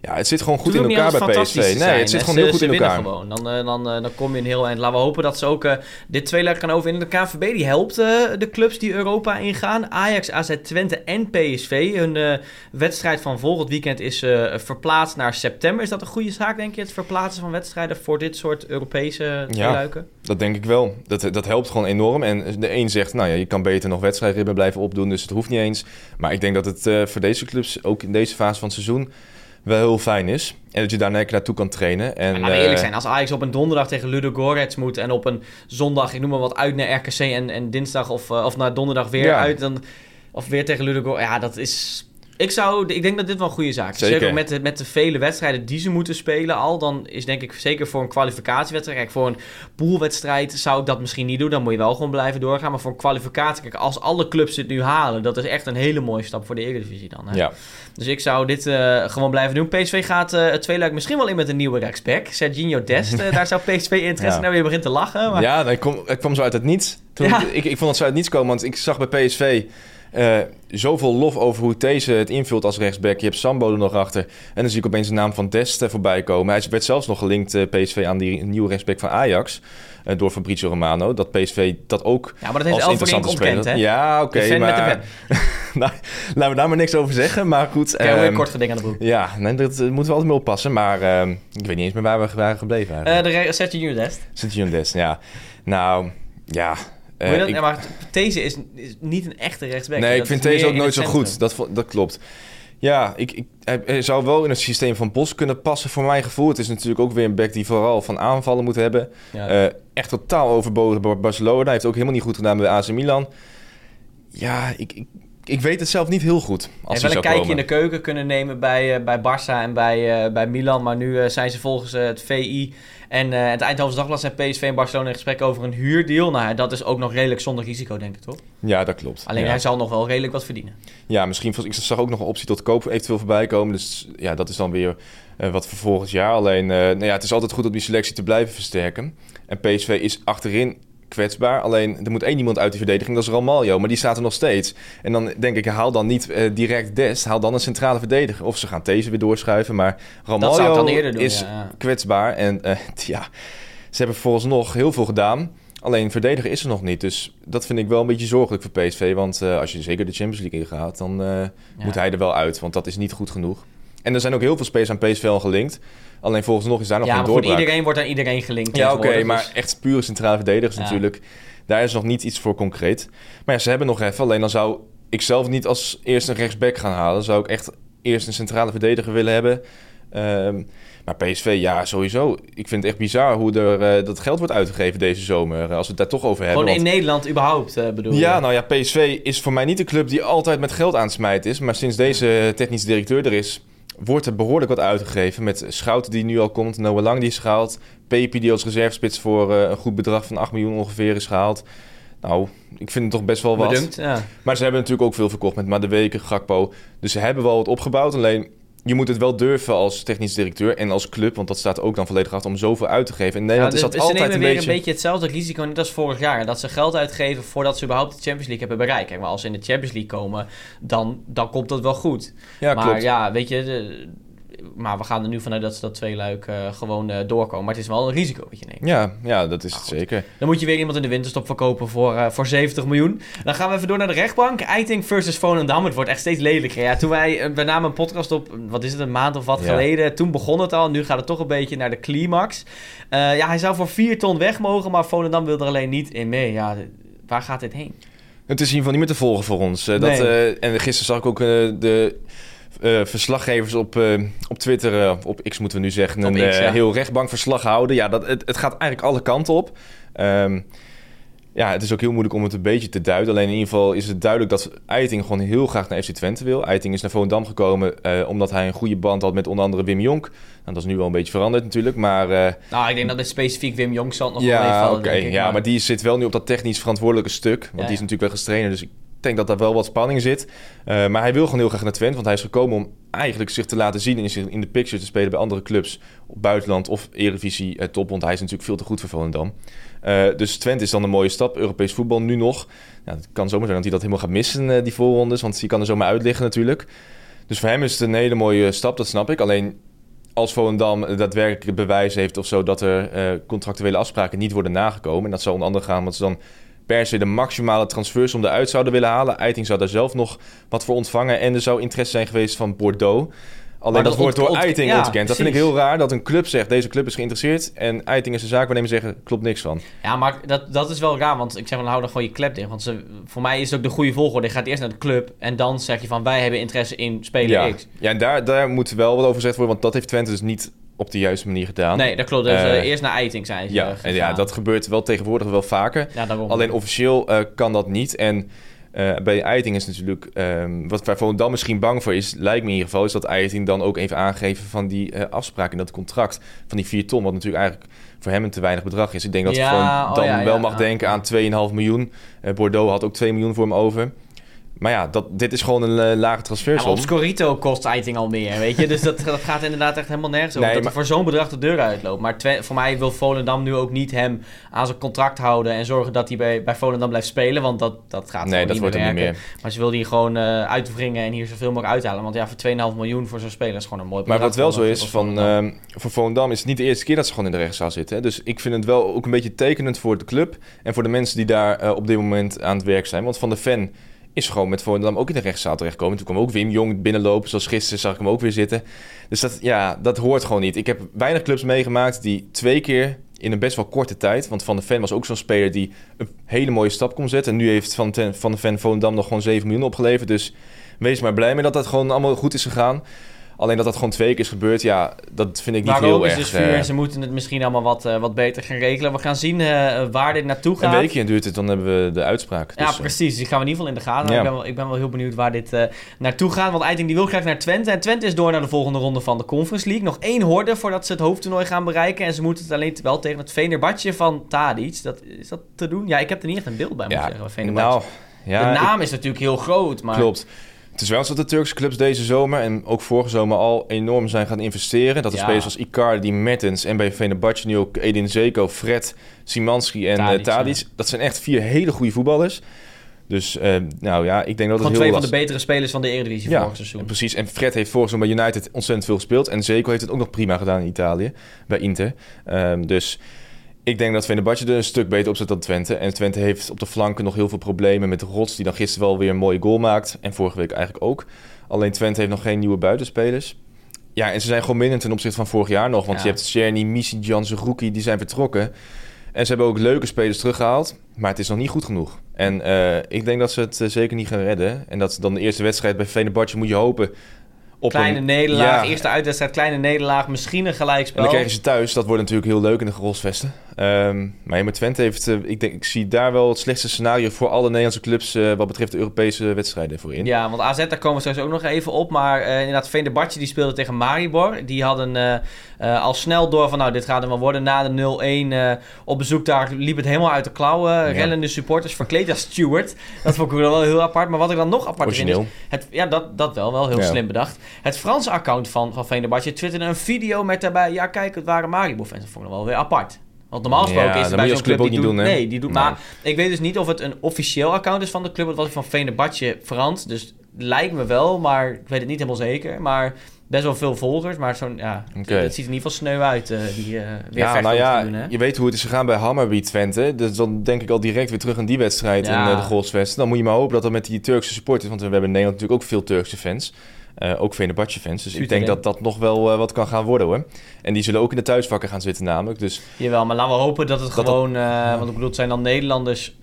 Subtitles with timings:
[0.00, 1.54] ja, het zit gewoon goed in elkaar bij PSV.
[1.78, 2.96] Nee, het zit gewoon heel goed in elkaar.
[2.96, 3.28] Gewoon.
[3.28, 4.78] Dan, uh, dan, uh, dan kom je een heel eind.
[4.78, 5.72] Laten we hopen dat ze ook uh,
[6.06, 7.54] dit tweeluik kan over in de KVB.
[7.54, 9.90] Die helpt de clubs die Europa ingaan.
[9.90, 11.94] Ajax, AZ Twente en PSV.
[11.94, 12.40] Hun
[12.72, 14.18] wedstrijd van volgend weekend is
[14.54, 15.82] verplaatst naar september.
[15.82, 16.80] Is dat een goede zaak, denk je?
[16.80, 20.00] Het verplaatsen van wedstrijden voor dit soort Europese tweeluiken?
[20.00, 20.94] Ja, dat denk ik wel.
[21.06, 22.22] Dat, dat helpt gewoon enorm.
[22.22, 25.08] En de een zegt, nou ja, je kan beter nog wedstrijdritme blijven opdoen.
[25.08, 25.84] Dus het hoeft niet eens.
[26.18, 29.12] Maar ik denk dat het voor deze clubs, ook in deze fase van het seizoen
[29.62, 30.54] wel heel fijn is.
[30.72, 32.16] En dat je daar naartoe kan trainen.
[32.16, 34.96] En, maar laten we eerlijk zijn, als Ajax op een donderdag tegen Ludo Gorets moet...
[34.96, 37.18] en op een zondag, ik noem maar wat, uit naar RKC...
[37.18, 39.58] en, en dinsdag of, uh, of naar donderdag weer uit...
[39.58, 39.84] Dan,
[40.30, 42.06] of weer tegen Ludo Gorets, ja, dat is
[42.38, 43.98] ik, zou, ik denk dat dit wel een goede zaak is.
[43.98, 46.78] Zeker, met de, met de vele wedstrijden die ze moeten spelen al.
[46.78, 48.98] Dan is denk ik zeker voor een kwalificatiewedstrijd.
[48.98, 49.36] Kijk, voor een
[49.74, 51.50] poolwedstrijd zou ik dat misschien niet doen.
[51.50, 52.70] Dan moet je wel gewoon blijven doorgaan.
[52.70, 55.74] Maar voor een kwalificatie, kijk, als alle clubs het nu halen, dat is echt een
[55.74, 57.28] hele mooie stap voor de Eredivisie dan.
[57.28, 57.36] Hè?
[57.36, 57.52] Ja.
[57.94, 59.68] Dus ik zou dit uh, gewoon blijven doen.
[59.68, 62.26] PSV gaat uh, het tweeluik misschien wel in met een nieuwe rechtsback.
[62.26, 64.40] Serginho Dest, uh, daar zou PSV interesse ja.
[64.40, 65.32] nou weer begint te lachen.
[65.32, 65.42] Maar...
[65.42, 66.98] Ja, ik kwam, ik kwam zo uit het niets.
[67.12, 67.42] Toen, ja.
[67.52, 69.64] ik, ik vond het zo uit het niets komen, want ik zag bij PSV...
[70.16, 73.18] Uh, zoveel lof over hoe deze het invult als rechtsback.
[73.18, 74.26] Je hebt Sambo er nog achter.
[74.54, 76.54] En dan zie ik opeens de naam van Dest voorbij komen.
[76.54, 79.60] Hij werd zelfs nog gelinkt, uh, PSV, aan die nieuwe rechtsback van Ajax.
[80.16, 81.14] door Fabrizio Romano.
[81.14, 83.64] Dat PSV dat ook Ja, maar dat heeft interessante speler.
[83.64, 83.72] Hè?
[83.72, 84.38] Ja, oké.
[84.38, 85.00] Okay, maar...
[85.74, 85.92] nou,
[86.34, 87.48] laten we daar maar niks over zeggen.
[87.48, 87.96] Maar goed.
[87.96, 88.96] Kijk, um, een kort geding aan de broek.
[88.98, 90.72] Ja, nee, dat moeten we altijd mee oppassen.
[90.72, 93.04] Maar uh, ik weet niet eens meer waar we waren gebleven.
[93.04, 94.20] De Sergio Dest.
[94.32, 95.18] Sergio Dest, ja.
[95.64, 96.10] Nou,
[96.44, 96.76] ja...
[97.18, 99.98] Uh, dat, ik, ja, maar These is, is, niet een echte rechtsback.
[99.98, 101.38] Nee, ik vind These ook nooit zo goed.
[101.38, 102.18] Dat, dat klopt.
[102.78, 103.46] Ja, ik, ik,
[103.84, 106.48] hij zou wel in het systeem van Bos kunnen passen voor mijn gevoel.
[106.48, 109.08] Het is natuurlijk ook weer een back die vooral van aanvallen moet hebben.
[109.32, 109.64] Ja.
[109.64, 111.62] Uh, echt totaal overbodig bij Barcelona.
[111.62, 113.28] Hij heeft ook helemaal niet goed gedaan bij AC Milan.
[114.30, 115.06] Ja, ik, ik,
[115.44, 116.68] ik weet het zelf niet heel goed.
[116.84, 117.56] Als hij wel een kijkje komen.
[117.56, 120.82] in de keuken kunnen nemen bij, uh, bij Barça en bij, uh, bij Milan.
[120.82, 122.74] Maar nu zijn ze volgens het VI
[123.08, 126.30] en het Eindhoven Dagblad zijn PSV en Barcelona in gesprek over een huurdeal.
[126.30, 128.36] Nou, dat is ook nog redelijk zonder risico, denk ik, toch?
[128.58, 129.24] Ja, dat klopt.
[129.26, 129.48] Alleen ja.
[129.48, 130.74] hij zal nog wel redelijk wat verdienen.
[131.06, 131.54] Ja, misschien.
[131.64, 133.72] Ik zag ook nog een optie tot koop eventueel voorbij komen.
[133.72, 134.96] Dus ja, dat is dan weer
[135.36, 136.32] wat voor volgend jaar.
[136.32, 139.14] Alleen, nou ja, het is altijd goed om die selectie te blijven versterken.
[139.46, 140.76] En PSV is achterin
[141.08, 141.60] kwetsbaar.
[141.60, 143.78] Alleen er moet één iemand uit die verdediging, dat is Ramaljo.
[143.78, 144.74] Maar die staat er nog steeds.
[145.02, 148.44] En dan denk ik, haal dan niet uh, direct Dest, haal dan een centrale verdediger.
[148.44, 149.74] Of ze gaan deze weer doorschuiven.
[149.74, 150.84] Maar Ramaljo
[151.16, 152.34] is ja, kwetsbaar.
[152.34, 153.28] En uh, ja,
[153.90, 155.50] ze hebben volgens nog heel veel gedaan.
[155.80, 157.00] Alleen verdediger is er nog niet.
[157.00, 159.14] Dus dat vind ik wel een beetje zorgelijk voor PSV.
[159.14, 161.16] Want uh, als je zeker de Champions League ingaat, dan
[161.78, 162.58] moet hij er wel uit.
[162.58, 163.64] Want dat is niet goed genoeg.
[164.02, 165.80] En er zijn ook heel veel spelers aan PSV al gelinkt.
[166.20, 167.52] Alleen volgens nog is daar nog ja, geen doorbraak.
[167.52, 168.76] Ja, iedereen wordt aan iedereen gelinkt.
[168.76, 170.82] Ja, oké, okay, maar dus- echt pure centrale verdedigers ja.
[170.82, 171.20] natuurlijk.
[171.66, 173.08] Daar is nog niet iets voor concreet.
[173.44, 174.24] Maar ja, ze hebben nog even.
[174.24, 174.78] Alleen dan zou
[175.08, 177.14] ik zelf niet als eerste een rechtsback gaan halen.
[177.14, 177.70] Dan zou ik echt
[178.02, 179.62] eerst een centrale verdediger willen hebben.
[180.16, 180.68] Um,
[181.04, 182.36] maar PSV, ja, sowieso.
[182.54, 185.74] Ik vind het echt bizar hoe er uh, dat geld wordt uitgegeven deze zomer.
[185.74, 186.62] Als we het daar toch over hebben.
[186.62, 186.94] Gewoon in want...
[186.94, 188.40] Nederland überhaupt, uh, bedoel Ja, je?
[188.40, 191.58] nou ja, PSV is voor mij niet de club die altijd met geld aansmijt is.
[191.58, 193.64] Maar sinds deze technische directeur er is,
[194.04, 195.44] wordt er behoorlijk wat uitgegeven.
[195.44, 197.78] Met Schouten die nu al komt, Noah Lang die is gehaald.
[198.08, 201.62] Pepi die als reservespits voor uh, een goed bedrag van 8 miljoen ongeveer is gehaald.
[202.20, 203.68] Nou, ik vind het toch best wel wat.
[203.68, 204.24] Bedankt, ja.
[204.42, 206.72] Maar ze hebben natuurlijk ook veel verkocht met Madeweke, Gakpo.
[207.00, 208.14] Dus ze hebben wel wat opgebouwd.
[208.14, 208.48] Alleen
[208.84, 211.96] je moet het wel durven als technisch directeur en als club, want dat staat ook
[211.96, 213.40] dan volledig achter om zoveel uit te geven.
[213.40, 214.70] In Nederland ja, is dat altijd een weer beetje...
[214.70, 216.46] een beetje hetzelfde risico net als vorig jaar.
[216.46, 219.08] Dat ze geld uitgeven voordat ze überhaupt de Champions League hebben bereikt.
[219.08, 220.46] Kijk, maar als ze in de Champions League komen,
[220.80, 222.34] dan, dan komt dat wel goed.
[222.60, 223.02] Ja, maar klopt.
[223.02, 224.08] ja, weet je...
[224.74, 227.64] Maar we gaan er nu vanuit dat ze dat twee luik uh, gewoon uh, doorkomen.
[227.64, 228.88] Maar het is wel een risico wat je neemt.
[228.88, 230.24] Ja, ja dat is het zeker.
[230.38, 233.20] Dan moet je weer iemand in de winterstop verkopen voor, uh, voor 70 miljoen.
[233.44, 234.60] Dan gaan we even door naar de rechtbank.
[234.60, 235.84] Eiting versus Volendam.
[235.84, 236.82] Het wordt echt steeds lelijker.
[236.82, 239.60] Ja, toen wij, we namen een podcast op, wat is het, een maand of wat
[239.60, 239.66] ja.
[239.66, 240.14] geleden.
[240.14, 240.90] Toen begon het al.
[240.90, 242.64] Nu gaat het toch een beetje naar de climax.
[243.10, 246.28] ja, hij zou voor 4 ton weg mogen, maar Volendam wil er alleen niet in
[246.28, 246.52] mee.
[246.52, 246.76] Ja,
[247.26, 247.94] waar gaat dit heen?
[248.46, 249.84] Het is in ieder geval niet meer te volgen voor ons.
[249.84, 250.58] dat, nee.
[250.58, 252.16] en gisteren zag ik ook de
[252.80, 256.50] eh, verslaggevers op, eh, op Twitter, eh, op X moeten we nu zeggen, Op een
[256.50, 256.72] X, ja.
[256.72, 257.96] heel rechtbankverslag houden.
[257.96, 259.78] Ja, dat, het, het gaat eigenlijk alle kanten op.
[260.12, 260.60] Ehm,
[261.54, 263.30] ja, het is ook heel moeilijk om het een beetje te duiden.
[263.30, 266.44] Alleen in ieder geval is het duidelijk dat Eiting gewoon heel graag naar FC Twente
[266.44, 266.64] wil.
[266.66, 267.94] Eiting is naar Volendam gekomen
[268.28, 270.22] omdat hij een goede band had met onder andere Wim Jonk.
[270.24, 272.28] Nou, dat is nu wel een beetje veranderd natuurlijk, maar...
[272.70, 275.10] Nou, ik denk dat dit specifiek Wim Jong zal het nog wel ja, meevallen, oké.
[275.10, 275.32] denk ik.
[275.32, 275.62] Ja, maar...
[275.62, 277.60] die zit wel nu op dat technisch verantwoordelijke stuk.
[277.60, 278.70] Want Ja, die is natuurlijk wel gestrainer.
[278.70, 278.88] Dus ik
[279.20, 280.48] denk dat daar wel wat spanning zit.
[280.84, 282.14] Eh, maar hij wil gewoon heel graag naar Twente.
[282.14, 284.18] Want hij is gekomen om eigenlijk zich te laten zien...
[284.18, 286.00] en in de picture te spelen bij andere clubs...
[286.26, 288.10] op buitenland of Eredivisie eh, top.
[288.10, 289.52] Want hij is natuurlijk veel te goed voor Volendam.
[290.00, 291.56] Eh, dus Twente is dan een mooie stap.
[291.56, 292.68] Europees voetbal nu nog.
[293.04, 295.40] Ja, het kan zomaar zijn dat hij dat helemaal gaat missen, die voorrondes.
[295.40, 296.86] Want die kan er zomaar uit liggen natuurlijk.
[297.46, 299.40] Dus voor hem is het een hele mooie stap, dat snap ik.
[299.40, 299.80] Alleen
[300.32, 305.24] als Volendam daadwerkelijk bewijs heeft of zo dat er contractuele afspraken niet worden nagekomen.
[305.24, 306.38] En dat zou onder andere gaan omdat ze dan
[306.88, 309.38] per se de maximale transfersom eruit zouden willen halen.
[309.38, 311.40] Eiting zou daar zelf nog wat voor ontvangen.
[311.40, 313.34] En er zou interesse zijn geweest van Bordeaux.
[313.78, 315.28] Alleen dat, dat wordt door Eiting ja, ontkend.
[315.28, 317.72] Dat vind ik heel raar dat een club zegt deze club is geïnteresseerd.
[317.72, 319.80] En Eiting is een zaakwaarnemer zeggen klopt niks van.
[320.02, 322.32] Ja, maar dat, dat is wel raar, want ik zeg van hou dan gewoon je
[322.32, 322.68] klep dicht.
[322.68, 324.46] Want ze, voor mij is het ook de goede volgorde.
[324.46, 327.24] Je gaat eerst naar de club en dan zeg je van wij hebben interesse in
[327.24, 327.86] speler Ja, X.
[328.00, 329.72] ja en daar, daar moet wel wat over gezegd worden.
[329.72, 331.96] Want dat heeft Twente dus niet op de juiste manier gedaan.
[331.98, 332.44] Nee, dat klopt.
[332.44, 335.48] Dus, eh, eerst naar Eiting zijn ze Ja, eh, en ja, dat gebeurt wel tegenwoordig
[335.48, 336.08] wel vaker.
[336.14, 336.26] Ja.
[336.48, 338.16] Alleen officieel kan dat niet.
[338.16, 338.50] En
[338.90, 340.28] eh, bij Eiting is natuurlijk...
[340.32, 343.04] ehm, wat waar Volendam misschien bang voor is, lijkt me in ieder geval...
[343.04, 346.40] is dat Eiting dan ook even aangeven van die afspraak in dat contract...
[346.66, 349.24] van die 4 ton, wat natuurlijk eigenlijk voor hem een te weinig bedrag is.
[349.24, 351.22] Ik denk dat Ja, hij gewoon oh dan ja, wel mag denken aan
[351.68, 352.12] 2,5 miljoen.
[352.54, 354.12] Bordeaux had ook 2 miljoen voor hem over.
[354.78, 356.90] Maar ja, dat, dit is gewoon een eh, lage Ja, maar transfersom.
[356.90, 358.86] op Scorito kost Eiting al meer, weet je.
[358.86, 360.64] Dus dat, dat gaat inderdaad echt helemaal nergens over.
[360.66, 362.20] Nee, dat maar- voor zo'n bedrag de deur uitloopt.
[362.20, 365.72] Maar voor mij wil Volendam nu ook niet hem aan zijn contract houden...
[365.72, 367.62] en zorgen dat hij bij, bij Volendam blijft spelen.
[367.62, 369.36] Want dat, dat gaat nee, gewoon dat niet wordt meer niet meer.
[369.62, 372.22] Maar ze wil die gewoon eh uitwringen en hier zoveel mogelijk uithalen.
[372.22, 374.54] Want ja, voor 2,5 miljoen voor zo'n speler is gewoon een mooi Maar bedrag.
[374.56, 375.64] wat wel zo is, voor van, Volendam.
[375.66, 377.90] ehm, voor Volendam is het niet de eerste keer dat ze gewoon in de rechtszaal
[377.90, 378.16] zitten.
[378.16, 378.22] Hè?
[378.22, 381.08] Dus ik vind het wel ook een beetje tekenend voor de club en voor de
[381.08, 383.24] mensen die daar eh, op dit moment aan het werk zijn.
[383.24, 383.94] Want Van de Ven
[384.38, 386.16] is gewoon met Volendam ook in de rechtszaal terechtgekomen.
[386.16, 388.82] Toen kwam ook Wim Jong binnenlopen, zoals gisteren zag ik hem ook weer zitten.
[389.28, 390.76] Dus dat, ja, dat hoort gewoon niet.
[390.76, 394.48] Ik heb weinig clubs meegemaakt die twee keer in een best wel korte tijd...
[394.48, 397.52] want Van de Ven was ook zo'n speler die een hele mooie stap kon zetten.
[397.52, 400.28] En nu heeft Van, ten, van de Ven Volendam nog gewoon 7 miljoen opgeleverd.
[400.28, 400.54] Dus
[400.98, 403.02] wees maar blij mee dat dat gewoon allemaal goed is gegaan.
[403.58, 406.24] Alleen dat dat gewoon twee keer is gebeurd, ja, dat vind ik niet Waarom heel
[406.24, 406.40] is erg.
[406.40, 409.12] dus vuur eh, en ze moeten het misschien allemaal wat, eh, wat beter gaan regelen.
[409.12, 410.92] We gaan zien eh, waar dit naartoe gaat.
[410.92, 412.72] een weekje duurt het, dan hebben we de uitspraak.
[412.76, 413.36] Ja, Dus, precies.
[413.36, 414.32] Die gaan we in ieder geval in de gaten.
[414.32, 414.38] Ja.
[414.38, 416.70] Ik, ben wel, ik ben wel heel benieuwd waar dit naartoe gaat.
[416.70, 417.90] Want Eiting die wil graag naar Twente.
[417.90, 420.04] En Twente is door naar de volgende ronde van de Conference League.
[420.04, 422.26] Nog één horde voordat ze het hoofdtoernooi gaan bereiken.
[422.26, 425.02] En ze moeten het alleen wel tegen het Venerbahce van Tadic.
[425.02, 426.06] Dat, is dat te doen?
[426.06, 427.72] Ja, ik heb er niet echt een beeld bij, moet ja, zeggen.
[427.72, 428.02] Nou,
[428.44, 430.16] ja, de ik- naam is natuurlijk heel groot, maar...
[430.16, 430.46] Klopt.
[430.98, 433.84] Het is wel zo dat de Turkse clubs deze zomer en ook vorige zomer al
[433.88, 435.22] enorm zijn gaan investeren.
[435.22, 435.38] Dat Ja.
[435.38, 440.44] spelers als Icardi, Mertens en bij Fenerbahce nu ook Edin Zeko, Fred, Simanski en Tadic,
[440.44, 440.74] Tadic.
[440.74, 440.86] Tadic.
[440.96, 442.60] Dat zijn echt vier hele goede voetballers.
[443.28, 445.90] Dus eh, nou ja, ik denk dat het Gewoon heel twee van de betere spelers
[445.90, 447.04] van de Eredivisie ja, vorig seizoen.
[447.04, 447.34] precies.
[447.34, 449.48] En Fred heeft vorig seizoen bij United ontzettend veel gespeeld.
[449.48, 451.32] En Zeko heeft het ook nog prima gedaan in Italië,
[451.66, 452.14] bij Inter.
[452.44, 453.18] Ehm, dus
[453.88, 455.94] ik denk dat Fenerbahce er een stuk beter op zit dan Twente.
[455.94, 458.56] En Twente heeft op de flanken nog heel veel problemen met Rots...
[458.56, 460.18] die dan gisteren wel weer een mooie goal maakt.
[460.20, 461.24] En vorige week eigenlijk ook.
[461.68, 463.58] Alleen Twente heeft nog geen nieuwe buitenspelers.
[464.12, 466.06] Ja, en ze zijn gewoon minder ten opzichte van vorig jaar nog.
[466.06, 466.24] Want Ja.
[466.24, 468.72] je hebt Czerny, Misi, Jansen, Rookie, die zijn vertrokken.
[469.32, 470.96] En ze hebben ook leuke spelers teruggehaald.
[471.16, 472.20] Maar het is nog niet goed genoeg.
[472.34, 474.84] En eh, ik denk dat ze het eh, zeker niet gaan redden.
[474.88, 477.10] En dat dan de eerste wedstrijd bij Fenerbahce moet je hopen...
[477.80, 478.90] Op Kleine een, nederlaag, Ja.
[478.90, 481.20] eerste uitwedstrijd, kleine nederlaag, misschien een en gelijkspel.
[481.22, 481.92] dan krijgen ze thuis.
[481.92, 483.52] Dat wordt natuurlijk heel leuk in de Grolsvesten.
[483.74, 485.28] Ehm maar ja, met Twente heeft...
[485.28, 487.28] eh, ik, denk, ik zie daar wel het slechtste scenario...
[487.30, 488.34] voor alle Nederlandse clubs...
[488.34, 490.24] eh, wat betreft de Europese wedstrijden voor in.
[490.24, 492.10] Ja, want AZ, daar komen we straks ook nog even op.
[492.10, 494.58] Maar eh, inderdaad, Venerbatje die speelde tegen Maribor.
[494.66, 495.42] Die hadden
[495.78, 497.62] al snel door van, nou, dit gaat hem wel worden.
[497.62, 498.72] Na de 0-1 eh,
[499.04, 501.12] op bezoek daar liep het helemaal uit de klauwen.
[501.12, 502.94] Rellende supporters verkleed als Stewart.
[503.24, 504.28] Dat vond ik wel heel apart.
[504.28, 505.36] Maar wat ik dan nog apart vind is...
[505.68, 507.06] Het, ja, dat, dat wel, wel heel Ja.
[507.06, 507.58] slim bedacht.
[507.82, 510.92] Het Franse account van, van Venerbatje twitterde een video met daarbij...
[510.92, 512.20] Ja, kijk, het waren Maribor-fans.
[512.20, 513.18] Dat vond ik wel weer apart.
[513.48, 515.04] Want normaal gesproken Ja, is het bij zo'n club die niet doet...
[515.04, 515.14] doen?
[515.16, 515.72] Nee, die doet...
[515.72, 515.82] Nee.
[515.82, 518.46] Maar ik weet dus niet of het een officieel account is van de club.
[518.46, 520.04] Het was van Venerbatje Frans.
[520.04, 522.82] Dus lijkt me wel, maar ik weet het niet helemaal zeker.
[522.82, 523.14] Maar
[523.46, 524.36] best wel veel volgers.
[524.36, 526.50] Maar zo'n, ja, het ziet er in ieder geval sneu uit.
[526.50, 528.26] eh, die eh weer Ja, nou ja, te doen, hè?
[528.28, 530.14] je weet hoe het is gegaan bij Hammarby Twente.
[530.14, 532.44] Dus dan denk ik al direct weer terug aan die wedstrijd Ja.
[532.44, 533.18] in eh, de Grolsvesten.
[533.18, 534.88] Dan moet je maar hopen dat dat met die Turkse supporters...
[534.88, 536.72] want we hebben in Nederland natuurlijk ook veel Turkse fans...
[537.18, 538.22] eh, ook Fenerbahce fans.
[538.22, 540.44] Dus ik denk dat dat nog wel eh, wat kan gaan worden hoor.
[540.82, 542.58] En die zullen ook in de thuisvakken gaan zitten namelijk.
[542.58, 544.56] Dus Jawel, maar laten we hopen dat het Dat gewoon...
[544.56, 546.36] eh, want ik bedoel, het zijn dan Nederlanders...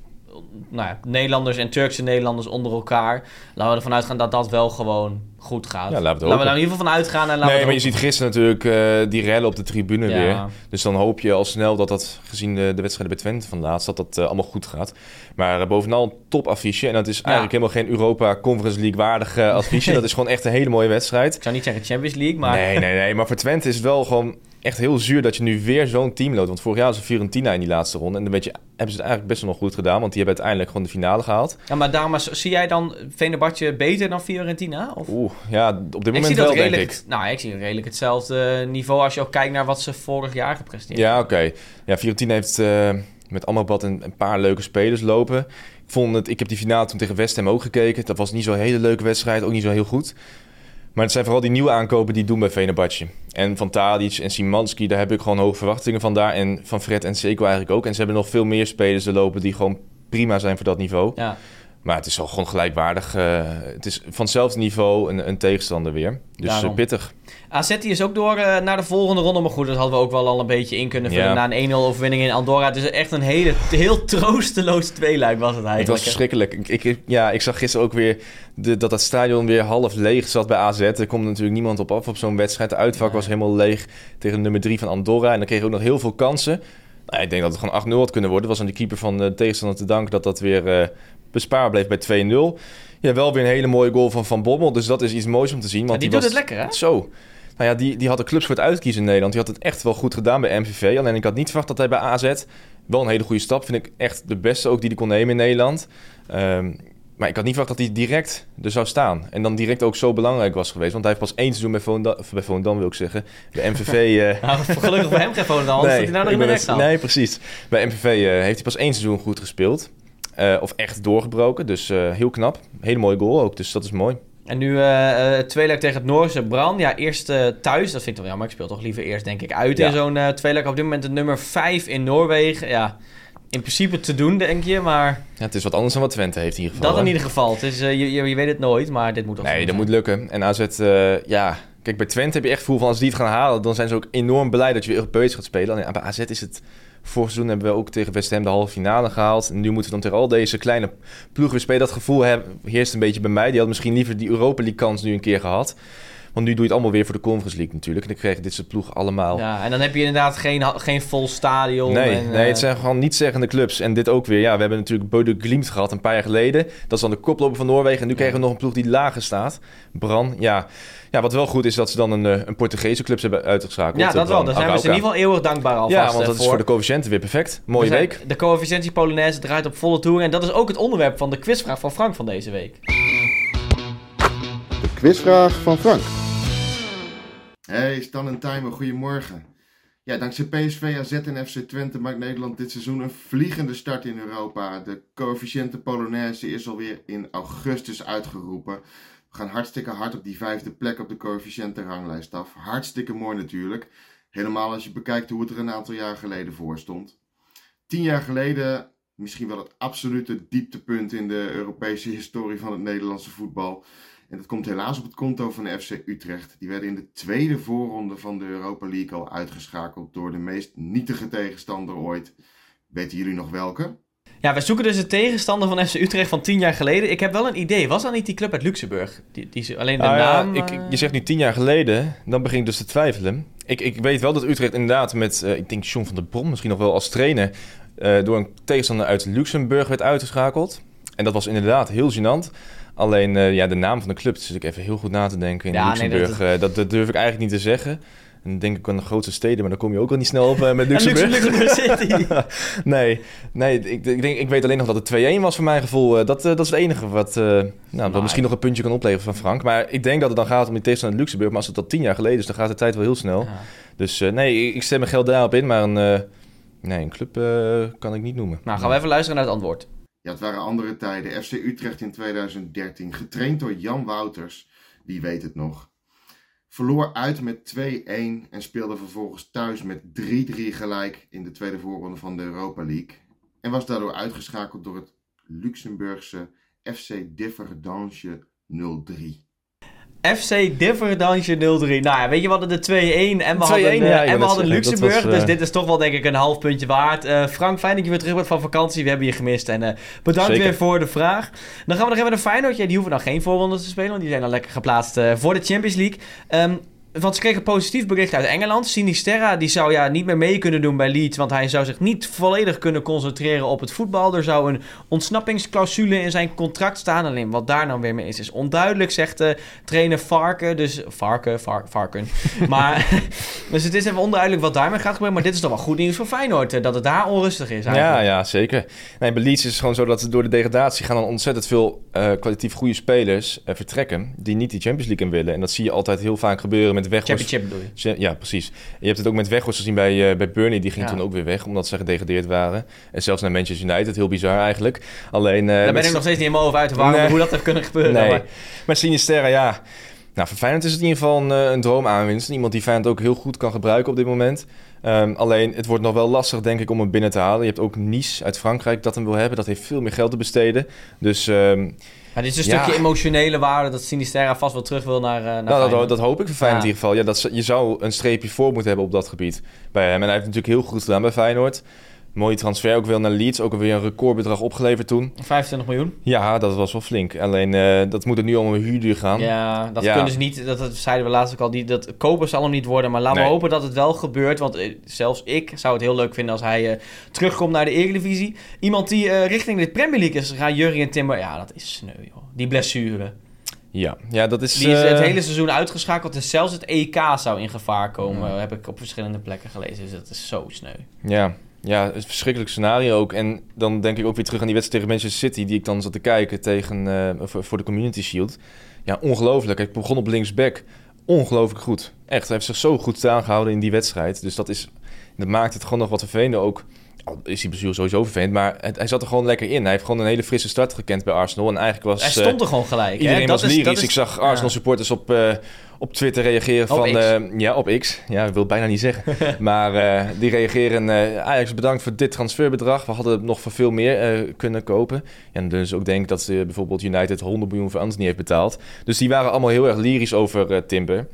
[0.70, 3.24] Nou ja, Nederlanders en Turkse Nederlanders onder elkaar.
[3.56, 5.92] Laten we ervan uitgaan dat dat wel gewoon goed gaat.
[5.92, 7.30] Ja, laten we laten daar in ieder geval van uitgaan.
[7.30, 10.08] En laten Nee, we maar je ziet gisteren natuurlijk eh, die rellen op de tribune
[10.08, 10.14] Ja.
[10.18, 10.46] weer.
[10.70, 13.60] Dus dan hoop je al snel dat dat, gezien de, de wedstrijden bij Twente van
[13.60, 14.94] laatst, dat dat eh, allemaal goed gaat.
[15.36, 16.88] Maar eh, bovenal een topaffiche.
[16.88, 19.94] En dat is eigenlijk helemaal geen Europa Conference League waardig affiche.
[19.94, 21.36] dat is gewoon echt een hele mooie wedstrijd.
[21.36, 22.56] Ik zou niet zeggen Champions League, maar...
[22.56, 23.16] Nee, nee, nee.
[23.16, 26.14] Maar voor Twente is het wel gewoon echt heel zuur dat je nu weer zo'n
[26.14, 26.48] team loopt.
[26.48, 28.18] Want vorig jaar was Fiorentina in die laatste ronde.
[28.18, 30.00] En dan weet je, hebben ze het eigenlijk best wel nog goed gedaan.
[30.00, 30.22] Want die
[35.50, 37.04] Ja, op dit ik moment zie dat wel, denk redelijk, ik.
[37.08, 40.56] Nou, ik zie redelijk hetzelfde niveau als je ook kijkt naar wat ze vorig jaar
[40.56, 41.52] gepresteerd Ja, oké.
[41.86, 42.90] Ja, Fiorentina heeft eh,
[43.30, 45.40] met Amrabat een, een paar leuke spelers lopen.
[45.86, 48.06] Ik, vond het, ik heb die finale toen tegen West Ham ook gekeken.
[48.06, 50.16] Dat was niet zo'n hele leuke wedstrijd, ook niet zo heel goed.
[50.94, 53.08] Maar het zijn vooral die nieuwe aankopen die doen bij Venerbahce.
[53.32, 56.34] En van Tadic en Simanski, daar heb ik gewoon hoge verwachtingen van daar.
[56.34, 57.86] En van Fred en Seco eigenlijk ook.
[57.86, 59.78] En ze hebben nog veel meer spelers er lopen die gewoon
[60.10, 61.12] prima zijn voor dat niveau.
[61.16, 61.38] Ja.
[61.86, 63.16] Maar het is wel gewoon gelijkwaardig.
[63.16, 66.20] eh, het is van hetzelfde niveau een, een tegenstander weer.
[66.36, 67.14] Dus eh, pittig.
[67.50, 69.40] AZ die is ook door eh, naar de volgende ronde.
[69.40, 71.26] Maar goed, dat hadden we ook wel al een beetje in kunnen vullen.
[71.28, 71.48] Ja.
[71.48, 72.66] Na een 1-0 overwinning in Andorra.
[72.66, 75.98] Het is echt een hele, heel troosteloos tweeluik was het Het eigenlijk.
[75.98, 76.54] was verschrikkelijk.
[76.54, 78.18] Ik, ik, ja, ik zag gisteren ook weer
[78.56, 80.80] de, dat dat stadion weer half leeg zat bij AZ.
[80.80, 82.70] Er komt natuurlijk niemand op af op zo'n wedstrijd.
[82.70, 83.86] De uitvak was helemaal leeg
[84.18, 85.32] tegen nummer 3 van Andorra.
[85.32, 86.62] En dan kreeg je ook nog heel veel kansen.
[87.06, 88.50] Nou, ik denk dat het gewoon 8-0 had kunnen worden.
[88.50, 90.92] Het was aan de keeper van de tegenstander te danken dat dat weer
[91.36, 92.60] bespaar bleef bij 2-0.
[93.00, 94.72] Ja, wel weer een hele mooie goal van Van Bommel.
[94.72, 95.82] Dus dat is iets moois om te zien.
[95.82, 96.40] Ja, Want die die doet was...
[96.40, 96.74] het lekker, hè?
[96.74, 97.10] Zo.
[97.58, 99.34] Nou ja, die, die had de clubs voor het uitkiezen in Nederland.
[99.34, 100.96] Die had het echt wel goed gedaan bij MVV.
[100.98, 102.34] Alleen ik had niet verwacht dat hij bij AZ...
[102.86, 103.66] Wel een hele goede stap.
[103.66, 105.88] Vind ik echt de beste ook die hij kon nemen in Nederland.
[106.28, 106.72] Ehm,
[107.18, 109.28] maar ik had niet verwacht dat hij direct er zou staan.
[109.30, 110.92] En dan direct ook zo belangrijk was geweest.
[110.92, 113.26] Want hij heeft pas één seizoen bij Volendam, bij Volendam wil ik zeggen.
[113.52, 113.94] Bij MVV...
[114.42, 117.40] eh, Nou, gelukkig voor hem geen anders nee, hij nou nog rechts het- Nee, precies.
[117.70, 119.90] Bij MVV eh, heeft hij pas één seizoen goed gespeeld.
[120.36, 121.66] Eh, of echt doorgebroken.
[121.66, 122.60] Dus eh, heel knap.
[122.82, 123.56] Hele mooie goal ook.
[123.58, 124.16] Dus dat is mooi.
[124.46, 126.78] En nu eh, tweeluik tegen het Noorse Bran.
[126.78, 127.26] Ja, eerst
[127.62, 127.92] thuis.
[127.92, 128.46] Dat vind ik wel jammer.
[128.48, 129.88] Ik speel toch liever eerst, denk ik, uit Ja.
[129.88, 130.68] in zo'n tweeluik.
[130.68, 132.68] Op dit moment de nummer 5 in Noorwegen.
[132.68, 132.98] Ja,
[133.50, 134.80] in principe te doen, denk je.
[134.80, 136.92] Maar Ja, het is wat anders dan wat Twente heeft in ieder geval.
[136.92, 137.12] dat in hè?
[137.14, 137.52] ieder geval.
[137.54, 139.78] Het is, je, je, je weet het nooit, maar dit moet toch Nee, dat zijn.
[139.78, 140.30] moet lukken.
[140.30, 140.66] En AZ,
[141.26, 141.58] ja...
[141.82, 143.62] Kijk, bij Twente heb je echt het gevoel van als die het gaan halen...
[143.62, 145.70] dan zijn ze ook enorm blij dat je weer Europees gaat spelen.
[145.76, 146.62] Alleen bij AZ is het...
[147.08, 149.50] Vorig seizoen hebben we ook tegen West Ham de halve finale gehaald.
[149.50, 150.90] En nu moeten we dan tegen al deze kleine
[151.32, 151.80] ploegen weer spelen.
[151.80, 152.24] Dat gevoel
[152.64, 153.52] heerst een beetje bij mij.
[153.52, 155.76] Die had misschien liever die Europa League kans nu een keer gehad.
[156.34, 158.06] Want nu doe je het allemaal weer voor de Conference League natuurlijk.
[158.06, 159.38] En dan krijgen dit soort ploegen allemaal...
[159.38, 161.94] Ja, en dan heb je inderdaad geen, geen vol stadion.
[161.94, 163.80] Nee, en, nee, eh, het zijn gewoon niet zeggende clubs.
[163.80, 164.40] En dit ook weer.
[164.40, 166.64] Ja, we hebben natuurlijk Bode Glimt gehad een paar jaar geleden.
[166.64, 168.02] Dat is dan de koploper van Noorwegen.
[168.02, 169.60] En nu krijgen we nog een ploeg die lager staat.
[169.92, 170.68] Bran, ja.
[171.16, 174.02] Ja, wat wel goed is dat ze dan een, eh, een Portugese club hebben uitgeschakeld.
[174.02, 174.44] Ja, dat wel.
[174.44, 176.46] Daar zijn we ze in ieder geval eeuwig dankbaar alvast Ja, want eh, dat is
[176.46, 177.62] voor de coëfficiënten weer perfect.
[177.66, 178.30] Mooie We zijn- week.
[178.30, 180.22] De coëfficiëntie Polonaise draait op volle toer.
[180.22, 182.80] En dat is ook het onderwerp van de quizvraag van Frank van deze week.
[184.82, 186.02] De quizvraag van Frank.
[187.62, 189.46] Hey Stan en Timer, goedemorgen.
[190.04, 194.20] Ja, dankzij PSV, AZ en FC Twente maakt Nederland dit seizoen een vliegende start in
[194.20, 194.80] Europa.
[194.80, 198.80] De coëfficiënte Polonaise is alweer in augustus uitgeroepen.
[199.36, 202.54] Gaan hartstikke hard op die vijfde plek op de coëfficiënte ranglijst af.
[202.54, 203.88] Hartstikke mooi natuurlijk.
[204.30, 207.20] Helemaal als je bekijkt hoe het er een aantal jaar geleden voor stond.
[207.86, 213.30] Tien jaar geleden misschien wel het absolute dieptepunt in de Europese historie van het Nederlandse
[213.30, 213.86] voetbal.
[214.30, 216.56] En dat komt helaas op het konto van de FC Utrecht.
[216.60, 220.76] Die werden in de tweede voorronde van de Europa League al uitgeschakeld door de meest
[220.76, 222.36] nietige tegenstander ooit.
[222.88, 223.98] Weten jullie nog welke?
[224.46, 227.12] Ja, we zoeken dus de tegenstander van FC Utrecht van tien jaar geleden.
[227.12, 227.88] Ik heb wel een idee.
[227.88, 229.22] Was dat niet die club uit Luxemburg?
[229.32, 230.56] Die, die, alleen de Nou ja, naam...
[230.56, 233.46] ik, eh, je zegt nu tien jaar geleden, dan begin ik dus te twijfelen.
[233.66, 236.50] Ik, ik weet wel dat Utrecht inderdaad met, eh, ik denk John van der Brom
[236.50, 237.52] misschien nog wel als trainer,
[237.96, 240.82] eh, door een tegenstander uit Luxemburg werd uitgeschakeld.
[241.16, 242.52] En dat was inderdaad heel gênant.
[242.94, 245.68] Alleen ja, de naam van de club, dus ik even heel goed na te denken
[245.70, 246.38] in Ja, nee, Luxemburg.
[246.38, 248.02] dat- dat, dat durf ik eigenlijk niet te zeggen.
[248.46, 250.28] En dan denk ik aan de grootste steden, maar dan kom je ook al niet
[250.28, 251.30] snel op eh, met Luxemburg.
[251.30, 252.26] Luxemburg City.
[252.90, 255.82] nee, nee ik, ik, denk, ik weet alleen nog dat het 2-1 was voor mijn
[255.82, 256.20] gevoel.
[256.20, 258.84] Eh, dat, eh, dat is het enige wat, eh, nou, wat misschien nog een puntje
[258.84, 259.64] kan opleveren van Frank.
[259.64, 261.52] Maar ik denk dat het dan gaat om die tegenstander Luxemburg.
[261.52, 263.42] Maar als het al tien jaar geleden is, dan gaat de tijd wel heel snel.
[263.42, 263.62] Ja.
[263.96, 265.66] Dus eh, nee, ik, ik stem mijn geld daarop in.
[265.66, 266.28] Maar een, eh,
[266.82, 268.60] nee, een club eh, kan ik niet noemen.
[268.64, 269.88] Nou, gaan we even luisteren naar het antwoord.
[270.22, 271.44] Ja, het waren andere tijden.
[271.44, 274.68] FC Utrecht in 2013, getraind door Jan Wouters.
[275.04, 275.90] Wie weet het nog.
[276.76, 277.80] Verloor uit met 2-1
[278.50, 280.04] en speelde vervolgens thuis met 3-3
[280.56, 283.18] gelijk in de tweede voorronde van de Europa League.
[283.62, 285.14] En was daardoor uitgeschakeld door het
[285.44, 286.50] Luxemburgse
[286.84, 288.48] FC Differdange
[289.04, 289.45] 03.
[290.36, 292.02] FC Differdange 03.
[292.02, 292.80] Nou ja, weet je, we hadden de
[293.40, 295.14] 2-1 en we hadden, ja, en we hadden Luxemburg.
[295.14, 297.26] was, eh, Dus dit is toch wel denk ik een half puntje waard.
[297.26, 299.04] Eh, Frank, fijn dat je weer terug bent van vakantie.
[299.04, 299.70] We hebben je gemist.
[299.70, 300.64] En eh, bedankt Zeker.
[300.64, 301.50] weer voor de vraag.
[301.86, 302.78] Dan gaan we nog even naar Feyenoord.
[302.78, 305.54] Ja, die hoeven dan geen voorronde te spelen, want die zijn dan lekker geplaatst voor
[305.54, 306.18] de Champions League.
[306.48, 306.74] Ehm,
[307.20, 308.88] want ze kregen een positief bericht uit Engeland.
[308.88, 311.38] Sinisterra die zou ja niet meer mee kunnen doen bij Leeds.
[311.38, 314.36] Want hij zou zich niet volledig kunnen concentreren op het voetbal.
[314.36, 317.26] Er zou een ontsnappingsclausule in zijn contract staan.
[317.26, 320.78] Alleen wat daar nou weer mee is, is onduidelijk, zegt de trainer Varken.
[320.78, 322.28] Dus Varken, Var- Varken.
[322.70, 323.08] maar,
[323.72, 325.34] dus het is even onduidelijk wat daarmee gaat gebeuren.
[325.34, 326.74] Maar dit is toch wel goed nieuws voor Feyenoord.
[326.74, 328.26] eh, Dat het daar onrustig is Ja, eigenlijk.
[328.26, 328.86] ja, zeker.
[329.20, 332.04] Nee, bij Leeds is het gewoon zo dat door de degradatie gaan dan ontzettend veel
[332.12, 335.54] eh, kwalitatief goede spelers eh, vertrekken die niet die Champions League in willen.
[335.54, 337.52] En dat zie je altijd heel vaak gebeuren met Weghorst.
[337.52, 337.86] Bedoel je.
[337.96, 338.72] Cha- Ja, precies.
[339.00, 340.80] Je hebt het ook met Weghorst gezien bij, eh bij Burnley.
[340.80, 341.12] Die ging Ja.
[341.12, 342.86] toen ook weer weg, omdat ze gedegradeerd waren.
[343.12, 344.16] En zelfs naar Manchester United.
[344.16, 345.02] Heel bizar eigenlijk.
[345.32, 345.70] Alleen...
[345.70, 347.30] eh, Daar met ben ik nog steeds niet helemaal over uit waarom, Nee.
[347.30, 348.14] hoe dat heeft kunnen gebeuren.
[348.14, 348.44] Nee, Maar-
[348.86, 349.82] maar Sinisterra, ja.
[350.34, 352.50] Nou, voor Feyenoord is het in ieder geval een, eh, een droomaanwinst.
[352.50, 354.66] Iemand die Feyenoord ook heel goed kan gebruiken op dit moment.
[355.02, 357.60] Ehm, alleen, het wordt nog wel lastig, denk ik, om hem binnen te halen.
[357.60, 359.56] Je hebt ook Nice uit Frankrijk dat hem wil hebben.
[359.58, 360.88] Dat heeft veel meer geld te besteden.
[361.20, 361.90] Dus ehm,
[362.36, 362.82] Maar dit is een Ja.
[362.82, 366.40] stukje emotionele waarde dat Sinisterra vast wel terug wil naar, eh naar nou, dat, hoop
[366.42, 366.90] ik voor Feyenoord Ja.
[366.90, 367.14] in ieder geval.
[367.16, 369.62] Ja, dat, je zou een streepje voor moeten hebben op dat gebied
[369.92, 370.16] bij hem.
[370.16, 371.82] En hij heeft natuurlijk heel goed gedaan bij Feyenoord.
[372.36, 373.62] Mooie transfer ook wel naar Leeds.
[373.62, 375.34] Ook alweer een recordbedrag opgeleverd toen.
[375.42, 376.14] 25 miljoen.
[376.22, 377.38] Ja, dat was wel flink.
[377.38, 379.40] Alleen, eh, dat moet er nu om een huurduur gaan.
[379.40, 380.14] Ja, dat Ja.
[380.14, 380.66] kunnen ze niet.
[380.66, 381.72] Dat, dat zeiden we laatst ook al.
[381.72, 383.12] Die, dat kopen zal hem niet worden.
[383.12, 384.60] Maar laten we hopen dat het wel gebeurt.
[384.60, 387.00] Want eh, zelfs ik zou het heel leuk vinden als hij eh,
[387.32, 388.56] terugkomt naar de Eredivisie.
[388.80, 391.38] Iemand die richting de Premier League is gegaan, Jurgen Timber.
[391.38, 392.44] Ja, dat is sneu, joh.
[392.54, 393.34] Die blessure.
[393.92, 394.74] Ja, ja dat is...
[394.74, 396.36] Die is het hele seizoen uitgeschakeld.
[396.36, 398.60] En zelfs het EK zou in gevaar komen.
[398.60, 400.04] Heb ik op verschillende plekken gelezen.
[400.04, 400.94] Dus dat is zo sneu.
[401.24, 401.56] Ja,
[401.86, 403.34] ja, een verschrikkelijk scenario ook.
[403.34, 405.66] En dan denk ik ook weer terug aan die wedstrijd tegen Manchester City...
[405.68, 408.58] die ik dan zat te kijken tegen, eh, voor, de Community Shield.
[409.04, 409.80] Ja, ongelooflijk.
[409.80, 410.84] Ik begon op linksback.
[411.26, 412.14] Ongelooflijk goed.
[412.26, 414.42] Echt, hij heeft zich zo goed aangehouden in die wedstrijd.
[414.42, 414.88] Dus dat, is,
[415.38, 416.84] dat maakt het gewoon nog wat vervelender ook.
[417.24, 419.82] Al is die bestuur sowieso vervelend, maar het- hij zat er gewoon lekker in.
[419.82, 421.70] Hij heeft gewoon een hele frisse start gekend bij Arsenal.
[421.70, 422.20] En eigenlijk was...
[422.20, 423.20] Hij eh, stond er gewoon gelijk.
[423.20, 423.48] Iedereen hè?
[423.48, 423.94] was Dat is- lyrisch.
[423.94, 424.76] dat is- Ik zag Arsenal ja.
[424.76, 425.52] supporters op, eh,
[425.98, 427.18] op Twitter reageren Op van...
[427.18, 428.22] Eh, ja, op X.
[428.28, 429.36] Ja, ik wil het bijna niet zeggen.
[429.64, 431.10] maar eh, die reageren...
[431.10, 433.06] eh Ajax, bedankt voor dit transferbedrag.
[433.06, 435.24] We hadden het nog voor veel meer kunnen kopen.
[435.52, 438.80] En dus ook denk dat ze bijvoorbeeld United 100 miljoen voor Anthony heeft betaald.
[439.04, 441.28] Dus die waren allemaal heel erg lyrisch over Timber.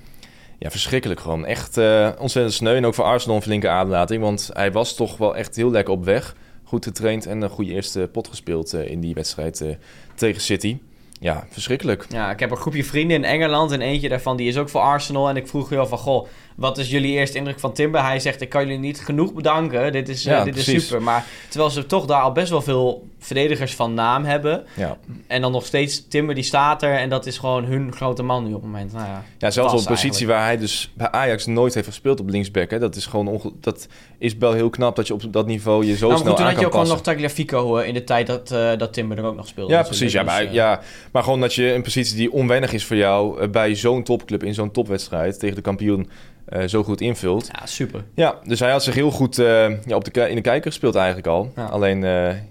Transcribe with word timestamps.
Ja, 0.59 0.69
verschrikkelijk 0.69 1.19
gewoon. 1.19 1.45
Echt 1.45 1.77
ontzettend 2.17 2.53
sneu. 2.53 2.75
En 2.75 2.85
ook 2.85 2.93
voor 2.93 3.05
Arsenal 3.05 3.35
een 3.35 3.41
flinke 3.41 3.69
aderlating. 3.69 4.21
Want 4.21 4.49
hij 4.53 4.71
was 4.71 4.95
toch 4.95 5.17
wel 5.17 5.35
echt 5.35 5.55
heel 5.55 5.71
lekker 5.71 5.93
op 5.93 6.05
weg. 6.05 6.35
Goed 6.63 6.85
getraind 6.85 7.25
en 7.25 7.41
een 7.41 7.49
goede 7.49 7.71
eerste 7.71 8.09
pot 8.11 8.27
gespeeld 8.27 8.73
in 8.73 8.99
die 8.99 9.13
wedstrijd 9.13 9.77
tegen 10.15 10.41
City. 10.41 10.77
Ja, 11.21 11.45
verschrikkelijk. 11.49 12.05
Ja, 12.09 12.31
ik 12.31 12.39
heb 12.39 12.51
een 12.51 12.57
groepje 12.57 12.83
vrienden 12.83 13.17
in 13.17 13.23
Engeland 13.23 13.71
en 13.71 13.81
eentje 13.81 14.09
daarvan 14.09 14.37
die 14.37 14.47
is 14.47 14.57
ook 14.57 14.69
voor 14.69 14.81
Arsenal. 14.81 15.29
En 15.29 15.35
ik 15.35 15.47
vroeg 15.47 15.69
heel 15.69 15.87
van, 15.87 15.97
goh, 15.97 16.27
wat 16.55 16.77
is 16.77 16.89
jullie 16.89 17.11
eerste 17.11 17.37
indruk 17.37 17.59
van 17.59 17.73
Timber? 17.73 18.03
Hij 18.03 18.19
zegt, 18.19 18.41
ik 18.41 18.49
kan 18.49 18.61
jullie 18.65 18.79
niet 18.79 18.99
genoeg 18.99 19.33
bedanken. 19.33 19.91
Dit 19.91 20.09
is, 20.09 20.25
eh, 20.25 20.43
dit 20.43 20.57
is 20.57 20.63
super. 20.65 21.01
Maar 21.01 21.25
terwijl 21.49 21.71
ze 21.71 21.85
toch 21.85 22.05
daar 22.05 22.21
al 22.21 22.31
best 22.31 22.49
wel 22.49 22.61
veel 22.61 23.07
verdedigers 23.19 23.75
van 23.75 23.93
naam 23.93 24.23
hebben. 24.25 24.63
Ja. 24.75 24.97
En 25.27 25.41
dan 25.41 25.51
nog 25.51 25.65
steeds 25.65 26.07
Timber 26.07 26.35
die 26.35 26.43
staat 26.43 26.83
er. 26.83 26.95
En 26.97 27.09
dat 27.09 27.25
is 27.25 27.37
gewoon 27.37 27.63
hun 27.63 27.93
grote 27.93 28.23
man 28.23 28.43
nu 28.43 28.49
op 28.53 28.61
het 28.61 28.71
moment. 28.71 28.93
Nou 28.93 29.05
ja, 29.05 29.23
Ja, 29.37 29.51
zelfs 29.51 29.73
op 29.73 29.79
een 29.79 29.85
positie 29.85 30.27
waar 30.27 30.43
hij 30.43 30.57
dus 30.57 30.91
bij 30.93 31.11
Ajax 31.11 31.45
nooit 31.45 31.73
heeft 31.73 31.87
gespeeld 31.87 32.19
op 32.19 32.29
linksback. 32.29 32.69
Hè. 32.71 32.79
Dat 32.79 32.95
is 32.95 33.05
gewoon 33.05 33.27
onge- 33.27 33.51
dat 33.59 33.87
is 34.17 34.35
wel 34.37 34.51
heel 34.53 34.69
knap 34.69 34.95
dat 34.95 35.07
je 35.07 35.13
op 35.13 35.21
dat 35.33 35.45
niveau 35.45 35.85
je 35.85 35.95
zo 35.97 36.07
nou, 36.07 36.19
snel 36.19 36.27
goed, 36.29 36.37
toen 36.37 36.45
aan 36.45 36.51
had 36.51 36.51
je 36.51 36.57
kan 36.57 36.65
ook 36.65 36.71
passen. 36.87 36.95
nog 36.95 37.05
Tagliafico 37.05 37.77
eh, 37.77 37.87
in 37.87 37.93
de 37.93 38.03
tijd 38.03 38.27
dat, 38.27 38.51
eh, 38.51 38.77
dat 38.77 38.93
Timber 38.93 39.17
er 39.17 39.23
ook 39.23 39.35
nog 39.35 39.47
speelde. 39.47 39.73
Ja, 39.73 39.81
precies. 39.83 40.11
Ja 40.11 40.23
maar, 40.23 40.53
ja, 40.53 40.81
maar 41.11 41.23
gewoon 41.23 41.39
dat 41.41 41.53
je 41.53 41.73
een 41.73 41.81
positie 41.81 42.15
die 42.15 42.31
onwennig 42.31 42.73
is 42.73 42.85
voor 42.85 42.95
jou 42.95 43.41
eh, 43.41 43.49
bij 43.49 43.75
zo'n 43.75 44.03
topclub 44.03 44.43
in 44.43 44.53
zo'n 44.53 44.71
topwedstrijd 44.71 45.39
tegen 45.39 45.55
de 45.55 45.61
kampioen 45.61 46.09
eh, 46.45 46.67
zo 46.67 46.83
goed 46.83 47.01
invult. 47.01 47.49
ja, 47.59 47.65
super. 47.65 48.03
Ja, 48.15 48.39
dus 48.43 48.59
hij 48.59 48.71
had 48.71 48.83
zich 48.83 48.93
heel 48.93 49.11
goed 49.11 49.39
eh, 49.39 49.69
ja, 49.85 49.95
op 49.95 50.13
de, 50.13 50.29
in 50.29 50.35
de 50.35 50.41
kijker 50.41 50.71
gespeeld 50.71 50.95
eigenlijk 50.95 51.27
al. 51.27 51.51
Ja. 51.55 51.65
Alleen, 51.65 52.01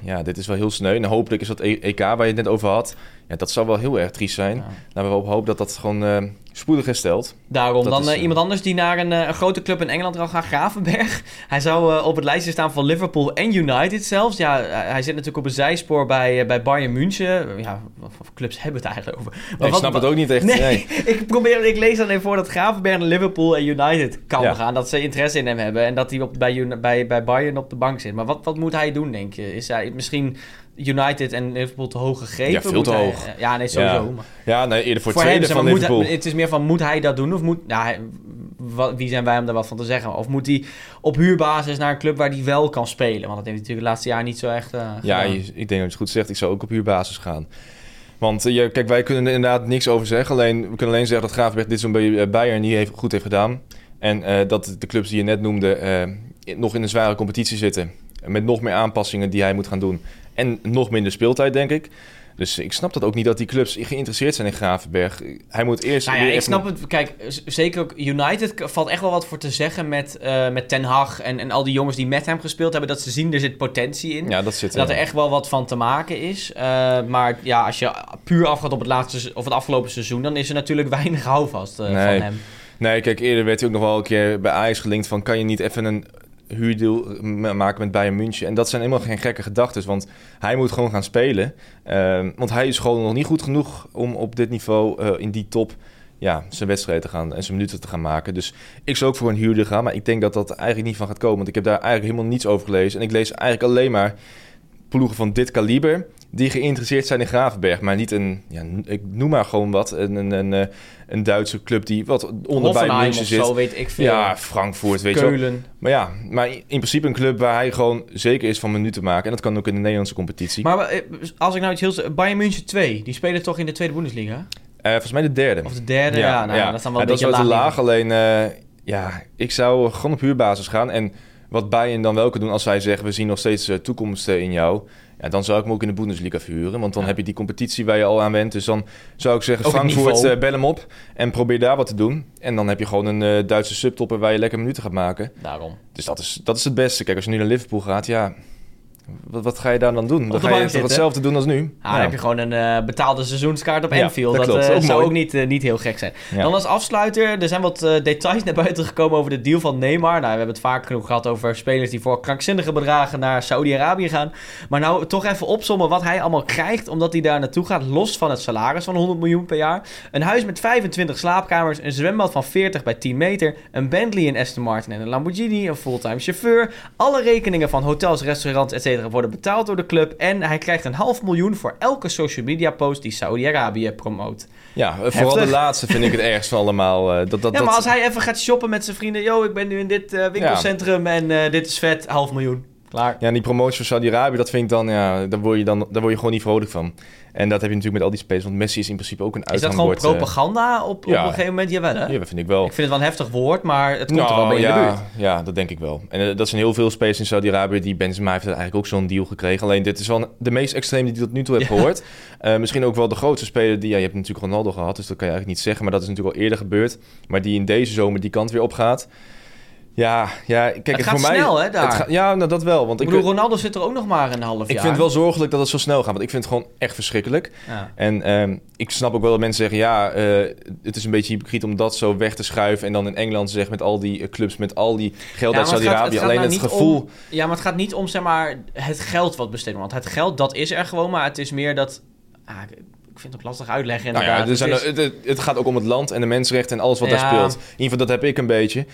ja, 0.03 0.23
dit 0.23 0.37
is 0.39 0.47
wel 0.47 0.57
heel 0.57 0.71
sneu. 0.71 0.95
En 0.95 1.05
hopelijk 1.05 1.43
is 1.43 1.49
dat 1.49 1.61
E- 1.61 1.79
EK 1.81 1.99
waar 1.99 2.19
je 2.21 2.25
het 2.27 2.37
net 2.37 2.49
over 2.49 2.69
had. 2.69 2.97
Ja, 3.29 3.37
dat 3.37 3.51
zou 3.51 3.67
wel 3.67 3.79
heel 3.79 4.01
erg 4.01 4.11
triest 4.11 4.35
zijn. 4.35 4.65
Laten 4.93 5.11
we 5.11 5.17
op 5.17 5.27
hopen 5.27 5.47
dat 5.47 5.59
dat 5.59 5.77
gewoon 5.77 6.31
spoedig 6.53 6.85
herstelt. 6.85 7.35
Daarom 7.49 7.83
Dat 7.83 7.93
dan 7.93 8.03
is, 8.03 8.09
eh, 8.09 8.15
eh, 8.15 8.21
iemand 8.21 8.39
anders 8.41 8.63
die 8.63 8.75
naar 8.75 8.99
een, 8.99 9.13
eh, 9.13 9.27
een 9.27 9.35
grote 9.35 9.63
club 9.63 9.81
in 9.81 9.89
Engeland 9.89 10.17
wil 10.17 10.29
gaan, 10.29 10.43
Gravenberg. 10.43 11.23
Hij 11.49 11.61
zou 11.61 12.03
op 12.05 12.17
het 12.17 12.25
lijstje 12.25 12.51
staan 12.53 12.73
van 12.73 12.85
Liverpool 12.85 13.33
en 13.33 13.55
United 13.55 14.05
zelfs. 14.05 14.37
Ja, 14.37 14.61
hij 14.69 15.03
zit 15.03 15.11
natuurlijk 15.11 15.37
op 15.37 15.45
een 15.45 15.51
zijspoor 15.51 16.07
bij, 16.07 16.47
bij 16.47 16.63
Bayern 16.63 16.93
München. 16.93 17.47
Ja, 17.63 17.83
wat 17.99 18.11
voor 18.17 18.27
clubs 18.35 18.63
hebben 18.63 18.83
we 18.83 18.89
het 18.89 18.97
eigenlijk 18.97 19.27
over? 19.27 19.43
Maar 19.59 19.67
ik 19.67 19.73
wat- 19.73 19.81
snap 19.81 19.93
het 19.95 20.05
ook 20.05 20.15
niet 20.15 20.31
echt. 20.31 20.45
Nee, 20.45 20.61
nee. 20.61 20.87
ik, 21.15 21.27
probeer, 21.27 21.65
ik 21.65 21.77
lees 21.79 21.97
dan 21.99 22.09
even 22.09 22.23
voor 22.23 22.37
dat 22.37 22.49
Gravenberg 22.49 22.99
naar 22.99 23.09
Liverpool 23.09 23.57
en 23.57 23.67
United 23.67 24.19
kan 24.27 24.43
Ja. 24.43 24.55
gaan. 24.55 24.75
Dat 24.75 24.89
ze 24.89 25.03
interesse 25.03 25.39
in 25.39 25.47
hem 25.47 25.59
hebben 25.59 25.85
en 25.85 25.95
dat 25.95 26.11
hij 26.11 26.21
op, 26.21 26.35
bij, 26.39 26.67
bij, 26.81 27.07
bij 27.07 27.25
Bayern 27.25 27.57
op 27.57 27.71
de 27.71 27.77
bank 27.77 28.01
zit. 28.01 28.15
Maar 28.15 28.27
wat, 28.27 28.39
wat 28.43 28.57
moet 28.57 28.73
hij 28.73 28.93
doen, 28.93 29.13
denk 29.13 29.35
je? 29.35 29.55
Is 29.55 29.69
hij 29.69 29.91
misschien 29.95 30.37
United 30.77 31.33
en 31.33 31.53
Liverpool 31.53 31.89
te 31.89 31.99
hoog 31.99 32.19
gegrepen? 32.19 32.53
Ja, 32.53 32.61
veel 32.61 32.83
te 32.83 32.91
hij- 32.91 33.05
hoog. 33.05 33.27
ja, 33.39 33.57
nee, 33.57 33.69
sowieso. 33.69 34.15
Ja. 34.45 34.67
Nee, 34.67 34.83
eerder 34.83 35.03
voor, 35.03 35.13
voor 35.13 35.23
tweede 35.23 35.47
hem, 35.47 35.57
van 35.57 35.65
Liverpool. 35.65 36.01
hij- 36.03 36.11
het 36.13 36.25
is 36.27 36.35
meer 36.41 36.49
van, 36.49 36.63
moet 36.63 36.81
hij 36.81 37.01
dat 37.01 37.17
doen 37.17 37.33
of 37.35 37.43
moet... 37.43 37.67
Nou, 37.67 37.83
hij- 37.85 38.01
wat, 38.57 38.95
wie 38.97 39.09
zijn 39.09 39.25
wij 39.25 39.39
om 39.39 39.45
daar 39.45 39.55
wat 39.55 39.67
van 39.67 39.77
te 39.77 39.85
zeggen? 39.85 40.15
Of 40.17 40.29
moet 40.29 40.47
hij 40.47 40.65
op 41.01 41.17
huurbasis 41.17 41.79
naar 41.79 41.91
een 41.93 41.99
club 41.99 42.17
waar 42.17 42.31
hij 42.31 42.45
wel 42.45 42.69
kan 42.69 42.87
spelen? 42.87 43.29
Want 43.29 43.37
dat 43.37 43.37
heeft 43.37 43.47
hij 43.47 43.53
natuurlijk 43.57 43.79
de 43.79 43.85
laatste 43.85 44.09
jaar 44.09 44.23
niet 44.23 44.39
zo 44.39 44.49
echt 44.49 44.75
eh, 44.75 44.91
Ja, 45.03 45.23
je- 45.23 45.39
ik 45.39 45.45
denk 45.55 45.69
dat 45.69 45.79
je 45.79 45.83
het 45.85 45.95
goed 45.95 46.11
zegt. 46.11 46.31
Ik 46.31 46.37
zou 46.37 46.53
ook 46.53 46.63
op 46.63 46.69
huurbasis 46.69 47.17
gaan. 47.19 47.47
Want 48.19 48.47
eh, 48.47 48.55
je, 48.55 48.71
kijk, 48.71 48.89
wij 48.89 49.03
kunnen 49.03 49.27
er 49.27 49.33
inderdaad 49.33 49.67
niks 49.67 49.89
over 49.89 50.07
zeggen. 50.07 50.35
Alleen, 50.35 50.61
we 50.71 50.77
kunnen 50.77 50.95
alleen 50.95 51.07
zeggen 51.07 51.27
dat 51.27 51.37
Gravenberg 51.37 51.69
dit 51.69 51.81
zo'n 51.81 51.93
bij 51.93 52.19
eh, 52.21 52.31
Bayern 52.31 52.61
niet 52.61 52.73
heeft, 52.75 52.91
goed 52.95 53.13
heeft 53.13 53.25
gedaan. 53.25 53.61
En 53.99 54.49
dat 54.49 54.77
de 54.79 54.87
clubs 54.87 55.09
die 55.09 55.19
je 55.19 55.25
net 55.25 55.41
noemde 55.41 56.09
nog 56.57 56.75
in 56.75 56.83
een 56.83 56.89
zware 56.89 57.15
competitie 57.15 57.57
zitten. 57.57 57.91
Met 58.27 58.45
nog 58.45 58.61
meer 58.61 58.73
aanpassingen 58.73 59.31
die 59.31 59.43
hij 59.43 59.55
moet 59.55 59.67
gaan 59.67 59.79
doen. 59.79 60.01
En 60.35 60.59
nog 60.63 60.91
minder 60.91 61.13
speeltijd, 61.13 61.53
denk 61.53 61.71
ik. 61.71 61.89
Dus 62.41 62.59
ik 62.59 62.73
snap 62.73 62.93
dat 62.93 63.05
ook 63.05 63.15
niet 63.15 63.25
dat 63.25 63.37
die 63.37 63.47
clubs 63.47 63.77
geïnteresseerd 63.81 64.35
zijn 64.35 64.47
in 64.47 64.53
Gravenberg. 64.53 65.23
Hij 65.49 65.65
moet 65.65 65.83
eerst... 65.83 66.07
Nou 66.07 66.19
ja, 66.19 66.25
ik 66.25 66.31
even- 66.31 66.43
snap 66.43 66.65
het. 66.65 66.87
Kijk, 66.87 67.15
zeker 67.47 67.81
ook 67.81 67.93
United 67.97 68.53
valt 68.57 68.89
echt 68.89 69.01
wel 69.01 69.11
wat 69.11 69.27
voor 69.27 69.39
te 69.39 69.51
zeggen 69.51 69.89
met, 69.89 70.19
eh, 70.19 70.49
met 70.49 70.69
Ten 70.69 70.85
Hag 70.85 71.21
en, 71.21 71.39
en 71.39 71.51
al 71.51 71.65
die 71.65 71.73
jongens 71.73 71.97
die 71.97 72.07
met 72.07 72.27
hem 72.27 72.41
gespeeld 72.41 72.73
hebben. 72.73 72.91
Dat 72.91 73.01
ze 73.01 73.11
zien, 73.11 73.33
er 73.33 73.41
zit 73.41 73.57
potentie 73.57 74.13
in. 74.17 74.29
Ja, 74.29 74.43
dat 74.43 74.55
zit 74.55 74.73
dat 74.73 74.91
er 74.91 74.97
echt 74.97 75.13
wel 75.13 75.31
wat 75.31 75.49
van 75.49 75.67
te 75.67 75.75
maken 75.77 76.21
is. 76.21 76.53
Eh, 76.53 76.63
maar 77.07 77.39
ja, 77.43 77.67
als 77.67 77.79
je 77.79 77.91
puur 78.25 78.47
afgaat 78.47 78.73
op 78.73 78.79
het, 78.79 78.89
laatste, 78.89 79.31
of 79.35 79.45
het 79.45 79.55
afgelopen 79.55 79.91
seizoen, 79.91 80.23
dan 80.23 80.37
is 80.37 80.49
er 80.49 80.55
natuurlijk 80.55 80.89
weinig 80.99 81.25
houvast 81.25 81.79
eh, 81.81 81.87
Nee. 81.91 82.19
van 82.19 82.27
hem. 82.27 82.41
Nee, 82.79 83.01
kijk, 83.01 83.21
eerder 83.21 83.45
werd 83.45 83.61
hij 83.61 83.69
ook 83.69 83.75
nog 83.75 83.85
wel 83.85 83.97
een 83.97 84.03
keer 84.03 84.41
bij 84.41 84.53
Ajax 84.53 84.79
gelinkt 84.81 85.07
van... 85.07 85.23
kan 85.23 85.39
je 85.39 85.45
niet 85.45 85.61
even 85.61 85.85
een 85.85 86.05
huurdeal 86.55 87.23
maken 87.55 87.81
met 87.81 87.91
Bayern 87.91 88.17
München? 88.17 88.47
En 88.47 88.55
dat 88.55 88.69
zijn 88.69 88.83
helemaal 88.83 89.05
geen 89.05 89.19
gekke 89.19 89.43
gedachten, 89.43 89.87
want 89.87 90.07
hij 90.39 90.57
moet 90.57 90.73
gewoon 90.73 90.91
gaan 90.91 91.03
spelen. 91.03 91.55
Ehm, 91.83 92.31
want 92.37 92.51
hij 92.51 92.69
is 92.69 92.79
gewoon 92.79 93.03
nog 93.03 93.13
niet 93.13 93.27
goed 93.27 93.43
genoeg 93.43 93.89
om 93.93 94.15
op 94.15 94.37
dit 94.37 94.51
niveau, 94.51 95.03
eh, 95.03 95.13
in 95.19 95.31
die 95.31 95.49
top... 95.49 95.73
ja, 96.19 96.45
zijn 96.49 96.69
wedstrijden 96.69 97.05
te 97.05 97.17
gaan 97.17 97.35
en 97.35 97.43
zijn 97.43 97.57
minuten 97.57 97.81
te 97.81 97.89
gaan 97.89 98.01
maken. 98.01 98.35
Dus 98.35 98.55
ik 98.85 98.97
zou 98.97 99.11
ook 99.11 99.17
voor 99.17 99.29
een 99.29 99.37
huurder 99.37 99.67
gaan, 99.67 99.85
maar 99.85 99.95
ik 99.95 100.05
denk 100.05 100.21
dat 100.21 100.33
dat 100.33 100.51
eigenlijk 100.51 100.89
niet 100.89 100.97
van 100.97 101.07
gaat 101.07 101.19
komen. 101.19 101.37
Want 101.37 101.49
ik 101.49 101.55
heb 101.55 101.65
daar 101.65 101.81
eigenlijk 101.81 102.05
helemaal 102.05 102.31
niets 102.31 102.47
over 102.47 102.67
gelezen. 102.67 103.01
En 103.01 103.07
ik 103.07 103.13
lees 103.13 103.33
eigenlijk 103.33 103.73
alleen 103.73 103.91
maar 103.91 104.15
ploegen 104.89 105.17
van 105.17 105.33
dit 105.33 105.51
kaliber 105.51 106.07
die 106.31 106.51
geïnteresseerd 106.51 107.07
zijn 107.07 107.21
in 107.21 107.27
Gravenberg. 107.27 107.81
Maar 107.81 107.97
niet 107.97 108.11
een, 108.11 108.43
ja, 108.49 108.63
ik 108.85 109.01
noem 109.11 109.31
maar 109.31 109.45
gewoon 109.45 109.71
wat, 109.71 109.91
een, 109.93 110.15
een, 110.15 110.31
een, 110.31 110.53
eh, 110.53 110.67
een 111.09 111.23
Duitse 111.23 111.63
club 111.63 111.87
die 111.87 112.05
wat 112.05 112.25
onder 112.25 112.43
bij 112.47 112.61
Hoffenheim 112.61 113.01
München 113.03 113.27
zit. 113.27 113.45
zo, 113.45 113.55
weet 113.55 113.79
ik 113.79 113.91
veel. 113.91 114.05
Ja, 114.05 114.37
Frankfurt, 114.37 115.03
weet 115.03 115.15
je 115.15 115.21
wel. 115.21 115.31
Keulen. 115.31 115.65
Maar 115.79 115.91
ja, 115.91 116.11
maar 116.31 116.49
in 116.49 116.63
principe 116.67 117.07
een 117.07 117.13
club 117.13 117.39
waar 117.39 117.55
hij 117.55 117.73
gewoon 117.73 118.03
zeker 118.13 118.49
is 118.49 118.59
van 118.59 118.73
minuten 118.73 119.03
maken. 119.03 119.25
En 119.25 119.31
dat 119.31 119.41
kan 119.41 119.57
ook 119.57 119.67
in 119.67 119.75
de 119.75 119.81
Nederlandse 119.81 120.15
competitie. 120.15 120.65
Maar 120.65 120.79
eh, 120.79 121.01
als 121.39 121.55
ik 121.55 121.61
nou 121.61 121.73
iets 121.73 121.81
heel... 121.81 122.13
Bayern 122.13 122.39
München 122.39 122.65
2, 122.65 123.03
die 123.03 123.15
spelen 123.15 123.43
toch 123.43 123.59
in 123.59 123.67
de 123.67 123.73
tweede 123.73 123.95
Bundesliga? 123.95 124.47
Eh, 124.81 124.91
volgens 124.91 125.13
mij 125.13 125.23
de 125.23 125.33
derde. 125.33 125.63
Of 125.65 125.73
de 125.73 125.85
derde? 125.85 126.19
Ja, 126.19 126.45
nou, 126.47 126.59
ja. 126.59 126.65
dat 126.67 126.75
is 126.75 126.83
dan 126.83 126.93
wel 126.93 127.01
Ja, 127.01 127.07
een 127.07 127.13
dat 127.13 127.21
is 127.21 127.27
beetje 127.27 127.45
wel 127.45 127.51
te 127.51 127.55
laag. 127.55 127.77
laag. 127.77 127.79
Alleen, 127.79 128.09
ja, 128.85 129.23
ik 129.37 129.51
zou 129.51 129.91
gewoon 129.91 130.13
op 130.13 130.21
huurbasis 130.21 130.69
gaan. 130.69 130.91
En 130.91 131.13
wat 131.51 131.71
Bayern 131.71 132.03
dan 132.03 132.15
wel 132.15 132.31
kan 132.31 132.41
doen 132.41 132.51
als 132.51 132.63
zij 132.63 132.81
zeggen... 132.81 133.05
we 133.05 133.13
zien 133.13 133.27
nog 133.27 133.39
steeds 133.39 133.69
eh, 133.69 133.77
toekomst 133.77 134.29
in 134.29 134.53
jou... 134.53 134.81
Ja, 135.21 135.29
dan 135.29 135.45
zou 135.45 135.59
ik 135.59 135.65
hem 135.65 135.73
ook 135.73 135.83
in 135.83 135.89
de 135.89 135.95
Bundesliga 135.95 136.41
verhuren. 136.41 136.81
Want 136.81 136.93
dan 136.93 137.03
Ja. 137.03 137.09
heb 137.09 137.17
je 137.17 137.23
die 137.23 137.35
competitie 137.35 137.85
waar 137.85 137.97
je 137.97 138.05
al 138.05 138.23
aan 138.23 138.33
went. 138.33 138.53
Dus 138.53 138.65
dan 138.65 138.87
zou 139.17 139.37
ik 139.37 139.43
zeggen, 139.43 139.67
Ook 139.67 139.73
het 139.73 139.93
Frankfurt, 139.93 140.25
eh, 140.25 140.39
bel 140.39 140.53
hem 140.53 140.65
op. 140.65 140.87
En 141.15 141.31
probeer 141.31 141.59
daar 141.59 141.77
wat 141.77 141.87
te 141.87 141.95
doen. 141.95 142.25
En 142.39 142.57
dan 142.57 142.69
heb 142.69 142.79
je 142.79 142.87
gewoon 142.87 143.07
een 143.07 143.23
eh, 143.23 143.47
Duitse 143.47 143.75
subtopper... 143.75 144.19
waar 144.19 144.33
je 144.33 144.39
lekker 144.39 144.59
minuten 144.59 144.83
gaat 144.83 144.93
maken. 144.93 145.33
Daarom. 145.43 145.77
Dus 145.93 146.05
dat 146.05 146.19
is, 146.19 146.41
dat 146.45 146.57
is 146.57 146.65
het 146.65 146.75
beste. 146.75 147.05
Kijk, 147.05 147.17
als 147.17 147.25
je 147.25 147.31
nu 147.31 147.37
naar 147.37 147.47
Liverpool 147.47 147.81
gaat, 147.81 148.07
ja... 148.07 148.35
Wat, 149.27 149.45
wat 149.45 149.59
ga 149.59 149.71
je 149.71 149.79
daar 149.79 149.93
dan 149.93 150.07
doen? 150.07 150.29
Dan 150.29 150.41
ga 150.41 150.57
je 150.57 150.71
toch 150.71 150.83
hetzelfde 150.83 151.21
doen 151.21 151.35
als 151.37 151.45
nu? 151.45 151.77
Ah, 151.83 151.93
dan 151.93 152.01
heb 152.01 152.11
je 152.13 152.19
gewoon 152.19 152.39
een 152.39 152.53
eh, 152.53 152.85
betaalde 152.85 153.25
seizoenskaart 153.25 153.85
op 153.85 153.93
Ja, 153.95 154.03
Anfield. 154.05 154.37
dat 154.37 154.49
eh, 154.49 154.55
Ook 154.55 154.83
zou 154.83 154.93
mooi. 154.93 155.05
ook 155.05 155.13
niet, 155.13 155.35
eh, 155.35 155.47
niet 155.47 155.63
heel 155.63 155.79
gek 155.79 155.99
zijn. 155.99 156.13
Ja. 156.31 156.43
Dan 156.43 156.55
als 156.55 156.65
afsluiter, 156.65 157.43
er 157.43 157.49
zijn 157.49 157.61
wat 157.61 157.79
details 158.03 158.45
naar 158.45 158.55
buiten 158.55 158.85
gekomen 158.85 159.19
over 159.19 159.31
de 159.31 159.41
deal 159.41 159.61
van 159.61 159.79
Neymar. 159.79 160.11
Nou, 160.11 160.21
we 160.23 160.29
hebben 160.29 160.49
het 160.49 160.61
vaak 160.61 160.87
genoeg 160.87 161.07
gehad 161.07 161.27
over 161.27 161.57
spelers 161.57 161.91
die 161.91 162.01
voor 162.01 162.21
krankzinnige 162.21 162.73
bedragen 162.73 163.19
naar 163.21 163.43
Saudi-Arabië 163.43 164.09
gaan. 164.09 164.33
Maar 164.69 164.81
nou 164.81 165.07
toch 165.07 165.25
even 165.25 165.47
opzommen 165.47 165.89
wat 165.89 166.03
hij 166.03 166.21
allemaal 166.21 166.43
krijgt 166.45 166.89
omdat 166.89 167.13
hij 167.13 167.21
daar 167.21 167.41
naartoe 167.41 167.67
gaat, 167.67 167.83
los 167.83 168.19
van 168.19 168.31
het 168.31 168.41
salaris 168.41 168.85
van 168.85 168.97
100 168.97 169.19
miljoen 169.19 169.45
per 169.45 169.57
jaar. 169.57 169.83
Een 170.11 170.23
huis 170.23 170.45
met 170.45 170.61
25 170.61 171.19
slaapkamers, 171.19 171.83
een 171.83 171.93
zwembad 171.93 172.33
van 172.33 172.45
40 172.45 172.83
bij 172.83 172.95
10 172.95 173.17
meter, 173.17 173.55
een 173.73 173.89
Bentley, 173.89 174.29
een 174.29 174.37
Aston 174.37 174.63
Martin 174.63 174.93
en 174.93 175.01
een 175.01 175.09
Lamborghini, 175.09 175.69
een 175.69 175.77
fulltime 175.77 176.19
chauffeur. 176.19 176.73
Alle 176.97 177.23
rekeningen 177.23 177.69
van 177.69 177.83
hotels, 177.83 178.23
restaurants, 178.23 178.73
etc. 178.73 179.00
worden 179.11 179.31
betaald 179.31 179.67
door 179.67 179.77
de 179.77 179.87
club. 179.87 180.13
En 180.13 180.43
hij 180.43 180.59
krijgt 180.59 180.85
een 180.85 180.95
half 180.95 181.23
miljoen 181.23 181.55
voor 181.55 181.77
elke 181.79 182.09
social 182.09 182.45
media 182.47 182.71
post 182.71 183.03
die 183.03 183.13
Saudi-Arabië 183.13 183.93
promoot. 183.93 184.47
Ja, 184.73 184.95
vooral 184.95 185.13
Heftig. 185.13 185.45
de 185.45 185.51
laatste 185.51 185.87
vind 185.87 186.05
ik 186.05 186.13
het 186.13 186.21
ergst 186.35 186.49
van 186.49 186.59
allemaal. 186.59 187.13
eh, 187.13 187.17
dat, 187.19 187.31
dat, 187.31 187.43
Ja, 187.43 187.51
dat, 187.51 187.65
maar 187.65 187.75
als 187.75 187.85
hij 187.85 188.05
even 188.09 188.21
gaat 188.21 188.39
shoppen 188.39 188.71
met 188.71 188.85
zijn 188.85 188.97
vrienden... 188.97 189.23
Yo, 189.23 189.43
ik 189.43 189.55
ben 189.55 189.69
nu 189.69 189.79
in 189.79 189.87
dit 189.87 190.13
eh, 190.13 190.27
winkelcentrum 190.27 191.07
en 191.07 191.31
eh, 191.31 191.51
dit 191.51 191.67
is 191.67 191.79
vet, 191.79 192.07
half 192.07 192.33
miljoen. 192.33 192.65
Klaar. 192.89 193.17
Ja, 193.21 193.27
en 193.27 193.33
die 193.33 193.43
promotie 193.43 193.77
van 193.77 193.85
Saudi-Arabië, 193.85 194.37
dat 194.37 194.51
vind 194.51 194.63
ik 194.63 194.69
dan, 194.69 194.89
ja, 194.89 195.27
daar 195.27 195.41
word 195.41 195.59
je 195.59 195.65
dan, 195.65 195.79
daar 195.79 196.01
word 196.01 196.13
je 196.13 196.17
gewoon 196.17 196.33
niet 196.33 196.43
vrolijk 196.43 196.71
van. 196.71 196.95
En 197.33 197.49
dat 197.49 197.61
heb 197.61 197.71
je 197.71 197.77
natuurlijk 197.77 197.93
met 197.93 198.03
al 198.03 198.11
die 198.11 198.19
spelers, 198.19 198.45
want 198.45 198.57
Messi 198.57 198.81
is 198.81 198.89
in 198.89 198.95
principe 198.95 199.23
ook 199.23 199.35
een 199.37 199.43
Is 199.43 199.61
dat 199.61 199.75
gewoon 199.75 199.95
eh, 199.95 200.01
propaganda 200.01 200.85
op, 200.85 201.07
op 201.07 201.13
een 201.13 201.19
gegeven 201.19 201.47
moment? 201.47 201.71
Jawel, 201.71 201.95
hè? 201.95 202.07
ja, 202.07 202.19
dat 202.19 202.29
vind 202.29 202.41
ik 202.41 202.47
wel. 202.47 202.65
Ik 202.67 202.73
vind 202.73 202.77
het 202.77 202.89
wel 202.89 202.99
een 202.99 203.05
heftig 203.05 203.29
woord, 203.29 203.63
maar 203.63 203.99
het 203.99 204.07
komt 204.07 204.21
er 204.21 204.27
wel 204.27 204.37
Nou, 204.37 204.49
bij 204.49 204.57
in 204.57 204.63
ja, 204.63 204.75
de 204.75 204.87
buurt. 204.87 205.01
Ja, 205.17 205.43
dat 205.43 205.55
denk 205.55 205.71
ik 205.71 205.79
wel. 205.79 206.03
En 206.09 206.29
eh, 206.31 206.37
dat 206.37 206.49
zijn 206.49 206.61
heel 206.61 206.75
veel 206.75 206.91
spelers 206.91 207.19
in 207.19 207.27
Saudi-Arabië. 207.27 207.81
Die 207.81 207.97
Benzema 207.97 208.33
heeft 208.33 208.45
eigenlijk 208.45 208.77
ook 208.77 208.87
zo'n 208.87 209.07
deal 209.07 209.25
gekregen. 209.25 209.63
Alleen 209.67 209.83
dit 209.83 209.99
is 209.99 210.07
wel 210.07 210.35
de 210.39 210.51
meest 210.51 210.75
extreme 210.75 211.05
die 211.05 211.15
ik 211.15 211.21
tot 211.21 211.33
nu 211.33 211.43
toe 211.43 211.55
heb 211.59 211.69
Ja. 211.69 211.75
gehoord. 211.75 212.03
Eh, 212.39 212.57
misschien 212.57 212.85
ook 212.85 212.95
wel 212.95 213.09
de 213.09 213.15
grootste 213.15 213.47
speler 213.47 213.81
die... 213.81 213.91
Ja, 213.91 213.97
je 213.97 214.03
hebt 214.03 214.15
natuurlijk 214.15 214.45
Ronaldo 214.45 214.73
gehad, 214.73 214.97
dus 214.97 215.07
dat 215.07 215.17
kan 215.17 215.27
je 215.27 215.33
eigenlijk 215.33 215.47
niet 215.47 215.59
zeggen. 215.65 215.83
Maar 215.83 215.93
dat 215.93 216.03
is 216.03 216.09
natuurlijk 216.09 216.37
al 216.37 216.43
eerder 216.43 216.59
gebeurd. 216.59 216.99
Maar 217.29 217.43
die 217.43 217.55
in 217.55 217.65
deze 217.65 217.93
zomer 217.93 218.21
die 218.21 218.31
kant 218.31 218.51
weer 218.51 218.63
opgaat. 218.63 219.09
Ja, 219.95 220.29
ja 220.47 220.71
kijk, 220.71 220.87
Het 220.87 221.03
gaat 221.03 221.21
voor 221.21 221.29
mij, 221.31 221.39
snel, 221.39 221.61
hè, 221.61 221.71
daar. 221.71 221.99
het 221.99 222.11
ja, 222.11 222.35
nou, 222.35 222.49
dat 222.49 222.63
wel. 222.63 222.87
Want 222.87 223.01
Ik 223.01 223.07
ik, 223.09 223.13
bedoel, 223.15 223.31
Ronaldo 223.31 223.57
zit 223.57 223.75
er 223.75 223.83
ook 223.83 223.93
nog 223.93 224.07
maar 224.07 224.33
een 224.33 224.43
half 224.43 224.63
ik 224.63 224.69
jaar. 224.71 224.79
vind 224.81 224.89
het 224.93 224.97
wel 224.97 225.11
zorgelijk 225.11 225.51
dat 225.51 225.61
het 225.61 225.69
zo 225.69 225.79
snel 225.79 225.97
gaat. 225.99 226.07
Want 226.13 226.23
ik 226.23 226.31
vind 226.31 226.45
het 226.45 226.53
gewoon 226.53 226.69
echt 226.79 226.95
verschrikkelijk. 226.95 227.51
Ja. 227.67 227.93
En 227.95 228.23
ehm, 228.23 228.57
ik 228.77 228.91
snap 228.91 229.15
ook 229.15 229.21
wel 229.21 229.31
dat 229.31 229.41
mensen 229.41 229.63
zeggen... 229.69 229.79
ja, 229.79 230.11
eh, 230.11 230.55
het 230.83 230.97
is 230.97 231.05
een 231.05 231.11
beetje 231.11 231.33
hypocriet 231.35 231.65
om 231.65 231.77
dat 231.77 231.97
zo 231.97 232.17
weg 232.17 232.35
te 232.35 232.43
schuiven... 232.43 232.87
en 232.87 232.93
dan 232.93 233.07
in 233.07 233.17
Engeland 233.17 233.51
zeggen 233.51 233.71
met 233.71 233.83
al 233.83 233.99
die 233.99 234.23
eh, 234.23 234.29
clubs... 234.29 234.57
met 234.57 234.75
al 234.75 234.97
die 234.97 235.15
geld 235.35 235.55
Ja, 235.55 235.61
uit 235.61 235.71
het 235.71 235.79
Saudi-Arabië. 235.81 236.15
het 236.15 236.25
Alleen 236.25 236.37
nou 236.41 236.51
het 236.51 236.61
gevoel... 236.61 236.97
om- 237.01 237.09
Ja, 237.31 237.47
maar 237.47 237.55
het 237.57 237.65
gaat 237.65 237.77
niet 237.77 237.95
om, 237.95 238.07
zeg 238.09 238.23
maar, 238.23 238.59
het 238.73 239.01
geld 239.01 239.37
wat 239.37 239.51
besteed 239.51 239.75
wordt. 239.75 239.93
Want 239.93 240.05
het 240.05 240.13
geld, 240.13 240.39
dat 240.39 240.55
is 240.55 240.71
er 240.71 240.85
gewoon, 240.85 241.11
maar 241.11 241.25
het 241.25 241.39
is 241.39 241.51
meer 241.51 241.75
dat... 241.75 242.03
Ah, 242.45 242.57
ik 242.71 242.79
ik 243.15 243.27
vind 243.27 243.33
het 243.39 243.43
ook 243.47 243.49
lastig 243.59 243.75
uitleggen 243.75 244.13
Nou 244.13 244.25
ja, 244.25 244.37
Het 244.39 244.49
is- 244.49 244.61
het, 244.61 244.97
het- 244.97 245.13
het 245.25 245.39
gaat 245.39 245.57
ook 245.57 245.67
om 245.67 245.75
het 245.75 245.85
land 245.85 246.11
en 246.11 246.21
de 246.21 246.27
mensenrechten 246.27 246.79
en 246.79 246.85
alles 246.85 247.01
wat 247.01 247.11
Ja. 247.11 247.17
daar 247.17 247.27
speelt. 247.31 247.53
In 247.55 247.61
ieder 247.71 247.83
geval, 247.83 247.99
dat 247.99 248.09
heb 248.09 248.25
ik 248.25 248.39
een 248.39 248.47
beetje. 248.47 248.87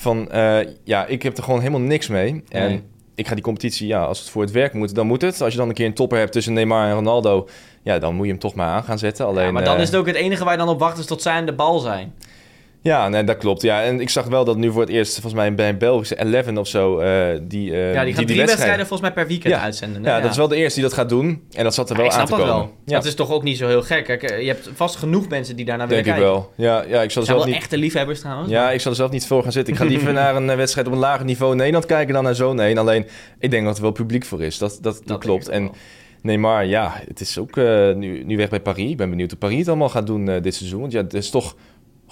Van, 0.00 0.30
eh, 0.30 0.58
ja, 0.84 1.06
ik 1.06 1.22
heb 1.22 1.36
er 1.36 1.42
gewoon 1.42 1.58
helemaal 1.60 1.80
niks 1.80 2.08
mee. 2.08 2.42
En 2.48 2.68
Nee. 2.68 2.82
ik 3.14 3.28
ga 3.28 3.34
die 3.34 3.42
competitie, 3.42 3.86
ja, 3.86 4.04
als 4.04 4.18
het 4.18 4.28
voor 4.28 4.42
het 4.42 4.50
werk 4.50 4.72
moet, 4.72 4.94
dan 4.94 5.06
moet 5.06 5.22
het. 5.22 5.40
Als 5.40 5.52
je 5.52 5.58
dan 5.58 5.68
een 5.68 5.74
keer 5.74 5.86
een 5.86 5.94
topper 5.94 6.18
hebt 6.18 6.32
tussen 6.32 6.52
Neymar 6.52 6.86
en 6.88 6.94
Ronaldo... 6.94 7.48
ja, 7.82 7.98
dan 7.98 8.14
moet 8.14 8.24
je 8.24 8.30
hem 8.30 8.40
toch 8.40 8.54
maar 8.54 8.66
aan 8.68 8.84
gaan 8.84 8.98
zetten. 8.98 9.26
Alleen, 9.26 9.44
ja, 9.44 9.50
maar 9.52 9.64
dan 9.64 9.76
eh, 9.76 9.80
is 9.82 9.86
het 9.88 9.96
ook 9.96 10.06
het 10.06 10.16
enige 10.16 10.44
waar 10.44 10.52
je 10.52 10.58
dan 10.58 10.68
op 10.68 10.78
wacht, 10.78 10.98
is 10.98 11.06
tot 11.06 11.22
zij 11.22 11.32
aan 11.32 11.46
de 11.46 11.52
bal 11.54 11.78
zijn. 11.78 12.14
Ja, 12.82 13.08
nee, 13.08 13.24
dat 13.24 13.36
klopt. 13.36 13.62
Ja, 13.62 13.82
en 13.82 14.00
ik 14.00 14.08
zag 14.10 14.26
wel 14.26 14.44
dat 14.44 14.56
nu 14.56 14.70
voor 14.72 14.80
het 14.80 14.90
eerst, 14.90 15.12
volgens 15.12 15.34
mij 15.34 15.54
bij 15.54 15.68
een 15.68 15.78
Belgische 15.78 16.14
11 16.14 16.46
of 16.56 16.66
zo, 16.68 16.98
eh, 16.98 17.38
die, 17.42 17.72
eh 17.72 17.94
ja, 17.94 18.04
die 18.04 18.14
gaan 18.14 18.24
drie 18.26 18.38
wedstrijden 18.44 18.86
volgens 18.86 19.00
mij 19.00 19.12
per 19.12 19.26
weekend 19.26 19.54
Ja. 19.54 19.60
uitzenden. 19.60 20.02
Ja, 20.02 20.20
dat 20.20 20.30
is 20.30 20.36
wel 20.36 20.48
de 20.48 20.56
eerste 20.56 20.80
die 20.80 20.88
dat 20.88 20.98
gaat 20.98 21.08
doen. 21.08 21.42
En 21.52 21.64
dat 21.64 21.74
zat 21.74 21.90
er 21.90 21.96
wel 21.96 22.04
ik 22.04 22.10
aan 22.10 22.16
snap 22.26 22.38
te 22.38 22.44
dat 22.44 22.52
komen. 22.52 22.66
wel. 22.66 22.76
Ja, 22.84 22.94
Dat 22.94 23.04
is 23.04 23.14
toch 23.14 23.30
ook 23.30 23.42
niet 23.42 23.56
zo 23.56 23.66
heel 23.66 23.82
gek. 23.82 24.04
Kijk, 24.04 24.22
eh, 24.22 24.40
je 24.40 24.46
hebt 24.46 24.70
vast 24.74 24.96
genoeg 24.96 25.28
mensen 25.28 25.56
die 25.56 25.64
daarnaar 25.64 25.88
denk 25.88 26.04
willen 26.04 26.20
ik 26.20 26.24
kijken. 26.24 26.52
wel. 26.56 26.66
Ja, 26.66 26.84
ja 26.88 27.02
ik 27.02 27.10
zal 27.10 27.22
zelf 27.22 27.38
wel 27.38 27.46
niet... 27.46 27.56
echte 27.56 27.76
liefhebbers 27.78 28.20
trouwens. 28.20 28.50
Ja, 28.50 28.70
ik 28.70 28.80
zal 28.80 28.90
er 28.90 28.96
zelf 28.96 29.10
niet 29.10 29.26
voor 29.26 29.42
gaan 29.42 29.52
zitten. 29.52 29.72
Ik 29.72 29.78
ga 29.80 29.86
liever 29.86 30.12
naar 30.22 30.36
een 30.36 30.56
wedstrijd 30.56 30.86
op 30.86 30.92
een 30.92 30.98
lager 30.98 31.24
niveau 31.24 31.50
in 31.52 31.56
Nederland 31.58 31.86
kijken 31.86 32.14
dan 32.14 32.24
naar 32.24 32.34
zo'n 32.34 32.58
een. 32.58 32.78
Alleen, 32.78 33.06
ik 33.38 33.50
denk 33.50 33.64
dat 33.64 33.76
er 33.76 33.82
wel 33.82 33.92
publiek 33.92 34.24
voor 34.24 34.42
is. 34.42 34.58
Dat, 34.58 34.70
dat, 34.70 34.82
dat, 34.82 35.06
denk 35.06 35.20
klopt. 35.20 35.48
ik 35.48 35.54
En 35.54 35.62
wel. 35.62 35.74
Neymar, 36.22 36.64
ja, 36.66 37.00
het 37.08 37.20
is 37.20 37.38
ook 37.38 37.56
nu, 37.96 38.24
nu 38.24 38.36
weg 38.36 38.48
bij 38.48 38.60
Paris. 38.60 38.90
Ik 38.90 38.96
ben 38.96 39.10
benieuwd 39.10 39.30
hoe 39.30 39.38
Paris 39.38 39.58
het 39.58 39.68
allemaal 39.68 39.88
gaat 39.88 40.06
doen 40.06 40.40
dit 40.40 40.54
seizoen. 40.54 40.80
Want 40.80 40.92
ja, 40.92 41.02
het 41.02 41.14
is 41.14 41.30
toch 41.30 41.56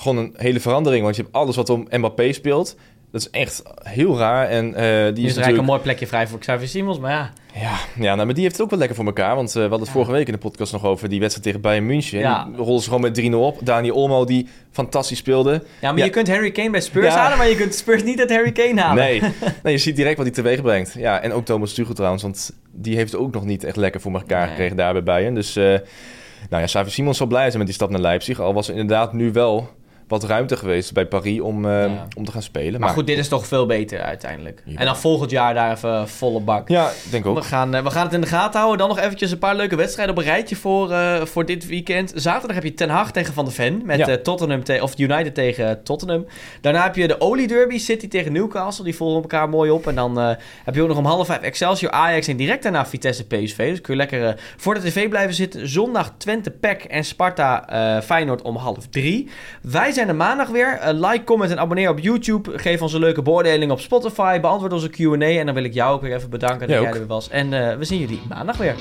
gewoon 0.00 0.16
een 0.16 0.34
hele 0.36 0.60
verandering. 0.60 1.02
Want 1.04 1.16
je 1.16 1.22
hebt 1.22 1.34
alles 1.34 1.56
wat 1.56 1.70
om 1.70 1.86
Mbappé 1.90 2.32
speelt. 2.32 2.76
Dat 3.12 3.20
is 3.20 3.30
echt 3.30 3.62
heel 3.82 4.18
raar. 4.18 4.48
En 4.48 4.74
eh, 4.74 5.14
die 5.14 5.24
is 5.26 5.34
natuurlijk... 5.34 5.58
een 5.58 5.64
mooi 5.64 5.80
plekje 5.80 6.06
vrij 6.06 6.26
voor 6.26 6.38
Xavier 6.38 6.68
Simons, 6.68 6.98
maar 6.98 7.10
ja. 7.10 7.32
Ja, 7.60 7.76
ja 8.04 8.14
nou, 8.14 8.24
maar 8.24 8.34
die 8.34 8.42
heeft 8.42 8.54
het 8.54 8.62
ook 8.64 8.70
wel 8.70 8.78
lekker 8.78 8.96
voor 8.96 9.06
elkaar. 9.06 9.34
Want 9.34 9.48
eh, 9.48 9.54
we 9.54 9.60
hadden 9.60 9.78
het 9.78 9.88
Ja. 9.88 9.92
vorige 9.94 10.12
week 10.12 10.26
in 10.26 10.32
de 10.32 10.38
podcast 10.38 10.72
nog 10.72 10.84
over 10.84 11.08
die 11.08 11.18
wedstrijd 11.20 11.46
tegen 11.46 11.60
Bayern 11.60 11.86
München. 11.86 12.18
Ja. 12.18 12.44
Die 12.44 12.56
rollen 12.56 12.80
ze 12.82 12.86
gewoon 12.90 13.00
met 13.00 13.14
3-0 13.14 13.34
op. 13.34 13.58
Dani 13.62 13.90
Olmo, 13.90 14.24
die 14.24 14.48
fantastisch 14.70 15.18
speelde. 15.18 15.50
Ja, 15.80 15.88
maar 15.90 15.98
Ja. 15.98 16.04
je 16.04 16.10
kunt 16.10 16.28
Harry 16.28 16.50
Kane 16.50 16.70
bij 16.70 16.80
Spurs 16.80 17.14
halen, 17.14 17.38
maar 17.38 17.48
je 17.48 17.56
kunt 17.56 17.74
Spurs 17.74 18.02
niet 18.02 18.20
uit 18.20 18.30
Harry 18.30 18.52
Kane 18.52 18.80
halen. 18.80 19.04
Nee. 19.04 19.20
nee, 19.62 19.72
je 19.72 19.78
ziet 19.78 19.96
direct 19.96 20.16
wat 20.16 20.26
hij 20.26 20.34
teweeg 20.34 20.62
brengt. 20.62 20.94
Ja, 20.98 21.20
en 21.20 21.32
ook 21.32 21.44
Thomas 21.44 21.72
Tuchel 21.74 21.94
trouwens, 21.94 22.22
want 22.22 22.50
die 22.72 22.96
heeft 22.96 23.12
het 23.12 23.20
ook 23.20 23.32
nog 23.34 23.44
niet 23.44 23.64
echt 23.64 23.76
lekker 23.76 24.00
voor 24.00 24.12
elkaar 24.12 24.40
Nee. 24.40 24.48
gekregen 24.48 24.76
daar 24.76 24.92
bij 24.92 25.02
Bayern. 25.02 25.34
Dus, 25.34 25.56
eh 25.56 25.64
nou 26.50 26.62
ja, 26.62 26.64
Xavi 26.64 26.90
Simons 26.90 27.16
zal 27.16 27.26
blij 27.26 27.44
zijn 27.46 27.56
met 27.58 27.66
die 27.66 27.74
stap 27.74 27.90
naar 27.90 28.00
Leipzig. 28.00 28.40
Al 28.40 28.54
was 28.54 28.68
er 28.68 28.72
inderdaad 28.76 29.12
nu 29.12 29.32
wel 29.32 29.68
wat 30.08 30.24
ruimte 30.24 30.56
geweest 30.56 30.92
bij 30.92 31.06
Paris 31.06 31.40
om, 31.40 31.64
eh, 31.64 31.82
Ja. 31.84 32.06
om 32.16 32.24
te 32.24 32.32
gaan 32.32 32.42
spelen. 32.42 32.80
Maar 32.80 32.88
goed, 32.90 33.06
dit 33.06 33.18
is 33.18 33.28
toch 33.28 33.46
veel 33.46 33.66
beter 33.66 34.00
uiteindelijk. 34.00 34.62
Ja. 34.64 34.78
En 34.78 34.86
dan 34.86 34.96
volgend 34.96 35.30
jaar 35.30 35.54
daar 35.54 35.72
even 35.72 36.08
volle 36.08 36.40
bak. 36.40 36.68
Ja, 36.68 36.88
ik 36.88 37.10
denk 37.10 37.24
We 37.24 37.30
ook. 37.30 37.44
gaan, 37.44 37.74
eh, 37.74 37.82
we 37.82 37.90
gaan 37.90 38.04
het 38.04 38.12
in 38.14 38.20
de 38.20 38.26
gaten 38.26 38.58
houden. 38.60 38.78
Dan 38.86 38.96
nog 38.96 39.04
eventjes 39.04 39.30
een 39.30 39.38
paar 39.38 39.54
leuke 39.56 39.76
wedstrijden 39.76 40.14
op 40.16 40.20
een 40.20 40.26
rijtje 40.28 40.56
voor, 40.56 40.90
eh, 40.90 41.20
voor 41.24 41.44
dit 41.46 41.66
weekend. 41.66 42.12
Zaterdag 42.14 42.54
heb 42.56 42.64
je 42.64 42.74
Ten 42.74 42.88
Hag 42.88 43.10
tegen 43.12 43.34
Van 43.34 43.44
de 43.44 43.50
Ven. 43.50 43.82
Met 43.84 43.98
Ja. 43.98 44.16
Tottenham 44.18 44.64
te 44.64 44.78
of 44.82 44.98
United 44.98 45.34
tegen 45.34 45.82
Tottenham. 45.82 46.26
Daarna 46.60 46.82
heb 46.82 46.94
je 46.96 47.06
de 47.08 47.20
Oli 47.20 47.46
Derby. 47.46 47.78
City 47.78 48.08
tegen 48.08 48.32
Newcastle. 48.32 48.84
Die 48.84 48.94
volgen 48.96 49.20
elkaar 49.22 49.48
mooi 49.48 49.70
op. 49.70 49.86
En 49.86 49.94
dan 49.94 50.18
heb 50.64 50.74
je 50.74 50.82
ook 50.82 50.88
nog 50.88 50.96
om 50.96 51.04
half 51.04 51.26
vijf 51.26 51.40
Excelsior 51.40 51.90
Ajax. 51.92 52.28
En 52.28 52.36
direct 52.36 52.62
daarna 52.62 52.86
Vitesse 52.86 53.26
PSV. 53.26 53.68
Dus 53.70 53.80
kun 53.80 53.92
je 53.94 54.00
lekker 54.00 54.40
voor 54.56 54.74
de 54.74 54.80
tv 54.80 55.08
blijven 55.08 55.34
zitten. 55.34 55.68
Zondag 55.68 56.14
Twente 56.18 56.50
PEC 56.50 56.84
en 56.84 57.04
Sparta 57.04 57.64
Feyenoord 58.04 58.42
om 58.42 58.56
half 58.56 58.86
drie. 58.90 59.28
Wij 59.62 59.92
zijn 59.98 60.10
er 60.10 60.16
maandag 60.16 60.48
weer. 60.48 60.78
Eh, 60.78 60.94
like, 60.94 61.24
comment 61.24 61.50
en 61.50 61.58
abonneer 61.58 61.90
op 61.90 61.98
YouTube. 61.98 62.58
Geef 62.58 62.82
ons 62.82 62.92
een 62.92 63.00
leuke 63.00 63.22
beoordeling 63.22 63.70
op 63.70 63.80
Spotify. 63.80 64.40
Beantwoord 64.40 64.72
onze 64.72 64.88
Q&A. 64.88 65.16
En 65.16 65.46
dan 65.46 65.54
wil 65.54 65.64
ik 65.64 65.74
jou 65.74 65.94
ook 65.94 66.00
weer 66.02 66.14
even 66.14 66.30
bedanken 66.30 66.68
dat 66.68 66.80
Jij 66.80 66.86
er 66.86 66.98
weer 66.98 67.06
was. 67.06 67.28
En 67.28 67.52
eh, 67.52 67.76
we 67.76 67.84
zien 67.84 67.98
jullie 67.98 68.20
maandag 68.28 68.56
weer. 68.56 68.74